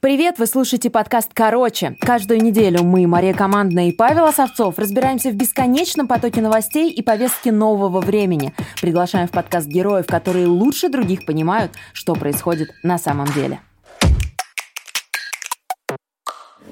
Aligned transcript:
Привет, 0.00 0.38
вы 0.38 0.46
слушаете 0.46 0.90
подкаст 0.90 1.32
«Короче». 1.34 1.96
Каждую 2.00 2.40
неделю 2.40 2.84
мы, 2.84 3.08
Мария 3.08 3.34
Командная 3.34 3.88
и 3.88 3.92
Павел 3.92 4.26
Осовцов, 4.26 4.78
разбираемся 4.78 5.30
в 5.30 5.34
бесконечном 5.34 6.06
потоке 6.06 6.40
новостей 6.40 6.92
и 6.92 7.02
повестки 7.02 7.48
нового 7.48 8.00
времени. 8.00 8.54
Приглашаем 8.80 9.26
в 9.26 9.32
подкаст 9.32 9.66
героев, 9.66 10.06
которые 10.06 10.46
лучше 10.46 10.88
других 10.88 11.26
понимают, 11.26 11.72
что 11.92 12.14
происходит 12.14 12.70
на 12.84 12.96
самом 12.96 13.26
деле. 13.32 13.58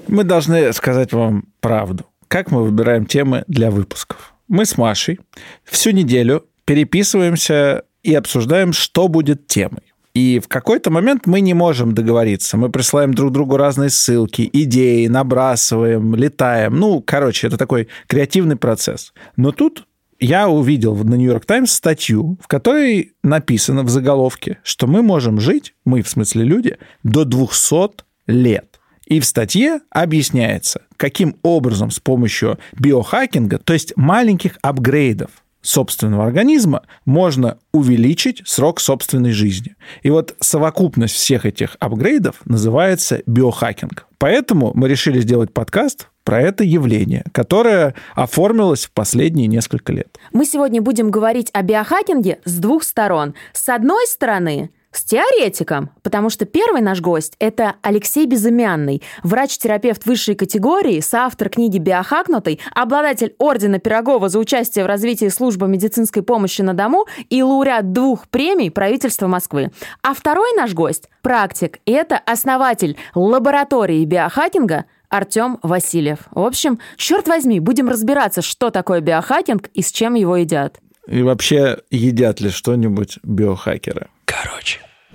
Мы 0.07 0.23
должны 0.23 0.73
сказать 0.73 1.13
вам 1.13 1.47
правду. 1.59 2.07
Как 2.29 2.53
мы 2.53 2.63
выбираем 2.63 3.07
темы 3.07 3.43
для 3.49 3.73
выпусков? 3.73 4.35
Мы 4.47 4.65
с 4.67 4.79
Машей 4.79 5.19
всю 5.65 5.91
неделю 5.91 6.47
переписываемся 6.65 7.83
и 8.05 8.15
обсуждаем, 8.15 8.73
что 8.73 9.09
будет 9.09 9.49
темой. 9.49 9.83
И 10.17 10.41
в 10.43 10.49
какой-то 10.49 10.91
момент 10.91 11.27
мы 11.27 11.43
не 11.43 11.53
можем 11.53 11.93
договориться. 11.93 12.57
Мы 12.57 12.71
присылаем 12.71 13.13
друг 13.13 13.33
другу 13.33 13.59
разные 13.59 13.91
ссылки, 13.91 14.49
идеи, 14.51 15.09
набрасываем, 15.09 16.15
летаем. 16.15 16.81
Ну, 16.81 17.03
короче, 17.03 17.49
это 17.49 17.59
такой 17.59 17.89
креативный 18.07 18.57
процесс. 18.57 19.13
Но 19.37 19.53
тут 19.53 19.87
я 20.19 20.49
увидел 20.49 20.97
на 20.97 21.17
Нью-Йорк 21.17 21.45
Таймс 21.45 21.71
статью, 21.71 22.39
в 22.43 22.49
которой 22.49 23.13
написано 23.23 23.83
в 23.83 23.91
заголовке, 23.91 24.59
что 24.63 24.87
мы 24.87 25.03
можем 25.03 25.39
жить, 25.39 25.75
мы 25.85 26.01
в 26.01 26.09
смысле 26.09 26.45
люди, 26.45 26.79
до 27.03 27.27
200 27.27 28.03
лет. 28.27 28.81
И 29.05 29.21
в 29.21 29.27
статье 29.27 29.81
объясняется, 29.91 30.81
каким 30.97 31.37
образом 31.43 31.91
с 31.91 32.01
помощью 32.01 32.59
биохакинга, 32.73 33.59
то 33.59 33.75
есть 33.75 33.95
маленьких 33.97 34.57
апгрейдов 34.63 35.31
собственного 35.67 36.25
организма 36.25 36.83
можно 37.05 37.59
увеличить 37.73 38.43
срок 38.47 38.81
собственной 38.81 39.33
жизни. 39.33 39.77
И 40.03 40.11
вот 40.11 40.35
совокупность 40.41 41.15
всех 41.15 41.45
этих 41.45 41.77
апгрейдов 41.81 42.37
называется 42.45 43.23
биохакинг. 43.27 44.07
Поэтому 44.19 44.73
мы 44.75 44.89
решили 44.89 45.21
сделать 45.21 45.53
подкаст 45.53 46.09
про 46.25 46.41
это 46.41 46.65
явление, 46.65 47.25
которое 47.33 47.95
оформилось 48.15 48.87
в 48.87 48.91
последние 48.91 49.47
несколько 49.47 49.93
лет. 49.93 50.19
Мы 50.33 50.45
сегодня 50.45 50.83
будем 50.83 51.11
говорить 51.11 51.51
о 51.53 51.63
биохакинге 51.63 52.41
с 52.45 52.59
двух 52.59 52.83
сторон. 52.83 53.35
С 53.53 53.69
одной 53.69 54.07
стороны, 54.07 54.71
с 54.97 55.05
теоретиком, 55.05 55.91
потому 56.03 56.31
что 56.31 56.47
первый 56.47 56.81
наш 56.81 57.01
гость– 57.01 57.35
это 57.39 57.75
Алексей 57.83 58.27
Безымянный, 58.27 59.03
врач-терапевт 59.23 60.07
высшей 60.07 60.35
категории, 60.35 61.01
соавтор 61.01 61.51
книги 61.51 61.79
«Биохакнутый», 61.79 62.61
обладатель 62.75 63.35
Ордена 63.39 63.79
Пирогова 63.79 64.29
за 64.29 64.39
участие 64.39 64.85
в 64.85 64.87
развитии 64.87 65.29
службы 65.29 65.69
медицинской 65.69 66.23
помощи 66.23 66.63
на 66.63 66.75
дому 66.75 67.07
и 67.29 67.43
лауреат 67.43 67.93
двух 67.93 68.29
премий 68.29 68.71
правительства 68.71 69.27
Москвы. 69.27 69.71
А 70.03 70.15
второй 70.15 70.55
наш 70.57 70.73
гость– 70.73 71.09
практик, 71.23 71.79
и 71.85 71.93
это 71.93 72.17
основатель 72.17 72.97
лаборатории 73.15 74.05
биохакинга 74.05 74.87
Артем 75.09 75.59
Васильев. 75.63 76.21
В 76.31 76.41
общем, 76.41 76.79
черт 76.97 77.29
возьми, 77.29 77.61
будем 77.61 77.89
разбираться, 77.89 78.43
что 78.43 78.71
такое 78.71 79.01
биохакинг 79.01 79.69
и 79.69 79.83
с 79.83 79.93
чем 79.93 80.15
его 80.15 80.37
едят. 80.37 80.79
И 81.07 81.23
вообще, 81.23 81.79
едят 81.91 82.41
ли 82.41 82.51
что-нибудь 82.51 83.19
биохакеры? 83.23 84.09
Короче 84.25 84.81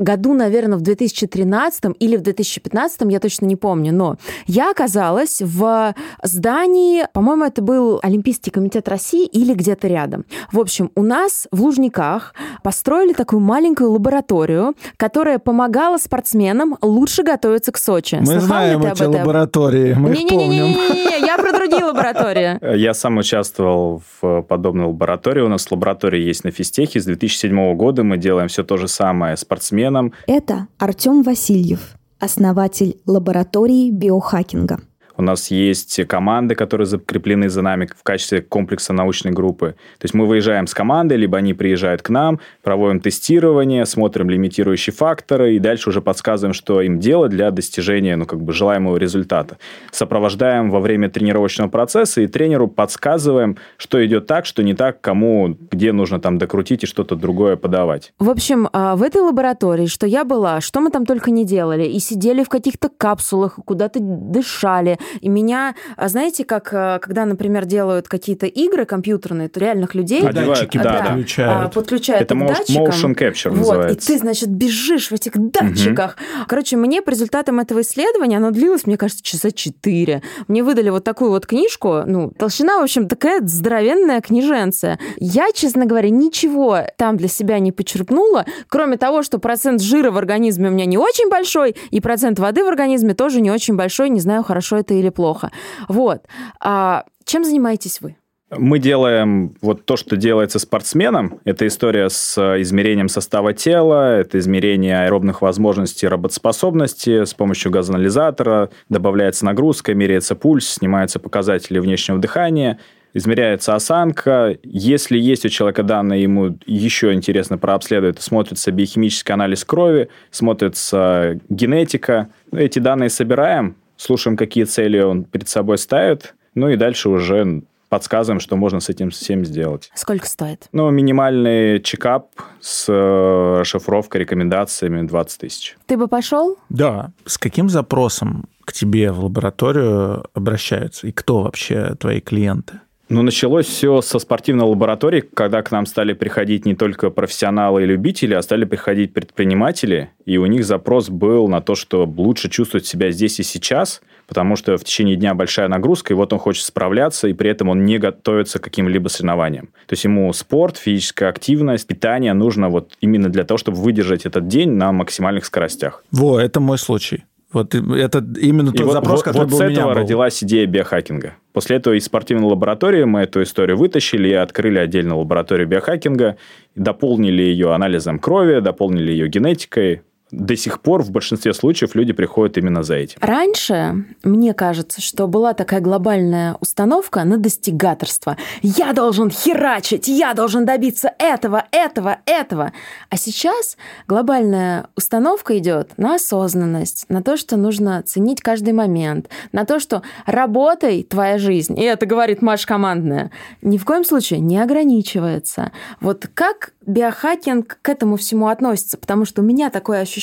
году, 0.00 0.34
наверное, 0.34 0.78
в 0.78 0.80
2013 0.80 1.84
или 1.98 2.16
в 2.16 2.22
2015, 2.22 3.02
я 3.10 3.20
точно 3.20 3.46
не 3.46 3.56
помню, 3.56 3.92
но 3.92 4.16
я 4.46 4.70
оказалась 4.70 5.40
в 5.40 5.94
здании, 6.22 7.04
по-моему, 7.12 7.44
это 7.44 7.62
был 7.62 8.00
Олимпийский 8.02 8.50
комитет 8.50 8.88
России 8.88 9.26
или 9.26 9.54
где-то 9.54 9.86
рядом. 9.86 10.24
В 10.50 10.58
общем, 10.58 10.90
у 10.94 11.02
нас 11.02 11.46
в 11.52 11.62
Лужниках 11.62 12.34
построили 12.62 13.12
такую 13.12 13.40
маленькую 13.40 13.92
лабораторию, 13.92 14.74
которая 14.96 15.38
помогала 15.38 15.98
спортсменам 15.98 16.76
лучше 16.80 17.22
готовиться 17.22 17.70
к 17.70 17.76
Сочи. 17.76 18.16
Мы 18.16 18.26
Слыхал 18.26 18.46
знаем 18.46 18.82
эти 18.82 19.02
лаборатории, 19.02 19.94
мы 19.94 20.10
не, 20.10 20.22
их 20.22 20.28
помним. 20.28 20.50
Не-не-не, 20.50 21.26
я 21.26 21.36
про 21.36 21.52
другие 21.52 21.84
лаборатории. 21.84 22.58
Я 22.80 22.94
сам 22.94 23.18
участвовал 23.18 24.02
в 24.20 24.42
подобной 24.42 24.86
лаборатории. 24.86 25.40
У 25.42 25.48
нас 25.48 25.70
лаборатория 25.70 26.24
есть 26.24 26.44
на 26.44 26.50
физтехе. 26.50 27.00
С 27.00 27.04
2007 27.04 27.74
года 27.74 28.02
мы 28.04 28.16
делаем 28.16 28.48
все 28.48 28.64
то 28.64 28.76
же 28.76 28.88
самое 28.88 29.36
спортсменам 29.36 29.89
членом. 29.90 30.12
Это 30.26 30.68
Артем 30.78 31.22
Васильев, 31.22 31.96
основатель 32.18 33.00
лаборатории 33.06 33.90
биохакинга. 33.90 34.80
У 35.20 35.22
нас 35.22 35.50
есть 35.50 36.00
команды, 36.06 36.54
которые 36.54 36.86
закреплены 36.86 37.50
за 37.50 37.60
нами 37.60 37.86
в 37.94 38.02
качестве 38.02 38.40
комплекса 38.40 38.94
научной 38.94 39.32
группы. 39.32 39.74
То 39.98 40.04
есть 40.04 40.14
мы 40.14 40.26
выезжаем 40.26 40.66
с 40.66 40.72
командой, 40.72 41.18
либо 41.18 41.36
они 41.36 41.52
приезжают 41.52 42.00
к 42.00 42.08
нам, 42.08 42.40
проводим 42.62 43.00
тестирование, 43.00 43.84
смотрим 43.84 44.30
лимитирующие 44.30 44.94
факторы 44.94 45.56
и 45.56 45.58
дальше 45.58 45.90
уже 45.90 46.00
подсказываем, 46.00 46.54
что 46.54 46.80
им 46.80 47.00
делать 47.00 47.32
для 47.32 47.50
достижения 47.50 48.16
ну, 48.16 48.24
как 48.24 48.40
бы 48.40 48.54
желаемого 48.54 48.96
результата. 48.96 49.58
Сопровождаем 49.90 50.70
во 50.70 50.80
время 50.80 51.10
тренировочного 51.10 51.68
процесса 51.68 52.22
и 52.22 52.26
тренеру 52.26 52.66
подсказываем, 52.66 53.58
что 53.76 54.02
идет 54.06 54.26
так, 54.26 54.46
что 54.46 54.62
не 54.62 54.72
так, 54.72 55.02
кому, 55.02 55.54
где 55.70 55.92
нужно 55.92 56.18
там 56.18 56.38
докрутить 56.38 56.84
и 56.84 56.86
что-то 56.86 57.14
другое 57.14 57.56
подавать. 57.56 58.14
В 58.18 58.30
общем, 58.30 58.70
а, 58.72 58.96
в 58.96 59.02
этой 59.02 59.20
лаборатории, 59.20 59.84
что 59.84 60.06
я 60.06 60.24
была, 60.24 60.62
что 60.62 60.80
мы 60.80 60.90
там 60.90 61.04
только 61.04 61.30
не 61.30 61.44
делали, 61.44 61.84
и 61.84 61.98
сидели 61.98 62.42
в 62.42 62.48
каких-то 62.48 62.88
капсулах, 62.88 63.58
куда-то 63.66 64.00
дышали, 64.00 64.98
и 65.20 65.28
меня, 65.28 65.74
а 65.96 66.08
знаете, 66.08 66.44
как 66.44 66.72
э, 66.72 66.98
когда, 67.00 67.24
например, 67.24 67.64
делают 67.64 68.08
какие-то 68.08 68.46
игры 68.46 68.84
компьютерные, 68.84 69.48
то 69.48 69.60
реальных 69.60 69.94
людей 69.94 70.22
а 70.26 70.32
датчики 70.32 70.78
да, 70.78 70.82
да, 70.82 71.04
подключают. 71.04 71.66
А, 71.66 71.68
подключают 71.68 72.22
Это 72.22 72.34
датчикам. 72.34 72.84
motion 72.84 73.14
capture 73.14 73.50
вот, 73.50 73.58
называется. 73.58 74.12
И 74.12 74.14
ты, 74.14 74.20
значит, 74.20 74.48
бежишь 74.48 75.10
в 75.10 75.14
этих 75.14 75.32
датчиках. 75.34 76.16
Угу. 76.16 76.46
Короче, 76.48 76.76
мне 76.76 77.02
по 77.02 77.10
результатам 77.10 77.60
этого 77.60 77.82
исследования, 77.82 78.36
оно 78.36 78.50
длилось, 78.50 78.86
мне 78.86 78.96
кажется, 78.96 79.22
часа 79.22 79.50
четыре. 79.50 80.22
Мне 80.48 80.62
выдали 80.62 80.90
вот 80.90 81.04
такую 81.04 81.30
вот 81.30 81.46
книжку, 81.46 82.02
ну, 82.06 82.30
толщина, 82.30 82.78
в 82.78 82.82
общем, 82.82 83.08
такая 83.08 83.40
здоровенная 83.46 84.20
книженция. 84.20 84.98
Я, 85.18 85.52
честно 85.52 85.86
говоря, 85.86 86.10
ничего 86.10 86.80
там 86.96 87.16
для 87.16 87.28
себя 87.28 87.58
не 87.58 87.72
почерпнула, 87.72 88.46
кроме 88.68 88.96
того, 88.96 89.22
что 89.22 89.38
процент 89.38 89.80
жира 89.80 90.10
в 90.10 90.18
организме 90.18 90.68
у 90.68 90.72
меня 90.72 90.84
не 90.84 90.98
очень 90.98 91.28
большой, 91.28 91.76
и 91.90 92.00
процент 92.00 92.38
воды 92.38 92.64
в 92.64 92.68
организме 92.68 93.14
тоже 93.14 93.40
не 93.40 93.50
очень 93.50 93.76
большой, 93.76 94.08
не 94.10 94.20
знаю, 94.20 94.42
хорошо 94.42 94.76
это 94.76 94.89
или 94.94 95.10
плохо. 95.10 95.50
Вот. 95.88 96.26
А 96.60 97.04
чем 97.24 97.44
занимаетесь 97.44 98.00
вы? 98.00 98.16
Мы 98.56 98.80
делаем 98.80 99.54
вот 99.60 99.84
то, 99.84 99.96
что 99.96 100.16
делается 100.16 100.58
спортсменом. 100.58 101.38
Это 101.44 101.68
история 101.68 102.10
с 102.10 102.36
измерением 102.60 103.08
состава 103.08 103.52
тела, 103.52 104.18
это 104.18 104.40
измерение 104.40 105.04
аэробных 105.04 105.40
возможностей 105.40 106.08
работоспособности 106.08 107.24
с 107.24 107.32
помощью 107.32 107.70
газоанализатора. 107.70 108.70
Добавляется 108.88 109.44
нагрузка, 109.44 109.94
меряется 109.94 110.34
пульс, 110.34 110.68
снимаются 110.68 111.20
показатели 111.20 111.78
внешнего 111.78 112.18
дыхания, 112.18 112.80
измеряется 113.14 113.76
осанка. 113.76 114.58
Если 114.64 115.16
есть 115.16 115.44
у 115.44 115.48
человека 115.48 115.84
данные, 115.84 116.22
ему 116.22 116.58
еще 116.66 117.12
интересно 117.12 117.56
прообследовать, 117.56 118.20
смотрится 118.20 118.72
биохимический 118.72 119.32
анализ 119.32 119.64
крови, 119.64 120.08
смотрится 120.32 121.38
генетика. 121.48 122.30
Эти 122.50 122.80
данные 122.80 123.10
собираем, 123.10 123.76
слушаем, 124.00 124.36
какие 124.36 124.64
цели 124.64 124.98
он 125.00 125.24
перед 125.24 125.48
собой 125.48 125.78
ставит, 125.78 126.34
ну 126.54 126.68
и 126.68 126.76
дальше 126.76 127.08
уже 127.08 127.62
подсказываем, 127.88 128.40
что 128.40 128.56
можно 128.56 128.80
с 128.80 128.88
этим 128.88 129.10
всем 129.10 129.44
сделать. 129.44 129.90
Сколько 129.94 130.26
стоит? 130.26 130.68
Ну, 130.72 130.88
минимальный 130.90 131.82
чекап 131.82 132.28
с 132.60 132.86
э, 132.88 133.60
расшифровкой, 133.60 134.20
рекомендациями 134.20 135.06
20 135.06 135.40
тысяч. 135.40 135.76
Ты 135.86 135.96
бы 135.96 136.06
пошел? 136.06 136.56
Да. 136.68 137.10
С 137.26 137.36
каким 137.36 137.68
запросом 137.68 138.44
к 138.64 138.72
тебе 138.72 139.10
в 139.10 139.24
лабораторию 139.24 140.24
обращаются? 140.34 141.08
И 141.08 141.12
кто 141.12 141.42
вообще 141.42 141.96
твои 141.98 142.20
клиенты? 142.20 142.80
Ну, 143.10 143.22
началось 143.22 143.66
все 143.66 144.02
со 144.02 144.20
спортивной 144.20 144.66
лаборатории, 144.66 145.20
когда 145.20 145.62
к 145.62 145.72
нам 145.72 145.84
стали 145.84 146.12
приходить 146.12 146.64
не 146.64 146.76
только 146.76 147.10
профессионалы 147.10 147.82
и 147.82 147.86
любители, 147.86 148.34
а 148.34 148.42
стали 148.42 148.64
приходить 148.64 149.12
предприниматели, 149.12 150.10
и 150.26 150.36
у 150.36 150.46
них 150.46 150.64
запрос 150.64 151.10
был 151.10 151.48
на 151.48 151.60
то, 151.60 151.74
что 151.74 152.04
лучше 152.04 152.48
чувствовать 152.48 152.86
себя 152.86 153.10
здесь 153.10 153.40
и 153.40 153.42
сейчас, 153.42 154.00
потому 154.28 154.54
что 154.54 154.76
в 154.76 154.84
течение 154.84 155.16
дня 155.16 155.34
большая 155.34 155.66
нагрузка, 155.66 156.12
и 156.12 156.16
вот 156.16 156.32
он 156.32 156.38
хочет 156.38 156.64
справляться, 156.64 157.26
и 157.26 157.32
при 157.32 157.50
этом 157.50 157.68
он 157.68 157.84
не 157.84 157.98
готовится 157.98 158.60
к 158.60 158.62
каким-либо 158.62 159.08
соревнованиям. 159.08 159.70
То 159.88 159.94
есть 159.94 160.04
ему 160.04 160.32
спорт, 160.32 160.76
физическая 160.76 161.30
активность, 161.30 161.88
питание 161.88 162.32
нужно 162.32 162.68
вот 162.68 162.92
именно 163.00 163.28
для 163.28 163.42
того, 163.42 163.58
чтобы 163.58 163.78
выдержать 163.78 164.24
этот 164.24 164.46
день 164.46 164.70
на 164.70 164.92
максимальных 164.92 165.46
скоростях. 165.46 166.04
Во, 166.12 166.38
это 166.38 166.60
мой 166.60 166.78
случай. 166.78 167.24
Вот 167.52 167.74
это 167.74 168.24
именно 168.40 168.70
тот 168.72 168.88
и 168.88 168.92
запрос, 168.92 169.18
вот, 169.18 169.24
который 169.24 169.42
вот 169.42 169.50
был 169.50 169.58
с 169.58 169.60
у 169.60 169.64
меня 169.64 169.72
этого 169.72 169.94
был. 169.94 170.00
родилась 170.00 170.42
идея 170.44 170.66
биохакинга. 170.66 171.34
После 171.52 171.76
этого 171.76 171.94
из 171.94 172.04
спортивной 172.04 172.48
лаборатории 172.48 173.02
мы 173.02 173.22
эту 173.22 173.42
историю 173.42 173.76
вытащили 173.76 174.28
и 174.28 174.34
открыли 174.34 174.78
отдельную 174.78 175.18
лабораторию 175.18 175.66
биохакинга, 175.66 176.36
дополнили 176.76 177.42
ее 177.42 177.74
анализом 177.74 178.20
крови, 178.20 178.60
дополнили 178.60 179.10
ее 179.10 179.28
генетикой, 179.28 180.02
до 180.30 180.56
сих 180.56 180.80
пор 180.80 181.02
в 181.02 181.10
большинстве 181.10 181.54
случаев 181.54 181.94
люди 181.94 182.12
приходят 182.12 182.58
именно 182.58 182.82
за 182.82 182.96
этим. 182.96 183.18
Раньше, 183.20 184.04
мне 184.22 184.54
кажется, 184.54 185.00
что 185.00 185.26
была 185.26 185.54
такая 185.54 185.80
глобальная 185.80 186.56
установка 186.60 187.24
на 187.24 187.38
достигаторство. 187.38 188.36
Я 188.62 188.92
должен 188.92 189.30
херачить, 189.30 190.08
я 190.08 190.34
должен 190.34 190.64
добиться 190.64 191.12
этого, 191.18 191.64
этого, 191.72 192.18
этого. 192.26 192.72
А 193.08 193.16
сейчас 193.16 193.76
глобальная 194.06 194.86
установка 194.96 195.58
идет 195.58 195.92
на 195.96 196.16
осознанность, 196.16 197.06
на 197.08 197.22
то, 197.22 197.36
что 197.36 197.56
нужно 197.56 198.02
ценить 198.02 198.40
каждый 198.40 198.72
момент, 198.72 199.28
на 199.52 199.64
то, 199.64 199.80
что 199.80 200.02
работай, 200.26 201.02
твоя 201.02 201.38
жизнь, 201.38 201.78
и 201.78 201.82
это 201.82 202.06
говорит 202.06 202.42
Маша 202.42 202.66
Командная, 202.66 203.30
ни 203.62 203.78
в 203.78 203.84
коем 203.84 204.04
случае 204.04 204.40
не 204.40 204.58
ограничивается. 204.58 205.72
Вот 206.00 206.28
как 206.34 206.72
биохакинг 206.86 207.78
к 207.82 207.88
этому 207.88 208.16
всему 208.16 208.48
относится? 208.48 208.98
Потому 208.98 209.24
что 209.24 209.42
у 209.42 209.44
меня 209.44 209.70
такое 209.70 210.00
ощущение, 210.00 210.19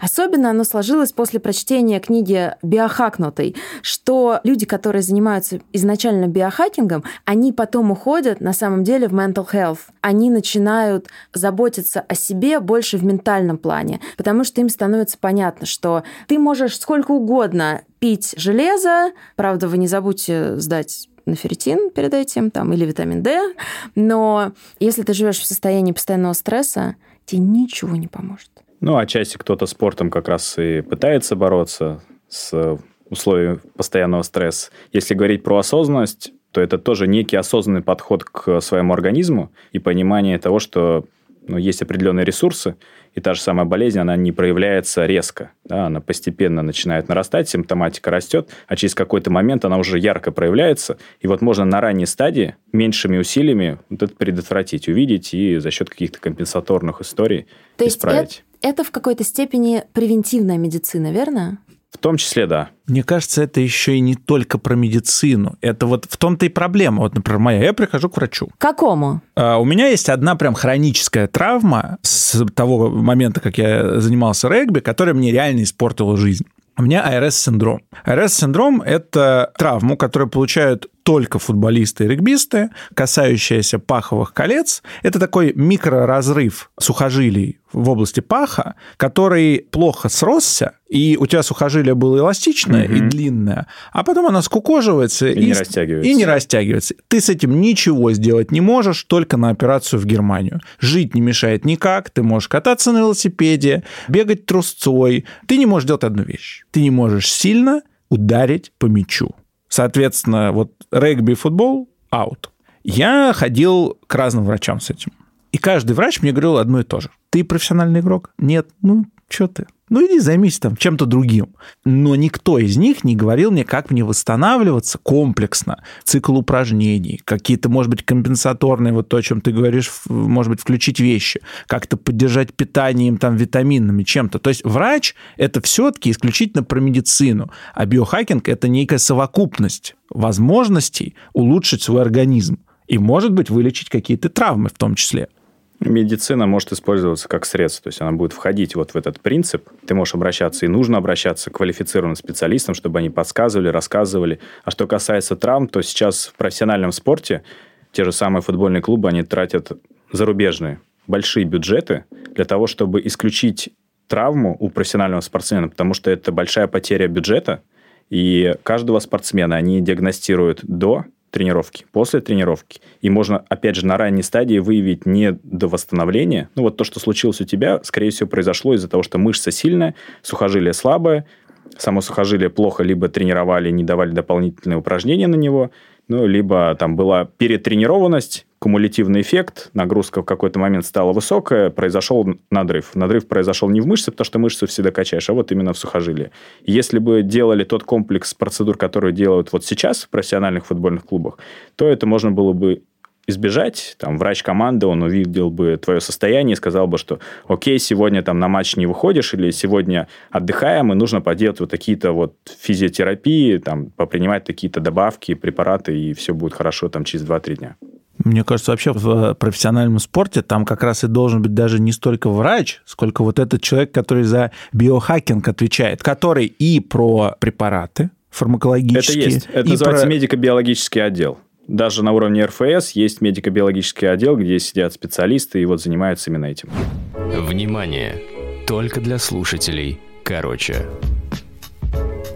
особенно 0.00 0.50
оно 0.50 0.64
сложилось 0.64 1.12
после 1.12 1.40
прочтения 1.40 2.00
книги 2.00 2.54
«Биохакнутый», 2.62 3.56
что 3.82 4.40
люди, 4.44 4.66
которые 4.66 5.02
занимаются 5.02 5.60
изначально 5.72 6.26
биохакингом, 6.26 7.04
они 7.24 7.52
потом 7.52 7.90
уходят 7.90 8.40
на 8.40 8.52
самом 8.52 8.84
деле 8.84 9.08
в 9.08 9.14
mental 9.14 9.46
health. 9.50 9.78
Они 10.00 10.30
начинают 10.30 11.08
заботиться 11.32 12.00
о 12.00 12.14
себе 12.14 12.60
больше 12.60 12.98
в 12.98 13.04
ментальном 13.04 13.58
плане, 13.58 14.00
потому 14.16 14.44
что 14.44 14.60
им 14.60 14.68
становится 14.68 15.16
понятно, 15.18 15.66
что 15.66 16.02
ты 16.28 16.38
можешь 16.38 16.78
сколько 16.78 17.12
угодно 17.12 17.82
пить 17.98 18.34
железо, 18.36 19.12
правда, 19.36 19.68
вы 19.68 19.78
не 19.78 19.86
забудьте 19.86 20.56
сдать 20.56 21.08
на 21.26 21.36
ферритин 21.36 21.90
перед 21.90 22.14
этим, 22.14 22.50
там, 22.50 22.72
или 22.72 22.84
витамин 22.84 23.22
D, 23.22 23.54
но 23.94 24.52
если 24.80 25.02
ты 25.02 25.14
живешь 25.14 25.38
в 25.38 25.46
состоянии 25.46 25.92
постоянного 25.92 26.32
стресса, 26.32 26.96
тебе 27.24 27.42
ничего 27.42 27.96
не 27.96 28.08
поможет. 28.08 28.50
Ну, 28.82 28.96
отчасти 28.96 29.38
кто-то 29.38 29.66
спортом 29.66 30.10
как 30.10 30.28
раз 30.28 30.58
и 30.58 30.80
пытается 30.80 31.36
бороться 31.36 32.02
с 32.28 32.78
условиями 33.08 33.60
постоянного 33.76 34.22
стресса. 34.22 34.70
Если 34.92 35.14
говорить 35.14 35.44
про 35.44 35.58
осознанность, 35.58 36.32
то 36.50 36.60
это 36.60 36.78
тоже 36.78 37.06
некий 37.06 37.36
осознанный 37.36 37.82
подход 37.82 38.24
к 38.24 38.60
своему 38.60 38.92
организму 38.92 39.52
и 39.70 39.78
понимание 39.78 40.36
того, 40.38 40.58
что 40.58 41.04
ну, 41.46 41.58
есть 41.58 41.80
определенные 41.80 42.24
ресурсы, 42.24 42.74
и 43.14 43.20
та 43.20 43.34
же 43.34 43.40
самая 43.40 43.66
болезнь, 43.66 44.00
она 44.00 44.16
не 44.16 44.32
проявляется 44.32 45.06
резко. 45.06 45.52
Да, 45.64 45.86
она 45.86 46.00
постепенно 46.00 46.62
начинает 46.62 47.08
нарастать, 47.08 47.48
симптоматика 47.48 48.10
растет, 48.10 48.50
а 48.66 48.74
через 48.74 48.96
какой-то 48.96 49.30
момент 49.30 49.64
она 49.64 49.78
уже 49.78 49.98
ярко 49.98 50.32
проявляется. 50.32 50.98
И 51.20 51.28
вот 51.28 51.40
можно 51.40 51.64
на 51.64 51.80
ранней 51.80 52.06
стадии 52.06 52.56
меньшими 52.72 53.18
усилиями 53.18 53.78
вот 53.90 54.02
это 54.02 54.14
предотвратить, 54.16 54.88
увидеть 54.88 55.34
и 55.34 55.58
за 55.58 55.70
счет 55.70 55.88
каких-то 55.88 56.18
компенсаторных 56.18 57.00
историй 57.00 57.46
То 57.76 57.86
исправить. 57.86 58.30
Есть 58.30 58.38
это, 58.38 58.51
это 58.62 58.84
в 58.84 58.90
какой-то 58.90 59.24
степени 59.24 59.84
превентивная 59.92 60.58
медицина, 60.58 61.12
верно? 61.12 61.58
В 61.92 61.98
том 61.98 62.16
числе, 62.16 62.46
да. 62.46 62.70
Мне 62.86 63.02
кажется, 63.02 63.42
это 63.42 63.60
еще 63.60 63.96
и 63.96 64.00
не 64.00 64.14
только 64.14 64.56
про 64.58 64.74
медицину. 64.74 65.56
Это 65.60 65.86
вот 65.86 66.06
в 66.08 66.16
том-то 66.16 66.46
и 66.46 66.48
проблема. 66.48 67.00
Вот, 67.02 67.14
например, 67.14 67.38
моя. 67.38 67.62
Я 67.62 67.72
прихожу 67.74 68.08
к 68.08 68.16
врачу. 68.16 68.48
Какому? 68.56 69.20
А, 69.36 69.58
у 69.58 69.64
меня 69.66 69.88
есть 69.88 70.08
одна 70.08 70.34
прям 70.34 70.54
хроническая 70.54 71.28
травма 71.28 71.98
с 72.00 72.44
того 72.54 72.88
момента, 72.88 73.40
как 73.40 73.58
я 73.58 74.00
занимался 74.00 74.48
регби, 74.48 74.80
которая 74.80 75.14
мне 75.14 75.32
реально 75.32 75.64
испортила 75.64 76.16
жизнь. 76.16 76.46
У 76.78 76.82
меня 76.82 77.02
АРС-синдром. 77.02 77.82
АРС-синдром– 78.04 78.80
это 78.86 79.52
травму, 79.58 79.98
которую 79.98 80.30
получают 80.30 80.86
только 81.02 81.38
футболисты 81.38 82.04
и 82.04 82.08
регбисты, 82.08 82.70
касающаяся 82.94 83.78
паховых 83.78 84.32
колец. 84.32 84.82
Это 85.02 85.18
такой 85.18 85.52
микроразрыв 85.54 86.70
сухожилий 86.78 87.60
в 87.72 87.88
области 87.88 88.20
паха, 88.20 88.74
который 88.96 89.66
плохо 89.70 90.08
сросся, 90.08 90.72
и 90.88 91.16
у 91.18 91.26
тебя 91.26 91.42
сухожилие 91.42 91.94
было 91.94 92.18
эластичное 92.18 92.84
угу. 92.84 92.94
и 92.94 93.00
длинное, 93.00 93.66
а 93.92 94.04
потом 94.04 94.26
оно 94.26 94.42
скукоживается 94.42 95.28
и, 95.28 95.40
и 95.40 95.46
не 95.46 95.52
растягивается. 95.54 96.10
И 96.10 96.14
не 96.14 96.26
растягивается. 96.26 96.94
Ты 97.08 97.20
с 97.20 97.28
этим 97.28 97.60
ничего 97.60 98.12
сделать 98.12 98.50
не 98.50 98.60
можешь, 98.60 99.02
только 99.04 99.36
на 99.36 99.48
операцию 99.48 100.00
в 100.00 100.06
Германию. 100.06 100.60
Жить 100.80 101.14
не 101.14 101.20
мешает 101.20 101.64
никак, 101.64 102.10
ты 102.10 102.22
можешь 102.22 102.48
кататься 102.48 102.92
на 102.92 102.98
велосипеде, 102.98 103.84
бегать 104.08 104.44
трусцой. 104.46 105.24
Ты 105.46 105.56
не 105.56 105.66
можешь 105.66 105.86
делать 105.86 106.04
одну 106.04 106.24
вещь. 106.24 106.64
Ты 106.70 106.82
не 106.82 106.90
можешь 106.90 107.32
сильно 107.32 107.82
ударить 108.10 108.72
по 108.78 108.86
мячу. 108.86 109.34
Соответственно, 109.72 110.52
вот 110.52 110.70
регби, 110.90 111.32
футбол– 111.32 111.88
аут. 112.10 112.50
Я 112.84 113.32
ходил 113.32 113.98
к 114.06 114.14
разным 114.14 114.44
врачам 114.44 114.80
с 114.80 114.90
этим. 114.90 115.12
И 115.50 115.56
каждый 115.56 115.92
врач 115.92 116.20
мне 116.20 116.30
говорил 116.30 116.58
одно 116.58 116.80
и 116.80 116.84
то 116.84 117.00
же. 117.00 117.08
Ты 117.30 117.42
профессиональный 117.42 118.00
игрок? 118.00 118.34
Нет. 118.36 118.68
Ну, 118.82 119.06
что 119.30 119.48
ты? 119.48 119.66
Ну, 119.92 120.06
иди 120.06 120.20
займись 120.20 120.58
там 120.58 120.74
чем-то 120.74 121.04
другим. 121.04 121.54
Но 121.84 122.16
никто 122.16 122.58
из 122.58 122.78
них 122.78 123.04
не 123.04 123.14
говорил 123.14 123.50
мне, 123.50 123.62
как 123.62 123.90
мне 123.90 124.02
восстанавливаться 124.02 124.96
комплексно. 124.96 125.84
Цикл 126.04 126.34
упражнений, 126.38 127.20
какие-то, 127.22 127.68
может 127.68 127.90
быть, 127.90 128.02
компенсаторные, 128.02 128.94
вот 128.94 129.10
то, 129.10 129.18
о 129.18 129.22
чем 129.22 129.42
ты 129.42 129.52
говоришь, 129.52 129.92
может 130.08 130.50
быть, 130.50 130.62
включить 130.62 130.98
вещи, 130.98 131.42
как-то 131.66 131.98
поддержать 131.98 132.54
питанием, 132.54 133.18
там, 133.18 133.36
витаминами, 133.36 134.02
чем-то. 134.02 134.38
То 134.38 134.48
есть 134.48 134.64
врач– 134.64 135.14
это 135.36 135.60
все-таки 135.60 136.10
исключительно 136.10 136.62
про 136.64 136.80
медицину, 136.80 137.50
а 137.74 137.84
биохакинг– 137.84 138.48
это 138.48 138.68
некая 138.68 138.98
совокупность 138.98 139.94
возможностей 140.08 141.16
улучшить 141.34 141.82
свой 141.82 142.00
организм 142.00 142.60
и, 142.88 142.96
может 142.96 143.32
быть, 143.32 143.50
вылечить 143.50 143.90
какие-то 143.90 144.30
травмы 144.30 144.70
в 144.70 144.78
том 144.78 144.94
числе. 144.94 145.28
Медицина 145.84 146.46
может 146.46 146.72
использоваться 146.72 147.28
как 147.28 147.44
средство, 147.44 147.84
то 147.84 147.88
есть 147.88 148.00
она 148.00 148.12
будет 148.12 148.32
входить 148.32 148.76
вот 148.76 148.92
в 148.92 148.96
этот 148.96 149.20
принцип. 149.20 149.68
Ты 149.84 149.94
можешь 149.94 150.14
обращаться 150.14 150.64
и 150.64 150.68
нужно 150.68 150.98
обращаться 150.98 151.50
к 151.50 151.54
квалифицированным 151.54 152.14
специалистам, 152.14 152.74
чтобы 152.74 153.00
они 153.00 153.10
подсказывали, 153.10 153.68
рассказывали. 153.68 154.38
А 154.64 154.70
что 154.70 154.86
касается 154.86 155.34
травм, 155.34 155.66
то 155.66 155.82
сейчас 155.82 156.26
в 156.26 156.34
профессиональном 156.34 156.92
спорте 156.92 157.42
те 157.90 158.04
же 158.04 158.12
самые 158.12 158.42
футбольные 158.42 158.80
клубы, 158.80 159.08
они 159.08 159.22
тратят 159.22 159.72
зарубежные 160.12 160.80
большие 161.06 161.44
бюджеты 161.44 162.04
для 162.34 162.44
того, 162.44 162.66
чтобы 162.66 163.00
исключить 163.04 163.70
травму 164.06 164.56
у 164.60 164.70
профессионального 164.70 165.20
спортсмена, 165.20 165.68
потому 165.68 165.94
что 165.94 166.10
это 166.10 166.32
большая 166.32 166.68
потеря 166.68 167.08
бюджета, 167.08 167.62
и 168.08 168.54
каждого 168.62 168.98
спортсмена 168.98 169.56
они 169.56 169.80
диагностируют 169.80 170.60
до 170.62 171.06
тренировки, 171.32 171.86
после 171.90 172.20
тренировки. 172.20 172.80
И 173.00 173.10
можно, 173.10 173.44
опять 173.48 173.74
же, 173.74 173.86
на 173.86 173.96
ранней 173.96 174.22
стадии 174.22 174.58
выявить 174.58 175.06
не 175.06 175.32
до 175.42 175.66
восстановления. 175.66 176.50
Ну, 176.54 176.62
вот 176.62 176.76
то, 176.76 176.84
что 176.84 177.00
случилось 177.00 177.40
у 177.40 177.44
тебя, 177.44 177.80
скорее 177.82 178.10
всего, 178.10 178.28
произошло 178.28 178.74
из-за 178.74 178.88
того, 178.88 179.02
что 179.02 179.18
мышца 179.18 179.50
сильная, 179.50 179.94
сухожилие 180.20 180.74
слабое, 180.74 181.26
само 181.78 182.02
сухожилие 182.02 182.50
плохо 182.50 182.84
либо 182.84 183.08
тренировали, 183.08 183.70
не 183.70 183.82
давали 183.82 184.10
дополнительные 184.10 184.76
упражнения 184.76 185.26
на 185.26 185.36
него, 185.36 185.70
ну, 186.08 186.26
либо 186.26 186.74
там 186.78 186.96
была 186.96 187.24
перетренированность, 187.24 188.46
кумулятивный 188.58 189.22
эффект, 189.22 189.70
нагрузка 189.74 190.22
в 190.22 190.24
какой-то 190.24 190.60
момент 190.60 190.86
стала 190.86 191.12
высокая, 191.12 191.70
произошел 191.70 192.26
надрыв. 192.50 192.94
Надрыв 192.94 193.26
произошел 193.26 193.68
не 193.68 193.80
в 193.80 193.86
мышце, 193.86 194.12
потому 194.12 194.24
что 194.24 194.38
мышцы 194.38 194.66
всегда 194.66 194.92
качаешь, 194.92 195.28
а 195.30 195.32
вот 195.32 195.50
именно 195.50 195.72
в 195.72 195.78
сухожилии. 195.78 196.30
Если 196.64 196.98
бы 196.98 197.22
делали 197.22 197.64
тот 197.64 197.82
комплекс 197.82 198.34
процедур, 198.34 198.76
которые 198.76 199.12
делают 199.12 199.52
вот 199.52 199.64
сейчас 199.64 200.04
в 200.04 200.10
профессиональных 200.10 200.66
футбольных 200.66 201.04
клубах, 201.04 201.38
то 201.74 201.88
это 201.88 202.06
можно 202.06 202.30
было 202.30 202.52
бы 202.52 202.82
избежать, 203.26 203.96
там, 203.98 204.18
врач 204.18 204.42
команды, 204.42 204.86
он 204.86 205.02
увидел 205.02 205.50
бы 205.50 205.76
твое 205.76 206.00
состояние 206.00 206.54
и 206.54 206.56
сказал 206.56 206.86
бы, 206.86 206.98
что 206.98 207.20
окей, 207.46 207.78
сегодня 207.78 208.22
там 208.22 208.38
на 208.38 208.48
матч 208.48 208.76
не 208.76 208.86
выходишь, 208.86 209.34
или 209.34 209.50
сегодня 209.50 210.08
отдыхаем, 210.30 210.92
и 210.92 210.96
нужно 210.96 211.20
поделать 211.20 211.60
вот 211.60 211.70
такие-то 211.70 212.12
вот 212.12 212.34
физиотерапии, 212.60 213.58
там, 213.58 213.90
попринимать 213.90 214.44
такие-то 214.44 214.80
добавки, 214.80 215.34
препараты, 215.34 215.98
и 215.98 216.14
все 216.14 216.34
будет 216.34 216.54
хорошо 216.54 216.88
там 216.88 217.04
через 217.04 217.24
2-3 217.24 217.56
дня. 217.56 217.76
Мне 218.24 218.44
кажется, 218.44 218.70
вообще 218.70 218.92
в 218.92 219.34
профессиональном 219.34 219.98
спорте 219.98 220.42
там 220.42 220.64
как 220.64 220.82
раз 220.82 221.02
и 221.02 221.08
должен 221.08 221.42
быть 221.42 221.54
даже 221.54 221.80
не 221.80 221.92
столько 221.92 222.28
врач, 222.28 222.80
сколько 222.84 223.22
вот 223.24 223.38
этот 223.38 223.62
человек, 223.62 223.92
который 223.92 224.24
за 224.24 224.52
биохакинг 224.72 225.46
отвечает, 225.48 226.02
который 226.02 226.46
и 226.46 226.78
про 226.80 227.34
препараты 227.40 228.10
фармакологические. 228.30 229.24
Это 229.24 229.34
есть. 229.34 229.48
Это 229.52 229.68
называется 229.68 230.06
про... 230.06 230.12
медико-биологический 230.12 231.00
отдел. 231.00 231.38
Даже 231.68 232.02
на 232.02 232.12
уровне 232.12 232.44
РФС 232.44 232.90
есть 232.90 233.20
медико-биологический 233.20 234.06
отдел, 234.06 234.36
где 234.36 234.58
сидят 234.58 234.92
специалисты 234.92 235.60
и 235.60 235.64
вот 235.64 235.80
занимаются 235.80 236.30
именно 236.30 236.46
этим. 236.46 236.68
Внимание! 237.14 238.22
Только 238.66 239.00
для 239.00 239.18
слушателей. 239.18 240.00
Короче. 240.24 240.86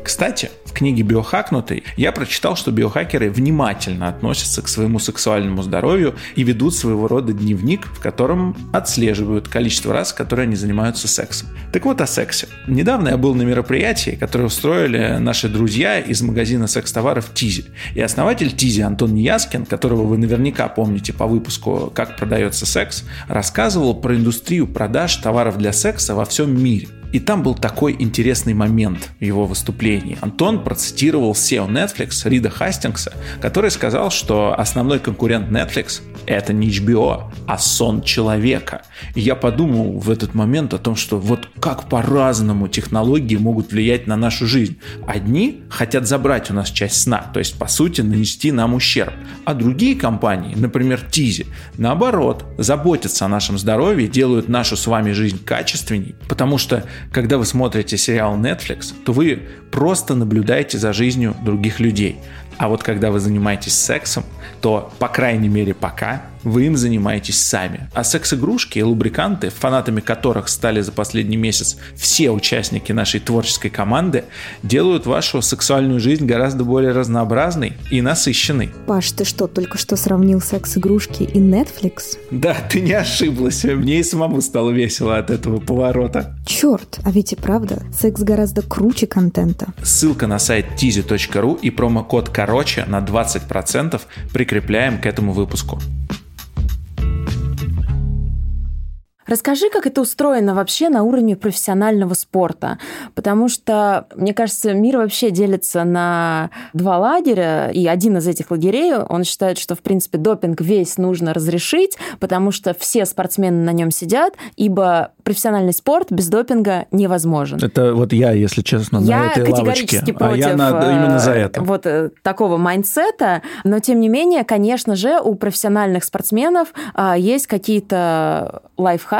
Кстати, 0.07 0.51
в 0.65 0.73
книге 0.73 1.03
«Биохакнутый» 1.03 1.83
я 1.97 2.13
прочитал, 2.13 2.55
что 2.55 2.71
биохакеры 2.71 3.29
внимательно 3.29 4.07
относятся 4.07 4.63
к 4.63 4.69
своему 4.69 5.01
сексуальному 5.01 5.65
здоровью 5.65 6.15
и 6.37 6.45
ведут 6.45 6.77
своего 6.77 7.09
рода 7.09 7.33
дневник, 7.33 7.89
в 7.89 7.99
котором 7.99 8.57
отслеживают 8.73 9.49
количество 9.49 9.93
раз, 9.93 10.13
которые 10.13 10.45
они 10.45 10.55
занимаются 10.55 11.09
сексом. 11.09 11.49
Так 11.73 11.85
вот 11.87 12.01
о 12.01 12.07
сексе. 12.07 12.47
Недавно 12.69 13.09
я 13.09 13.17
был 13.17 13.35
на 13.35 13.43
мероприятии, 13.43 14.13
которое 14.13 14.45
устроили 14.45 15.17
наши 15.19 15.49
друзья 15.49 15.99
из 15.99 16.23
магазина 16.23 16.69
секс-товаров 16.69 17.35
Тизи. 17.35 17.65
И 17.97 18.01
основатель 18.01 18.53
Тизи 18.53 18.83
Антон 18.83 19.13
Неяскин, 19.13 19.67
которого 19.67 20.05
вы 20.05 20.19
наверняка 20.19 20.69
помните 20.69 21.13
по 21.13 21.27
выпуску 21.27 21.91
«Как 21.93 22.17
продается 22.17 22.65
секс», 22.65 23.03
рассказывал 23.27 23.93
про 23.93 24.15
индустрию 24.15 24.69
продаж 24.69 25.17
товаров 25.17 25.59
для 25.59 25.73
секса 25.73 26.15
во 26.15 26.25
всем 26.25 26.63
мире. 26.63 26.87
И 27.13 27.21
там 27.21 27.43
был 27.43 27.55
такой 27.55 27.97
интересный 27.99 28.55
момент 28.55 29.11
в 29.21 29.25
его 29.25 29.47
выступлении. 29.47 30.19
Антон 30.21 30.63
процитировал 30.63 31.33
SEO 31.33 31.69
Netflix 31.69 32.29
Рида 32.29 32.51
Хастингса, 32.51 33.13
который 33.41 33.71
сказал, 33.71 34.11
что 34.11 34.55
основной 34.59 34.99
конкурент 34.99 35.51
Netflix— 35.51 36.03
это 36.27 36.53
не 36.53 36.69
HBO, 36.69 37.31
а 37.47 37.59
сон 37.59 38.03
человека. 38.03 38.83
И 39.15 39.21
я 39.21 39.35
подумал 39.35 39.99
в 39.99 40.11
этот 40.11 40.35
момент 40.35 40.75
о 40.75 40.79
том, 40.79 40.97
что 40.97 41.19
вот 41.19 41.49
как 41.61 41.89
по-разному 41.89 42.69
технологии 42.69 43.37
могут 43.37 43.73
влиять 43.73 44.07
на 44.07 44.17
нашу 44.17 44.47
жизнь. 44.47 44.79
Одни 45.07 45.63
хотят 45.71 46.07
забрать 46.07 46.51
у 46.51 46.55
нас 46.55 46.71
часть 46.71 47.03
сна, 47.03 47.31
то 47.33 47.39
есть, 47.39 47.59
по 47.59 47.69
сути, 47.69 48.01
нанести 48.01 48.53
нам 48.53 48.75
ущерб. 48.75 49.13
А 49.45 49.55
другие 49.55 49.95
компании, 49.95 50.55
например, 50.57 51.01
Тизи, 51.01 51.47
наоборот, 51.79 52.45
заботятся 52.59 53.27
о 53.27 53.29
нашем 53.29 53.59
здоровье, 53.59 54.09
делают 54.09 54.49
нашу 54.49 54.77
с 54.77 54.87
вами 54.87 55.13
жизнь 55.13 55.43
качественней, 55.45 56.17
потому 56.29 56.59
что 56.59 56.85
когда 57.13 57.39
вы 57.39 57.45
смотрите 57.45 57.97
сериал 57.97 58.37
Netflix, 58.37 58.93
то 59.05 59.13
вы 59.13 59.43
просто 59.71 60.15
наблюдаете 60.15 60.79
за 60.79 60.93
жизнью 60.93 61.35
других 61.43 61.81
людей. 61.81 62.19
А 62.59 62.69
вот 62.69 62.83
когда 62.83 63.11
вы 63.11 63.21
занимаетесь 63.21 63.75
сексом, 63.75 64.25
то, 64.61 64.93
по 64.99 65.09
крайней 65.09 65.49
мере, 65.49 65.75
пока, 65.75 66.23
вы 66.47 66.67
им 66.67 66.77
занимаетесь 66.77 67.43
сами. 67.43 67.91
А 67.93 68.05
секс-игрушки 68.05 68.79
и 68.79 68.83
лубриканты, 68.83 69.51
фанатами 69.51 70.01
которых 70.01 70.49
стали 70.49 70.81
за 70.81 70.93
последний 70.93 71.37
месяц 71.37 71.77
все 71.97 72.31
участники 72.31 72.93
нашей 72.93 73.19
творческой 73.19 73.71
команды, 73.71 74.25
делают 74.63 75.07
вашу 75.07 75.43
сексуальную 75.43 75.99
жизнь 75.99 76.25
гораздо 76.25 76.63
более 76.63 76.93
разнообразной 76.93 77.73
и 77.91 78.01
насыщенной. 78.01 78.71
Паш, 78.87 79.11
ты 79.11 79.25
что, 79.25 79.49
только 79.49 79.77
что 79.77 79.97
сравнил 79.97 80.41
секс-игрушки 80.41 81.25
и 81.25 81.41
Netflix? 81.41 82.17
Да, 82.31 82.55
ты 82.55 82.81
не 82.81 82.93
ошиблась. 82.93 83.65
Мне 83.65 83.99
и 83.99 84.05
самому 84.05 84.41
стало 84.41 84.71
весело 84.71 85.19
от 85.19 85.31
этого 85.31 85.59
поворота. 85.59 86.37
Черт, 86.47 87.01
а 87.03 87.11
ведь 87.11 87.33
и 87.33 87.37
правда, 87.37 87.83
секс 87.93 88.21
гораздо 88.21 88.63
круче 88.63 89.09
контента. 89.09 89.75
Ссылка 89.83 90.29
на 90.29 90.39
сайт 90.39 90.67
tizi.ru 90.81 91.59
и 91.61 91.71
промокод 91.71 92.29
«Короче» 92.29 92.85
на 92.87 93.01
20% 93.01 94.01
прикрепляем 94.33 95.01
к 95.01 95.07
этому 95.07 95.33
выпуску. 95.33 95.81
Расскажи, 99.27 99.71
как 99.71 99.87
это 99.87 100.01
устроено 100.01 100.55
вообще 100.55 100.89
на 100.89 101.03
уровне 101.03 101.37
профессионального 101.37 102.15
спорта, 102.15 102.79
потому 103.15 103.49
что, 103.49 104.07
мне 104.15 104.33
кажется, 104.33 104.73
мир 104.73 104.99
вообще 104.99 105.31
делится 105.31 105.85
на 105.85 106.51
два 106.73 106.99
лагеря, 106.99 107.71
и 107.73 107.87
один 107.87 108.19
из 108.19 108.29
этих 108.29 108.51
лагерей, 108.51 108.95
он 108.95 109.25
считает, 109.25 109.59
что, 109.59 109.75
в 109.75 109.81
принципе, 109.81 110.19
допинг 110.19 110.61
весь 110.61 110.97
нужно 110.97 111.35
разрешить, 111.35 111.99
потому 112.21 112.53
что 112.53 112.75
все 112.79 113.05
спортсмены 113.05 113.65
на 113.65 113.73
нем 113.73 113.91
сидят, 113.91 114.35
ибо 114.57 115.11
профессиональный 115.25 115.73
спорт 115.73 116.09
без 116.11 116.29
допинга 116.29 116.87
невозможен. 116.93 117.59
Это 117.61 117.95
вот 117.95 118.13
я, 118.13 118.31
если 118.31 118.63
честно, 118.63 118.99
я 118.99 119.19
на 119.19 119.27
этой 119.33 119.51
лавочке. 119.51 120.13
против 120.13 120.21
а 120.21 120.37
я 120.37 120.57
на, 120.57 120.69
именно 120.69 121.19
за 121.19 121.33
это. 121.33 121.63
вот 121.63 121.85
э, 121.87 122.11
такого 122.23 122.57
mindset 122.59 123.24
а, 123.24 123.43
но 123.65 123.81
тем 123.81 123.99
не 124.01 124.09
менее, 124.09 124.45
конечно 124.45 124.95
же, 124.95 125.21
у 125.21 125.35
профессиональных 125.35 126.05
спортсменов 126.05 126.69
а, 126.95 127.19
есть 127.19 127.49
какие-то 127.49 128.63
лайфхаки 128.77 129.16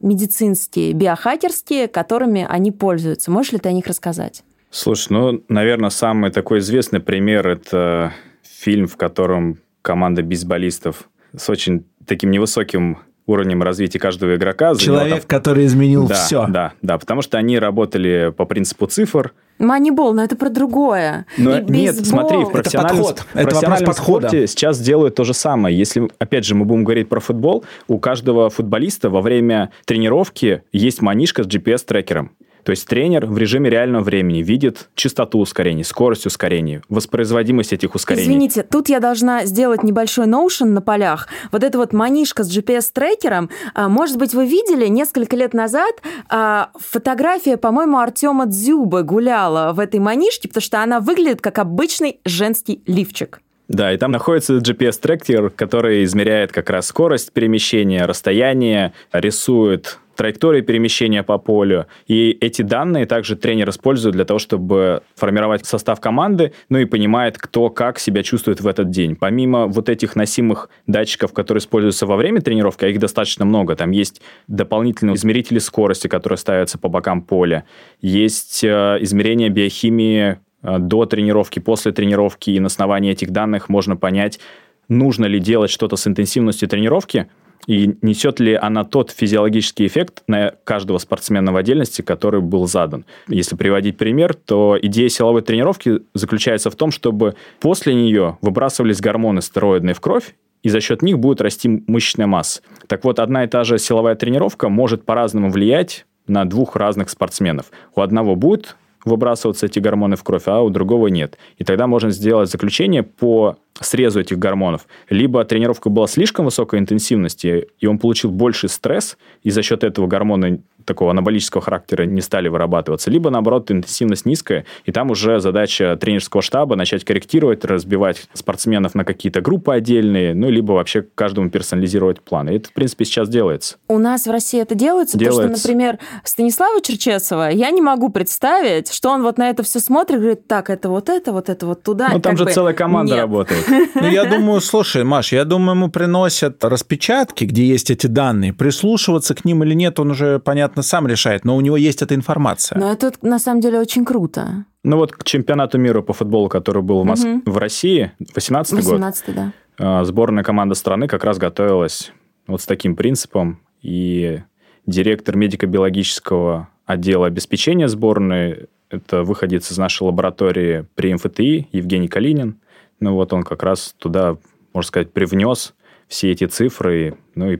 медицинские, 0.00 0.92
биохакерские, 0.92 1.88
которыми 1.88 2.46
они 2.48 2.72
пользуются. 2.72 3.30
Можешь 3.30 3.52
ли 3.52 3.58
ты 3.58 3.68
о 3.68 3.72
них 3.72 3.86
рассказать? 3.86 4.44
Слушай, 4.70 5.08
ну, 5.10 5.44
наверное, 5.48 5.90
самый 5.90 6.30
такой 6.30 6.58
известный 6.58 7.00
пример– 7.00 7.46
это 7.48 8.12
фильм, 8.42 8.86
в 8.86 8.96
котором 8.96 9.58
команда 9.82 10.22
бейсболистов 10.22 11.08
с 11.36 11.48
очень 11.48 11.84
таким 12.06 12.30
невысоким 12.30 12.98
уровнем 13.26 13.62
развития 13.62 13.98
каждого 13.98 14.36
игрока. 14.36 14.74
Человек, 14.74 15.20
там... 15.24 15.28
который 15.28 15.66
изменил 15.66 16.06
да, 16.06 16.14
все. 16.14 16.46
Да, 16.48 16.72
да, 16.82 16.98
потому 16.98 17.22
что 17.22 17.38
они 17.38 17.58
работали 17.58 18.32
по 18.36 18.44
принципу 18.44 18.86
цифр. 18.86 19.32
Манибол, 19.58 20.12
но 20.14 20.24
это 20.24 20.36
про 20.36 20.50
другое. 20.50 21.26
Но, 21.38 21.58
нет, 21.60 22.04
смотри, 22.04 22.44
в 22.44 22.50
профессиональном, 22.50 23.04
это 23.04 23.14
подход. 23.14 23.26
в 23.28 23.32
профессиональном 23.32 23.90
это 23.90 24.02
спорте 24.02 24.46
сейчас 24.46 24.80
делают 24.80 25.14
то 25.14 25.24
же 25.24 25.34
самое. 25.34 25.76
Если, 25.76 26.08
опять 26.18 26.44
же, 26.44 26.54
мы 26.54 26.64
будем 26.64 26.84
говорить 26.84 27.08
про 27.08 27.20
футбол, 27.20 27.64
у 27.86 27.98
каждого 27.98 28.50
футболиста 28.50 29.10
во 29.10 29.20
время 29.20 29.70
тренировки 29.84 30.62
есть 30.72 31.02
манишка 31.02 31.44
с 31.44 31.46
GPS-трекером. 31.46 32.32
То 32.64 32.70
есть 32.70 32.88
тренер 32.88 33.26
в 33.26 33.36
режиме 33.38 33.70
реального 33.70 34.02
времени 34.02 34.42
видит 34.42 34.88
частоту 34.94 35.38
ускорений, 35.38 35.84
скорость 35.84 36.26
ускорений, 36.26 36.80
воспроизводимость 36.88 37.72
этих 37.72 37.94
ускорений. 37.94 38.24
Извините, 38.24 38.62
тут 38.62 38.88
я 38.88 39.00
должна 39.00 39.44
сделать 39.44 39.82
небольшой 39.82 40.26
ноушен 40.26 40.72
на 40.72 40.80
полях. 40.80 41.28
Вот 41.52 41.62
эта 41.62 41.76
вот 41.76 41.92
манишка 41.92 42.42
с 42.42 42.50
GPS-трекером, 42.50 43.50
а, 43.74 43.88
может 43.88 44.16
быть, 44.16 44.34
вы 44.34 44.46
видели 44.46 44.86
несколько 44.86 45.36
лет 45.36 45.52
назад 45.52 45.94
а, 46.28 46.70
фотография, 46.74 47.58
по-моему, 47.58 47.98
Артема 47.98 48.46
Дзюбы 48.46 49.02
гуляла 49.02 49.72
в 49.72 49.78
этой 49.78 50.00
манишке, 50.00 50.48
потому 50.48 50.62
что 50.62 50.82
она 50.82 51.00
выглядит 51.00 51.42
как 51.42 51.58
обычный 51.58 52.20
женский 52.24 52.82
лифчик. 52.86 53.40
Да, 53.68 53.92
и 53.92 53.96
там 53.96 54.10
находится 54.10 54.58
GPS-трекер, 54.58 55.50
который 55.50 56.04
измеряет 56.04 56.52
как 56.52 56.68
раз 56.68 56.86
скорость 56.88 57.32
перемещения, 57.32 58.04
расстояние, 58.04 58.92
рисует 59.12 59.98
траектории 60.16 60.60
перемещения 60.60 61.22
по 61.22 61.38
полю. 61.38 61.86
И 62.06 62.36
эти 62.40 62.62
данные 62.62 63.06
также 63.06 63.36
тренер 63.36 63.70
использует 63.70 64.14
для 64.14 64.24
того, 64.24 64.38
чтобы 64.38 65.02
формировать 65.16 65.66
состав 65.66 66.00
команды, 66.00 66.52
ну 66.68 66.78
и 66.78 66.84
понимает, 66.84 67.38
кто 67.38 67.68
как 67.70 67.98
себя 67.98 68.22
чувствует 68.22 68.60
в 68.60 68.66
этот 68.66 68.90
день. 68.90 69.16
Помимо 69.16 69.66
вот 69.66 69.88
этих 69.88 70.16
носимых 70.16 70.68
датчиков, 70.86 71.32
которые 71.32 71.60
используются 71.60 72.06
во 72.06 72.16
время 72.16 72.40
тренировки, 72.40 72.84
а 72.84 72.88
их 72.88 72.98
достаточно 72.98 73.44
много, 73.44 73.76
там 73.76 73.90
есть 73.90 74.22
дополнительные 74.46 75.16
измерители 75.16 75.58
скорости, 75.58 76.08
которые 76.08 76.38
ставятся 76.38 76.78
по 76.78 76.88
бокам 76.88 77.22
поля, 77.22 77.64
есть 78.00 78.62
э, 78.62 78.98
измерение 79.00 79.48
биохимии 79.48 80.38
до 80.64 81.06
тренировки, 81.06 81.60
после 81.60 81.92
тренировки, 81.92 82.50
и 82.50 82.60
на 82.60 82.66
основании 82.66 83.12
этих 83.12 83.30
данных 83.30 83.68
можно 83.68 83.96
понять, 83.96 84.40
нужно 84.88 85.26
ли 85.26 85.38
делать 85.38 85.70
что-то 85.70 85.96
с 85.96 86.06
интенсивностью 86.06 86.68
тренировки– 86.68 87.28
и 87.66 87.96
несет 88.02 88.40
ли 88.40 88.54
она 88.54 88.84
тот 88.84 89.10
физиологический 89.10 89.86
эффект 89.86 90.22
на 90.26 90.54
каждого 90.64 90.98
спортсмена 90.98 91.52
в 91.52 91.56
отдельности, 91.56 92.02
который 92.02 92.40
был 92.40 92.66
задан. 92.66 93.04
Если 93.28 93.56
приводить 93.56 93.96
пример, 93.96 94.34
то 94.34 94.78
идея 94.80 95.08
силовой 95.08 95.42
тренировки 95.42 96.00
заключается 96.14 96.70
в 96.70 96.76
том, 96.76 96.90
чтобы 96.90 97.34
после 97.60 97.94
нее 97.94 98.38
выбрасывались 98.40 99.00
гормоны 99.00 99.40
стероидные 99.42 99.94
в 99.94 100.00
кровь, 100.00 100.34
и 100.62 100.68
за 100.68 100.80
счет 100.80 101.02
них 101.02 101.18
будет 101.18 101.40
расти 101.40 101.82
мышечная 101.86 102.26
масса. 102.26 102.62
Так 102.86 103.04
вот, 103.04 103.18
одна 103.18 103.44
и 103.44 103.46
та 103.46 103.64
же 103.64 103.78
силовая 103.78 104.14
тренировка 104.14 104.68
может 104.68 105.04
по-разному 105.04 105.50
влиять 105.50 106.06
на 106.26 106.46
двух 106.46 106.76
разных 106.76 107.10
спортсменов. 107.10 107.66
У 107.94 108.00
одного 108.00 108.34
будет 108.34 108.76
выбрасываться 109.04 109.66
эти 109.66 109.78
гормоны 109.78 110.16
в 110.16 110.22
кровь, 110.22 110.44
а 110.46 110.62
у 110.62 110.70
другого 110.70 111.08
нет. 111.08 111.38
И 111.58 111.64
тогда 111.64 111.86
можно 111.86 112.10
сделать 112.10 112.50
заключение 112.50 113.02
по 113.02 113.56
срезу 113.80 114.20
этих 114.20 114.38
гормонов. 114.38 114.86
Либо 115.10 115.44
тренировка 115.44 115.90
была 115.90 116.06
слишком 116.06 116.44
высокой 116.44 116.78
интенсивности, 116.78 117.68
и 117.78 117.86
он 117.86 117.98
получил 117.98 118.30
больший 118.30 118.68
стресс, 118.68 119.16
и 119.42 119.50
за 119.50 119.62
счет 119.62 119.84
этого 119.84 120.06
гормоны 120.06 120.60
такого 120.84 121.10
анаболического 121.10 121.62
характера 121.62 122.04
не 122.04 122.20
стали 122.20 122.48
вырабатываться, 122.48 123.10
либо, 123.10 123.30
наоборот, 123.30 123.70
интенсивность 123.70 124.26
низкая, 124.26 124.64
и 124.84 124.92
там 124.92 125.10
уже 125.10 125.40
задача 125.40 125.96
тренерского 125.96 126.42
штаба 126.42 126.76
начать 126.76 127.04
корректировать, 127.04 127.64
разбивать 127.64 128.28
спортсменов 128.32 128.94
на 128.94 129.04
какие-то 129.04 129.40
группы 129.40 129.72
отдельные, 129.72 130.34
ну, 130.34 130.50
либо 130.50 130.72
вообще 130.72 131.06
каждому 131.14 131.50
персонализировать 131.50 132.20
планы. 132.20 132.50
И 132.50 132.56
это, 132.56 132.68
в 132.68 132.72
принципе, 132.72 133.04
сейчас 133.04 133.28
делается. 133.28 133.76
У 133.88 133.98
нас 133.98 134.26
в 134.26 134.30
России 134.30 134.60
это 134.60 134.74
делается, 134.74 135.18
делается. 135.18 135.42
потому 135.42 135.58
что, 135.58 135.68
например, 135.68 135.98
Станислава 136.24 136.80
Черчесова, 136.80 137.50
я 137.50 137.70
не 137.70 137.80
могу 137.80 138.08
представить, 138.08 138.92
что 138.92 139.10
он 139.10 139.22
вот 139.22 139.38
на 139.38 139.50
это 139.50 139.62
все 139.62 139.80
смотрит 139.80 140.16
и 140.16 140.20
говорит, 140.20 140.46
так, 140.46 140.70
это 140.70 140.88
вот 140.88 141.08
это, 141.08 141.32
вот 141.32 141.48
это 141.48 141.66
вот 141.66 141.82
туда. 141.82 142.10
Ну, 142.12 142.20
там 142.20 142.36
же 142.36 142.44
бы... 142.44 142.52
целая 142.52 142.74
команда 142.74 143.12
Нет. 143.12 143.20
работает. 143.20 143.64
Ну, 143.94 144.08
я 144.08 144.24
думаю, 144.24 144.60
слушай, 144.60 145.04
Маш, 145.04 145.32
я 145.32 145.44
думаю, 145.44 145.76
ему 145.76 145.88
приносят 145.88 146.64
распечатки, 146.64 147.44
где 147.44 147.64
есть 147.64 147.90
эти 147.90 148.06
данные. 148.06 148.52
Прислушиваться 148.52 149.34
к 149.34 149.44
ним 149.44 149.62
или 149.62 149.74
нет, 149.74 149.98
он 150.00 150.10
уже, 150.10 150.40
понятно, 150.40 150.73
сам 150.82 151.06
решает, 151.06 151.44
но 151.44 151.56
у 151.56 151.60
него 151.60 151.76
есть 151.76 152.02
эта 152.02 152.14
информация. 152.14 152.78
Но 152.78 152.90
это, 152.92 153.12
на 153.22 153.38
самом 153.38 153.60
деле, 153.60 153.80
очень 153.80 154.04
круто. 154.04 154.64
Ну 154.82 154.96
вот 154.96 155.12
к 155.12 155.24
чемпионату 155.24 155.78
мира 155.78 156.02
по 156.02 156.12
футболу, 156.12 156.48
который 156.48 156.82
был 156.82 157.02
в, 157.02 157.04
Моск... 157.06 157.26
в 157.46 157.58
России, 157.58 158.12
18 158.34 158.74
год, 158.74 158.84
18 158.84 159.34
да. 159.34 159.52
а, 159.78 160.04
сборная 160.04 160.44
команда 160.44 160.74
страны 160.74 161.08
как 161.08 161.24
раз 161.24 161.38
готовилась 161.38 162.12
вот 162.46 162.60
с 162.60 162.66
таким 162.66 162.96
принципом. 162.96 163.60
И 163.80 164.42
директор 164.86 165.36
медико-биологического 165.36 166.68
отдела 166.86 167.26
обеспечения 167.26 167.88
сборной 167.88 168.68
Это 168.90 169.22
выходец 169.22 169.72
из 169.72 169.78
нашей 169.78 170.02
лаборатории 170.02 170.86
при 170.94 171.14
МФТИ 171.14 171.68
Евгений 171.72 172.08
Калинин. 172.08 172.60
Ну 173.00 173.14
вот 173.14 173.32
он 173.32 173.42
как 173.42 173.62
раз 173.62 173.94
туда, 173.98 174.36
можно 174.72 174.88
сказать, 174.88 175.12
привнес 175.12 175.74
все 176.08 176.30
эти 176.30 176.46
цифры, 176.46 177.16
ну 177.34 177.52
и 177.52 177.58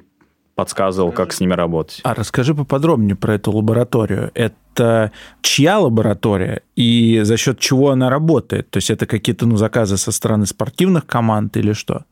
подсказывал, 0.55 1.13
как 1.13 1.33
с 1.33 1.41
ними 1.41 1.55
работать. 1.55 2.01
А 2.05 2.15
расскажи 2.15 2.55
поподробнее 2.55 3.17
про 3.17 3.35
эту 3.35 3.53
лабораторию. 3.53 4.31
Это 4.35 5.13
чья 5.43 5.79
лаборатория 5.79 6.63
и 6.77 7.21
за 7.23 7.37
счет 7.37 7.59
чего 7.59 7.91
она 7.91 8.11
работает? 8.11 8.71
То 8.71 8.79
есть 8.79 8.91
это 8.91 9.07
какие-то 9.07 9.47
ну, 9.47 9.57
заказы 9.57 9.97
со 9.97 10.13
стороны 10.13 10.47
спортивных 10.47 11.07
команд 11.07 11.57
или 11.57 11.73
что? 11.73 12.05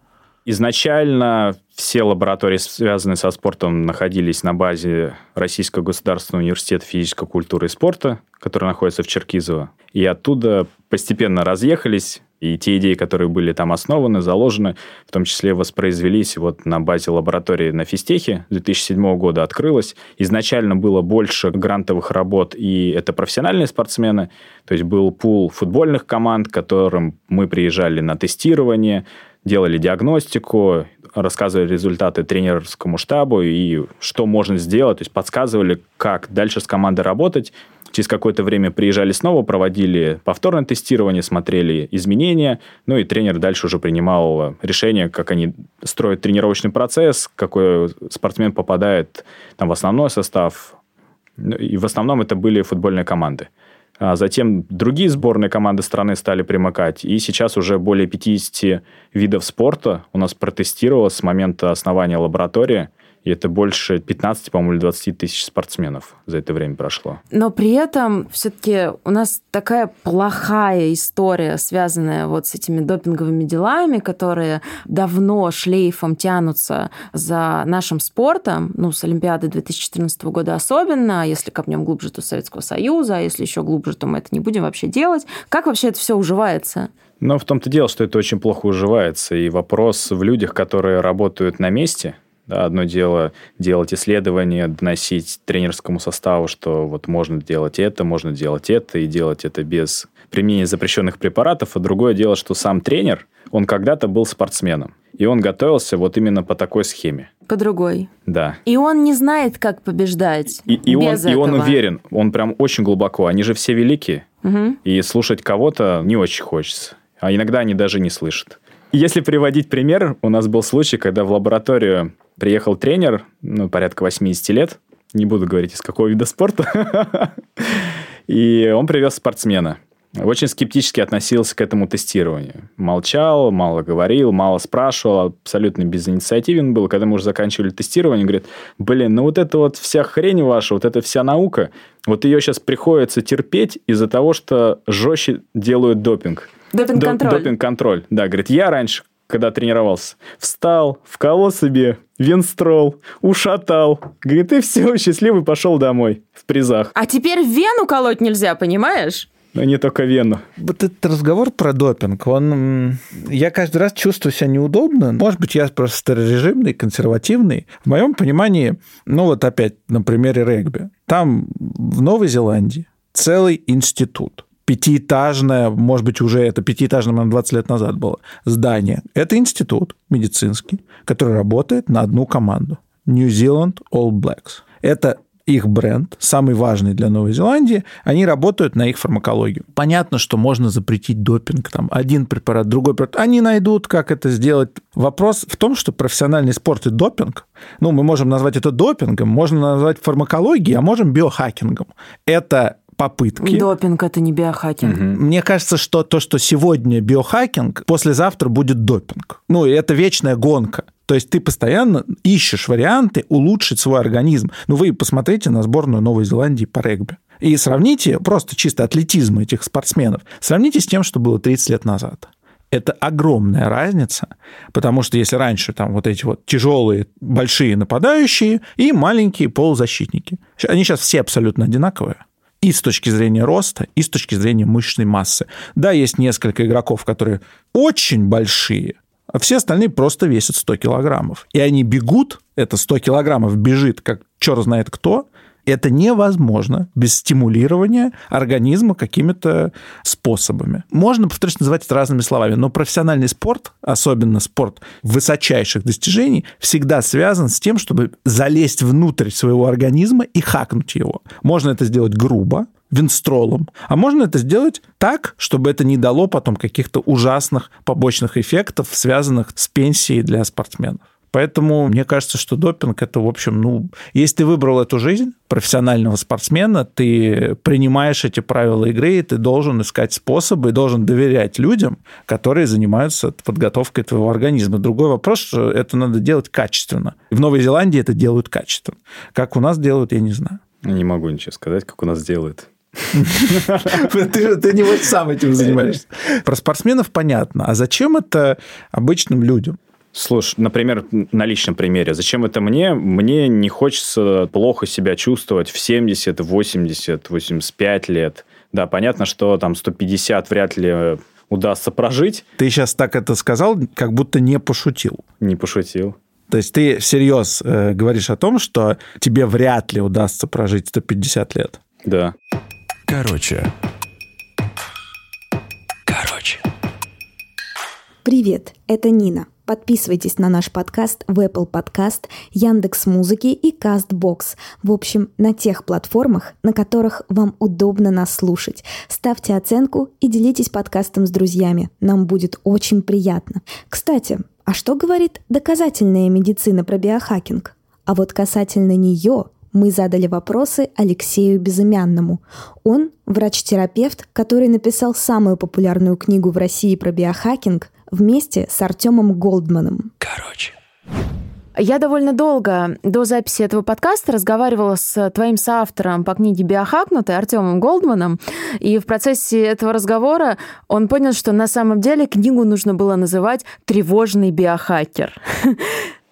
Изначально 0.45 1.55
все 1.75 2.03
лаборатории, 2.03 2.57
связанные 2.57 3.17
со 3.17 3.31
спортом, 3.31 3.87
находились 3.87 4.43
на 4.43 4.55
базе 4.55 5.15
Российского 5.35 5.85
государственного 5.85 6.43
университета 6.43 6.85
физической 6.85 7.29
культуры 7.29 7.67
и 7.67 7.71
спорта, 7.71 8.19
который 8.41 8.65
находится 8.65 9.05
в 9.05 9.07
Черкизово. 9.07 9.71
И 9.93 10.05
оттуда 10.05 10.67
постепенно 10.89 11.45
разъехались, 11.45 12.23
и 12.43 12.59
те 12.59 12.79
идеи, 12.79 12.95
которые 12.95 13.29
были 13.29 13.53
там 13.53 13.73
основаны, 13.73 14.21
заложены, 14.21 14.75
в 15.07 15.13
том 15.13 15.25
числе 15.25 15.55
воспроизвелись 15.55 16.37
вот 16.37 16.67
на 16.67 16.81
базе 16.81 17.13
лаборатории 17.13 17.71
на 17.71 17.85
физтехе 17.85 18.47
2007 18.51 19.17
года 19.17 19.45
открылась. 19.45 19.95
Изначально 20.19 20.75
было 20.75 21.03
больше 21.03 21.53
грантовых 21.53 22.11
работ, 22.11 22.57
и 22.57 22.91
это 22.91 23.13
профессиональные 23.13 23.69
спортсмены, 23.69 24.31
то 24.65 24.75
есть 24.75 24.83
был 24.83 25.13
пул 25.13 25.51
футбольных 25.51 26.05
команд, 26.05 26.49
к 26.49 26.53
которым 26.53 27.17
мы 27.29 27.47
приезжали 27.47 28.01
на 28.01 28.17
тестирование, 28.17 29.07
делали 29.45 29.79
диагностику, 29.79 30.87
рассказывали 31.15 31.69
результаты 31.69 32.25
тренерскому 32.25 32.99
штабу 32.99 33.43
и 33.43 33.85
что 34.01 34.27
можно 34.27 34.57
сделать, 34.57 34.99
то 34.99 35.03
есть 35.03 35.13
подсказывали, 35.13 35.81
как 35.97 36.33
дальше 36.33 36.61
с 36.61 36.67
командой 36.67 37.03
работать. 37.03 37.53
Через 37.93 38.09
какое-то 38.09 38.43
время 38.43 38.71
приезжали 38.71 39.13
снова, 39.13 39.43
проводили 39.43 40.19
повторное 40.25 40.65
тестирование, 40.65 41.23
смотрели 41.23 41.89
изменения, 41.91 42.59
ну 42.87 42.97
и 42.97 43.05
тренер 43.05 43.39
дальше 43.39 43.67
уже 43.67 43.79
принимал 43.79 44.57
решение, 44.63 45.11
как 45.11 45.31
они 45.31 45.53
строят 45.85 46.23
тренировочный 46.23 46.71
процесс, 46.71 47.31
какой 47.37 47.91
спортсмен 48.11 48.53
попадает 48.53 49.25
там, 49.57 49.69
в 49.69 49.73
основной 49.73 50.09
состав. 50.09 50.75
Ну, 51.37 51.55
и 51.57 51.77
в 51.77 51.85
основном 51.85 52.23
это 52.23 52.35
были 52.35 52.63
футбольные 52.63 53.05
команды. 53.05 53.49
А 53.99 54.17
затем 54.17 54.65
другие 54.71 55.11
сборные 55.11 55.51
команды 55.51 55.83
страны 55.83 56.17
стали 56.17 56.43
примыкать, 56.43 57.05
и 57.05 57.19
сейчас 57.19 57.59
уже 57.59 57.79
более 57.79 58.07
50 58.07 58.83
видов 59.13 59.45
спорта 59.45 60.07
у 60.15 60.19
нас 60.19 60.33
протестировалось 60.33 61.15
с 61.15 61.23
момента 61.23 61.71
основания 61.71 62.17
лаборатории– 62.17 62.89
и 63.25 63.31
это 63.31 63.49
больше 63.49 63.99
15, 63.99 64.51
по-моему, 64.51 64.75
или 64.75 64.81
20 64.81 65.19
тысяч 65.19 65.45
спортсменов 65.45 66.17
за 66.27 66.39
это 66.39 66.53
время 66.53 66.75
прошло. 66.75 67.21
Но 67.31 67.51
при 67.51 67.73
этом 67.73 68.29
все-таки 68.31 68.91
у 69.05 69.11
нас 69.11 69.43
такая 69.51 69.93
плохая 70.03 70.93
история, 70.93 71.57
связанная 71.57 72.27
вот 72.27 72.47
с 72.47 72.55
этими 72.55 72.81
допинговыми 72.81 73.45
делами, 73.45 73.99
которые 73.99 74.61
давно 74.85 75.51
шлейфом 75.51 76.17
тянутся 76.17 76.91
за 77.13 77.63
нашим 77.67 78.01
спортом, 78.01 78.73
ну, 78.75 78.91
с 78.93 79.05
Олимпиады 79.05 79.49
2014 79.49 80.23
года 80.25 80.55
особенно, 80.55 81.23
а 81.23 81.27
если 81.27 81.51
копнем 81.51 81.85
глубже, 81.85 82.11
то 82.11 82.23
Советского 82.23 82.61
Союза, 82.61 83.19
а 83.19 83.21
если 83.21 83.43
еще 83.43 83.63
глубже, 83.63 83.95
то 83.95 84.07
мы 84.07 84.19
это 84.19 84.29
не 84.33 84.41
будем 84.41 84.63
вообще 84.63 84.87
делать. 84.87 85.27
Как 85.49 85.67
вообще 85.67 85.89
это 85.89 85.99
все 85.99 86.17
уживается? 86.17 86.91
Но 87.21 87.39
в 87.39 87.45
том-то 87.45 87.71
дело, 87.71 87.89
что 87.89 88.03
это 88.03 88.19
очень 88.19 88.41
плохо 88.41 88.67
уживается. 88.67 89.37
И 89.37 89.49
вопрос 89.49 90.11
в 90.11 90.25
людях, 90.25 90.55
которые 90.55 91.01
работают 91.01 91.61
на 91.61 91.71
месте, 91.71 92.17
да, 92.47 92.65
одно 92.65 92.85
дело 92.85 93.33
делать 93.59 93.95
исследования, 93.95 94.69
доносить 94.69 95.41
тренерскому 95.45 96.01
составу, 96.01 96.49
что 96.49 96.87
вот 96.87 97.07
можно 97.07 97.41
делать 97.41 97.79
это, 97.79 98.05
можно 98.05 98.33
делать 98.33 98.71
это, 98.71 98.99
и 98.99 99.07
делать 99.07 99.45
это 99.45 99.63
без 99.63 100.07
применения 100.31 100.67
запрещенных 100.67 101.19
препаратов, 101.19 101.77
а 101.77 101.79
другое 101.79 102.15
дело, 102.15 102.37
что 102.37 102.55
сам 102.55 102.81
тренер, 102.81 103.27
он 103.51 103.67
когда-то 103.67 104.09
был 104.09 104.25
спортсменом, 104.25 104.95
и 105.17 105.27
он 105.27 105.41
готовился 105.41 105.97
вот 105.97 106.17
именно 106.17 106.43
по 106.43 106.55
такой 106.55 106.85
схеме. 106.85 107.31
По 107.47 107.57
другой. 107.57 108.09
Да. 108.27 108.57
И 108.65 108.77
он 108.77 109.05
не 109.05 109.15
знает, 109.15 109.59
как 109.59 109.83
побеждать. 109.83 110.63
И, 110.65 110.75
и, 110.75 110.95
без 110.97 111.25
он, 111.25 111.31
этого. 111.31 111.31
и 111.31 111.35
он 111.35 111.55
уверен, 111.55 112.01
он 112.11 112.33
прям 112.33 112.55
очень 112.59 112.83
глубоко. 112.83 113.27
Они 113.27 113.43
же 113.43 113.53
все 113.55 113.75
великие, 113.75 114.27
угу. 114.43 114.77
и 114.85 115.03
слушать 115.03 115.43
кого-то 115.43 116.03
не 116.05 116.17
очень 116.17 116.43
хочется. 116.43 116.97
А 117.21 117.33
иногда 117.33 117.61
они 117.61 117.75
даже 117.75 118.01
не 118.01 118.11
слышат. 118.11 118.59
Если 118.91 119.21
приводить 119.21 119.71
пример, 119.71 120.17
у 120.23 120.29
нас 120.29 120.49
был 120.49 120.63
случай, 120.63 120.99
когда 120.99 121.25
в 121.25 121.33
лабораторию 121.33 122.13
приехал 122.39 122.77
тренер, 122.77 123.25
ну, 123.41 123.69
порядка 123.69 124.03
80 124.03 124.49
лет, 124.51 124.79
не 125.13 125.27
буду 125.27 125.47
говорить, 125.47 125.75
из 125.75 125.81
какого 125.81 126.09
вида 126.09 126.25
спорта, 126.25 127.35
и 128.27 128.73
он 128.75 128.87
привез 128.87 129.15
спортсмена. 129.15 129.79
Очень 130.21 130.49
скептически 130.49 131.01
относился 131.01 131.57
к 131.57 131.61
этому 131.63 131.89
тестированию. 131.89 132.69
Молчал, 132.77 133.51
мало 133.51 133.81
говорил, 133.81 134.31
мало 134.31 134.59
спрашивал, 134.59 135.37
абсолютно 135.43 135.85
безинициативен 135.85 136.75
был. 136.75 136.89
Когда 136.89 137.07
мы 137.07 137.15
уже 137.15 137.25
заканчивали 137.25 137.71
тестирование, 137.71 138.27
говорит, 138.27 138.45
блин, 138.77 139.15
ну 139.15 139.23
вот 139.23 139.39
это 139.39 139.57
вот 139.57 139.77
вся 139.79 140.03
хрень 140.03 140.43
ваша, 140.43 140.75
вот 140.75 140.85
эта 140.85 141.01
вся 141.01 141.25
наука, 141.25 141.71
вот 142.07 142.27
ее 142.27 142.43
сейчас 142.43 142.61
приходится 142.61 143.23
терпеть 143.23 143.79
из-за 143.87 144.07
того, 144.07 144.35
что 144.35 144.81
жестче 144.87 145.43
делают 145.55 146.03
допинг. 146.03 146.51
Допинг-контроль. 146.75 147.31
Допинг-контроль, 147.31 148.05
да. 148.11 148.29
Говорит, 148.29 148.51
я 148.51 148.71
раньше 148.71 149.05
когда 149.33 149.51
тренировался. 149.51 150.17
Встал, 150.39 150.99
вколол 151.05 151.51
себе 151.51 151.97
венстрол, 152.19 153.01
ушатал. 153.23 153.99
Говорит, 154.21 154.53
и 154.53 154.61
все, 154.61 154.97
счастливый 154.99 155.43
пошел 155.43 155.79
домой 155.79 156.23
в 156.35 156.45
призах. 156.45 156.93
А 156.95 157.07
теперь 157.07 157.41
вену 157.41 157.87
колоть 157.87 158.21
нельзя, 158.21 158.55
понимаешь? 158.55 159.31
Но 159.55 159.65
не 159.65 159.79
только 159.79 160.05
вену. 160.05 160.41
Вот 160.59 160.83
этот 160.85 161.05
разговор 161.05 161.51
про 161.51 161.73
допинг, 161.73 162.27
он... 162.27 162.99
Я 163.29 163.51
каждый 163.51 163.79
раз 163.79 163.93
чувствую 163.95 164.33
себя 164.33 164.49
неудобно. 164.49 165.13
Может 165.13 165.41
быть, 165.41 165.55
я 165.55 165.67
просто 165.69 165.97
старорежимный, 165.97 166.75
консервативный. 166.75 167.67
В 167.85 167.89
моем 167.89 168.15
понимании, 168.15 168.77
ну 169.07 169.25
вот 169.25 169.45
опять 169.45 169.75
на 169.89 170.03
примере 170.03 170.45
регби. 170.45 170.91
Там 171.07 171.49
в 171.59 172.03
Новой 172.03 172.29
Зеландии 172.29 172.87
целый 173.15 173.63
институт 173.67 174.45
пятиэтажное, 174.65 175.71
может 175.71 176.05
быть, 176.07 176.21
уже 176.21 176.41
это 176.43 176.63
пятиэтажное, 176.63 177.15
наверное, 177.15 177.33
20 177.33 177.53
лет 177.53 177.69
назад 177.69 177.99
было, 177.99 178.19
здание. 178.45 179.03
Это 179.15 179.37
институт 179.37 179.97
медицинский, 180.11 180.81
который 181.05 181.35
работает 181.35 181.89
на 181.89 182.01
одну 182.01 182.27
команду. 182.27 182.79
New 183.07 183.29
Zealand 183.29 183.79
All 183.93 184.11
Blacks. 184.11 184.63
Это 184.81 185.19
их 185.47 185.67
бренд, 185.67 186.17
самый 186.19 186.55
важный 186.55 186.95
для 186.95 187.11
Новой 187.11 187.33
Зеландии, 187.33 187.85
они 188.05 188.27
работают 188.27 188.77
на 188.77 188.89
их 188.89 188.99
фармакологию. 188.99 189.65
Понятно, 189.75 190.19
что 190.19 190.37
можно 190.37 190.71
запретить 190.71 191.23
допинг, 191.23 191.71
там, 191.71 191.89
один 191.91 192.27
препарат, 192.27 192.69
другой 192.69 192.95
препарат. 192.95 193.17
Они 193.17 193.41
найдут, 193.41 193.89
как 193.89 194.11
это 194.11 194.31
сделать. 194.31 194.71
Вопрос 194.95 195.45
в 195.49 195.57
том, 195.57 195.75
что 195.75 195.93
профессиональный 195.93 196.53
спорт 196.53 196.87
и 196.87 196.91
допинг, 196.91 197.47
ну, 197.81 197.93
мы 197.93 198.03
можем 198.03 198.29
назвать 198.29 198.57
это 198.57 198.71
допингом, 198.71 199.29
можно 199.29 199.61
назвать 199.61 199.99
фармакологией, 200.01 200.77
а 200.77 200.81
можем 200.81 201.13
биохакингом. 201.13 201.89
Это 202.27 202.77
попытки. 203.03 203.59
Допинг– 203.59 204.03
это 204.05 204.21
не 204.21 204.33
биохакинг. 204.33 204.95
Угу. 204.95 205.05
Мне 205.25 205.43
кажется, 205.43 205.77
что 205.77 206.05
то, 206.05 206.21
что 206.21 206.39
сегодня 206.39 207.01
биохакинг, 207.01 207.85
послезавтра 207.85 208.49
будет 208.49 208.85
допинг. 208.85 209.43
Ну, 209.49 209.67
это 209.67 209.95
вечная 209.95 210.37
гонка. 210.37 210.85
То 211.07 211.17
есть 211.17 211.31
ты 211.31 211.41
постоянно 211.41 212.05
ищешь 212.23 212.69
варианты 212.69 213.25
улучшить 213.29 213.81
свой 213.81 213.99
организм. 214.01 214.51
Ну, 214.69 214.77
вы 214.77 214.93
посмотрите 214.93 215.51
на 215.51 215.63
сборную 215.63 216.01
Новой 216.01 216.25
Зеландии 216.25 216.65
по 216.65 216.79
регби. 216.79 217.17
И 217.41 217.57
сравните 217.57 218.21
просто 218.21 218.55
чисто 218.55 218.85
атлетизм 218.85 219.41
этих 219.41 219.65
спортсменов. 219.65 220.23
Сравните 220.39 220.81
с 220.81 220.87
тем, 220.87 221.03
что 221.03 221.19
было 221.19 221.41
30 221.41 221.71
лет 221.71 221.85
назад. 221.85 222.29
Это 222.71 222.93
огромная 222.93 223.69
разница, 223.69 224.29
потому 224.73 225.03
что 225.03 225.19
если 225.19 225.37
раньше 225.37 225.73
там 225.73 225.93
вот 225.93 226.07
эти 226.07 226.25
вот 226.25 226.47
тяжелые, 226.47 227.07
большие 227.21 227.77
нападающие 227.77 228.61
и 228.77 228.93
маленькие 228.93 229.51
полузащитники, 229.51 230.39
они 230.67 230.85
сейчас 230.85 231.01
все 231.01 231.21
абсолютно 231.21 231.65
одинаковые 231.65 232.17
и 232.63 232.73
с 232.73 232.81
точки 232.81 233.11
зрения 233.11 233.45
роста, 233.45 233.89
и 233.95 234.03
с 234.03 234.09
точки 234.09 234.37
зрения 234.37 234.65
мышечной 234.65 235.05
массы. 235.05 235.47
Да, 235.75 235.91
есть 235.91 236.17
несколько 236.17 236.65
игроков, 236.65 237.05
которые 237.05 237.43
очень 237.75 238.27
большие, 238.27 238.95
а 239.27 239.39
все 239.39 239.57
остальные 239.57 239.89
просто 239.89 240.27
весят 240.27 240.57
100 240.57 240.77
килограммов. 240.77 241.47
И 241.53 241.61
они 241.61 241.83
бегут, 241.83 242.41
это 242.55 242.77
100 242.77 243.01
килограммов 243.01 243.57
бежит, 243.57 244.01
как 244.01 244.23
черт 244.39 244.63
знает 244.63 244.91
кто, 244.91 245.29
это 245.67 245.91
невозможно 245.91 246.89
без 246.95 247.15
стимулирования 247.15 248.13
организма 248.29 248.95
какими-то 248.95 249.73
способами. 250.03 250.85
Можно, 250.91 251.29
повторюсь, 251.29 251.61
называть 251.61 251.85
это 251.85 251.95
разными 251.95 252.21
словами, 252.21 252.55
но 252.55 252.71
профессиональный 252.71 253.29
спорт, 253.29 253.73
особенно 253.83 254.41
спорт 254.41 254.81
высочайших 255.03 255.85
достижений, 255.85 256.45
всегда 256.59 257.03
связан 257.03 257.49
с 257.49 257.61
тем, 257.61 257.79
чтобы 257.79 258.13
залезть 258.25 258.83
внутрь 258.83 259.31
своего 259.31 259.67
организма 259.67 260.25
и 260.25 260.41
хакнуть 260.41 260.95
его. 260.95 261.23
Можно 261.43 261.71
это 261.71 261.85
сделать 261.85 262.15
грубо, 262.15 262.67
винстролом. 262.93 263.69
А 263.89 263.97
можно 263.97 264.25
это 264.25 264.39
сделать 264.39 264.83
так, 264.99 265.35
чтобы 265.39 265.71
это 265.71 265.83
не 265.83 265.97
дало 265.97 266.29
потом 266.29 266.55
каких-то 266.55 267.01
ужасных 267.01 267.71
побочных 267.85 268.37
эффектов, 268.37 268.89
связанных 268.93 269.49
с 269.57 269.67
пенсией 269.67 270.23
для 270.23 270.45
спортсменов. 270.45 271.01
Поэтому 271.33 271.89
мне 271.89 272.05
кажется, 272.05 272.39
что 272.39 272.57
допинг 272.57 273.03
это, 273.03 273.19
в 273.19 273.27
общем, 273.27 273.61
ну, 273.61 273.89
если 274.13 274.37
ты 274.37 274.47
выбрал 274.47 274.81
эту 274.81 274.99
жизнь 274.99 275.33
профессионального 275.49 276.17
спортсмена, 276.17 276.85
ты 276.85 277.57
принимаешь 277.63 278.25
эти 278.25 278.41
правила 278.41 278.85
игры, 278.85 279.15
и 279.15 279.23
ты 279.23 279.39
должен 279.39 279.81
искать 279.81 280.13
способы, 280.13 280.69
и 280.69 280.73
должен 280.73 281.07
доверять 281.07 281.59
людям, 281.59 281.99
которые 282.27 282.67
занимаются 282.67 283.33
подготовкой 283.33 284.05
твоего 284.05 284.31
организма. 284.31 284.79
Другой 284.79 285.09
вопрос, 285.09 285.41
что 285.41 285.71
это 285.71 285.97
надо 285.97 286.21
делать 286.21 286.51
качественно. 286.51 287.15
В 287.31 287.41
Новой 287.41 287.63
Зеландии 287.63 287.99
это 287.99 288.13
делают 288.13 288.51
качественно. 288.51 288.99
Как 289.33 289.57
у 289.57 289.61
нас 289.61 289.79
делают, 289.79 290.13
я 290.13 290.21
не 290.21 290.33
знаю. 290.33 290.61
Не 290.83 291.05
могу 291.05 291.31
ничего 291.31 291.53
сказать, 291.53 291.85
как 291.85 292.03
у 292.03 292.07
нас 292.07 292.23
делают. 292.23 292.69
Ты, 294.13 294.57
ты 294.57 294.73
не 294.75 294.83
вот 294.83 295.01
сам 295.01 295.31
этим 295.31 295.55
занимаешься. 295.55 296.07
Про 296.45 296.57
спортсменов 296.57 297.11
понятно. 297.11 297.65
А 297.65 297.75
зачем 297.75 298.19
это 298.19 298.59
обычным 298.91 299.43
людям? 299.43 299.79
Слушай, 300.13 300.57
например, 300.59 301.07
на 301.11 301.47
личном 301.47 301.75
примере, 301.75 302.13
зачем 302.13 302.45
это 302.45 302.61
мне? 302.61 302.93
Мне 302.93 303.49
не 303.49 303.69
хочется 303.71 304.49
плохо 304.53 304.87
себя 304.87 305.17
чувствовать 305.17 305.71
в 305.71 305.79
70, 305.79 306.39
80, 306.41 307.31
85 307.31 308.09
лет. 308.09 308.45
Да, 308.73 308.87
понятно, 308.87 309.25
что 309.25 309.57
там 309.57 309.75
150 309.75 310.51
вряд 310.51 310.77
ли 310.77 311.19
удастся 311.49 311.91
прожить. 311.91 312.45
Ты 312.59 312.69
сейчас 312.69 312.95
так 312.95 313.17
это 313.17 313.35
сказал, 313.35 313.79
как 313.95 314.13
будто 314.13 314.39
не 314.41 314.59
пошутил. 314.59 315.25
Не 315.41 315.57
пошутил. 315.57 316.17
То 316.51 316.59
есть 316.59 316.75
ты 316.75 316.99
всерьез 316.99 317.63
э, 317.65 317.93
говоришь 317.95 318.29
о 318.29 318.37
том, 318.37 318.59
что 318.59 318.99
тебе 319.21 319.47
вряд 319.47 319.95
ли 319.95 320.03
удастся 320.03 320.47
прожить 320.47 320.89
150 320.89 321.55
лет. 321.57 321.81
Да. 322.05 322.35
Короче. 323.07 323.65
Короче. 326.05 326.59
Привет, 328.23 328.75
это 328.87 329.09
Нина. 329.11 329.47
Подписывайтесь 329.65 330.39
на 330.39 330.49
наш 330.49 330.73
подкаст 330.73 331.25
в 331.29 331.39
Apple 331.39 331.71
Podcast, 331.71 332.25
Яндекс 332.51 333.07
Музыки 333.07 333.47
и 333.47 333.73
Castbox. 333.77 334.57
В 334.83 334.91
общем, 334.91 335.31
на 335.39 335.55
тех 335.55 335.85
платформах, 335.85 336.55
на 336.65 336.73
которых 336.73 337.23
вам 337.29 337.55
удобно 337.61 338.11
нас 338.11 338.35
слушать. 338.35 338.83
Ставьте 339.09 339.55
оценку 339.55 340.11
и 340.21 340.27
делитесь 340.27 340.69
подкастом 340.69 341.27
с 341.27 341.31
друзьями. 341.31 341.91
Нам 342.01 342.27
будет 342.27 342.59
очень 342.65 343.03
приятно. 343.03 343.63
Кстати, 343.89 344.41
а 344.65 344.75
что 344.75 344.97
говорит 344.97 345.41
доказательная 345.49 346.29
медицина 346.29 346.83
про 346.83 346.99
биохакинг? 346.99 347.77
А 348.05 348.15
вот 348.15 348.33
касательно 348.33 348.97
нее 348.97 349.45
мы 349.73 349.91
задали 349.91 350.27
вопросы 350.27 350.91
Алексею 350.97 351.61
Безымянному. 351.61 352.43
Он 352.85 353.11
врач-терапевт, 353.27 354.29
который 354.33 354.69
написал 354.69 355.15
самую 355.15 355.57
популярную 355.57 356.17
книгу 356.17 356.51
в 356.51 356.57
России 356.57 356.97
про 356.97 357.13
биохакинг 357.13 357.91
вместе 358.13 358.69
с 358.71 358.81
Артемом 358.83 359.33
Голдманом. 359.35 360.13
Короче. 360.19 360.75
Я 361.77 361.99
довольно 361.99 362.35
долго 362.35 362.99
до 363.03 363.25
записи 363.25 363.63
этого 363.63 363.81
подкаста 363.81 364.33
разговаривала 364.33 364.97
с 364.97 365.31
твоим 365.31 365.57
соавтором 365.57 366.23
по 366.23 366.35
книге 366.35 366.65
«Биохакнутый» 366.65 367.37
Артемом 367.37 367.81
Голдманом, 367.81 368.39
и 368.79 368.99
в 368.99 369.07
процессе 369.07 369.63
этого 369.63 369.95
разговора 369.95 370.59
он 370.87 371.09
понял, 371.09 371.33
что 371.33 371.53
на 371.53 371.67
самом 371.67 372.03
деле 372.03 372.27
книгу 372.27 372.65
нужно 372.65 372.95
было 372.95 373.17
называть 373.17 373.65
«Тревожный 373.87 374.51
биохакер». 374.51 375.35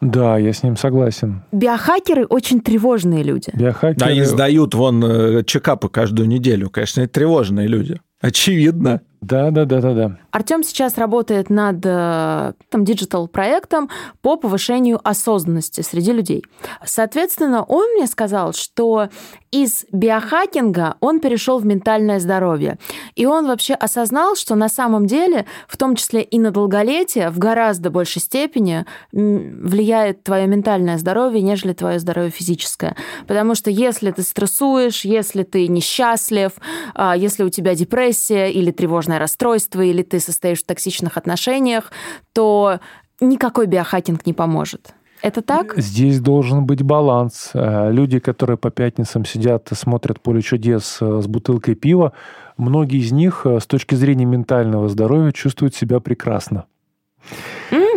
Да, 0.03 0.39
я 0.39 0.55
с 0.55 0.63
ним 0.63 0.79
согласен. 0.79 1.43
Биохакеры 1.53 2.25
очень 2.25 2.61
тревожные 2.61 3.23
люди. 3.23 3.51
Биохакеры... 3.53 4.11
Они 4.11 4.23
сдают 4.23 4.75
вон 4.75 5.05
э, 5.05 5.45
чекапы 5.45 5.91
каждую 5.91 6.27
неделю. 6.27 6.71
Конечно, 6.71 7.03
это 7.03 7.13
тревожные 7.13 7.67
люди. 7.67 8.01
Очевидно. 8.21 9.03
Да, 9.21 9.51
да, 9.51 9.67
да, 9.67 9.81
да, 9.83 9.93
да. 9.93 10.17
Артем 10.31 10.63
сейчас 10.63 10.97
работает 10.97 11.51
над 11.51 11.85
э, 11.85 12.55
там, 12.71 12.85
диджитал-проектом 12.85 13.91
по 14.23 14.37
повышению 14.37 14.99
осознанности 15.07 15.83
среди 15.83 16.13
людей. 16.13 16.43
Соответственно, 16.85 17.63
он 17.63 17.87
мне 17.95 18.07
сказал, 18.07 18.55
что 18.55 19.09
из 19.51 19.85
биохакинга 19.93 20.95
он 21.01 21.21
перешел 21.21 21.59
в 21.59 21.67
ментальное 21.67 22.19
здоровье. 22.19 22.79
И 23.15 23.27
он 23.27 23.47
вообще 23.47 23.75
осознал, 23.75 24.37
что 24.37 24.55
на 24.55 24.69
самом 24.69 25.07
деле, 25.07 25.45
в 25.69 25.77
том 25.77 25.97
числе 25.97 26.23
и 26.23 26.39
на 26.39 26.51
долголетие, 26.51 27.29
в 27.29 27.39
гораздо 27.39 27.91
большей 27.91 28.23
степени 28.23 28.87
влияет 29.13 30.23
твое 30.23 30.47
ментальное 30.47 30.97
здоровье, 30.97 31.43
нежели 31.43 31.75
твое 31.75 31.99
здоровье 31.99 32.31
физическое. 32.31 32.97
Потому 33.27 33.55
что 33.55 33.71
если 33.71 34.13
ты 34.13 34.23
стрессуешь, 34.23 35.05
если 35.05 35.43
ты 35.43 35.69
несчастлив, 35.69 36.53
а, 36.95 37.17
если 37.17 37.43
у 37.43 37.51
тебя 37.51 37.75
депрессия 37.75 38.51
или 38.51 38.71
тревожность 38.71 39.10
тревожное 39.11 39.19
расстройство 39.19 39.83
или 39.83 40.03
ты 40.03 40.21
состоишь 40.21 40.63
в 40.63 40.67
токсичных 40.67 41.17
отношениях, 41.17 41.93
то 42.33 42.79
никакой 43.21 43.67
биохакинг 43.67 44.27
не 44.27 44.33
поможет. 44.33 44.95
Это 45.23 45.43
так? 45.43 45.75
Здесь 45.77 46.21
должен 46.21 46.65
быть 46.65 46.83
баланс. 46.83 47.51
Э, 47.55 47.93
люди, 47.93 48.21
которые 48.21 48.57
по 48.57 48.71
пятницам 48.71 49.27
сидят 49.27 49.73
и 49.73 49.75
смотрят 49.75 50.21
«Поле 50.21 50.41
чудес» 50.41 50.99
э, 51.03 51.21
с 51.21 51.27
бутылкой 51.27 51.75
пива, 51.75 52.13
многие 52.57 53.01
из 53.01 53.13
них 53.13 53.43
э, 53.45 53.59
с 53.59 53.67
точки 53.67 53.97
зрения 53.97 54.25
ментального 54.25 54.89
здоровья 54.89 55.33
чувствуют 55.33 55.75
себя 55.75 56.01
прекрасно. 56.01 56.65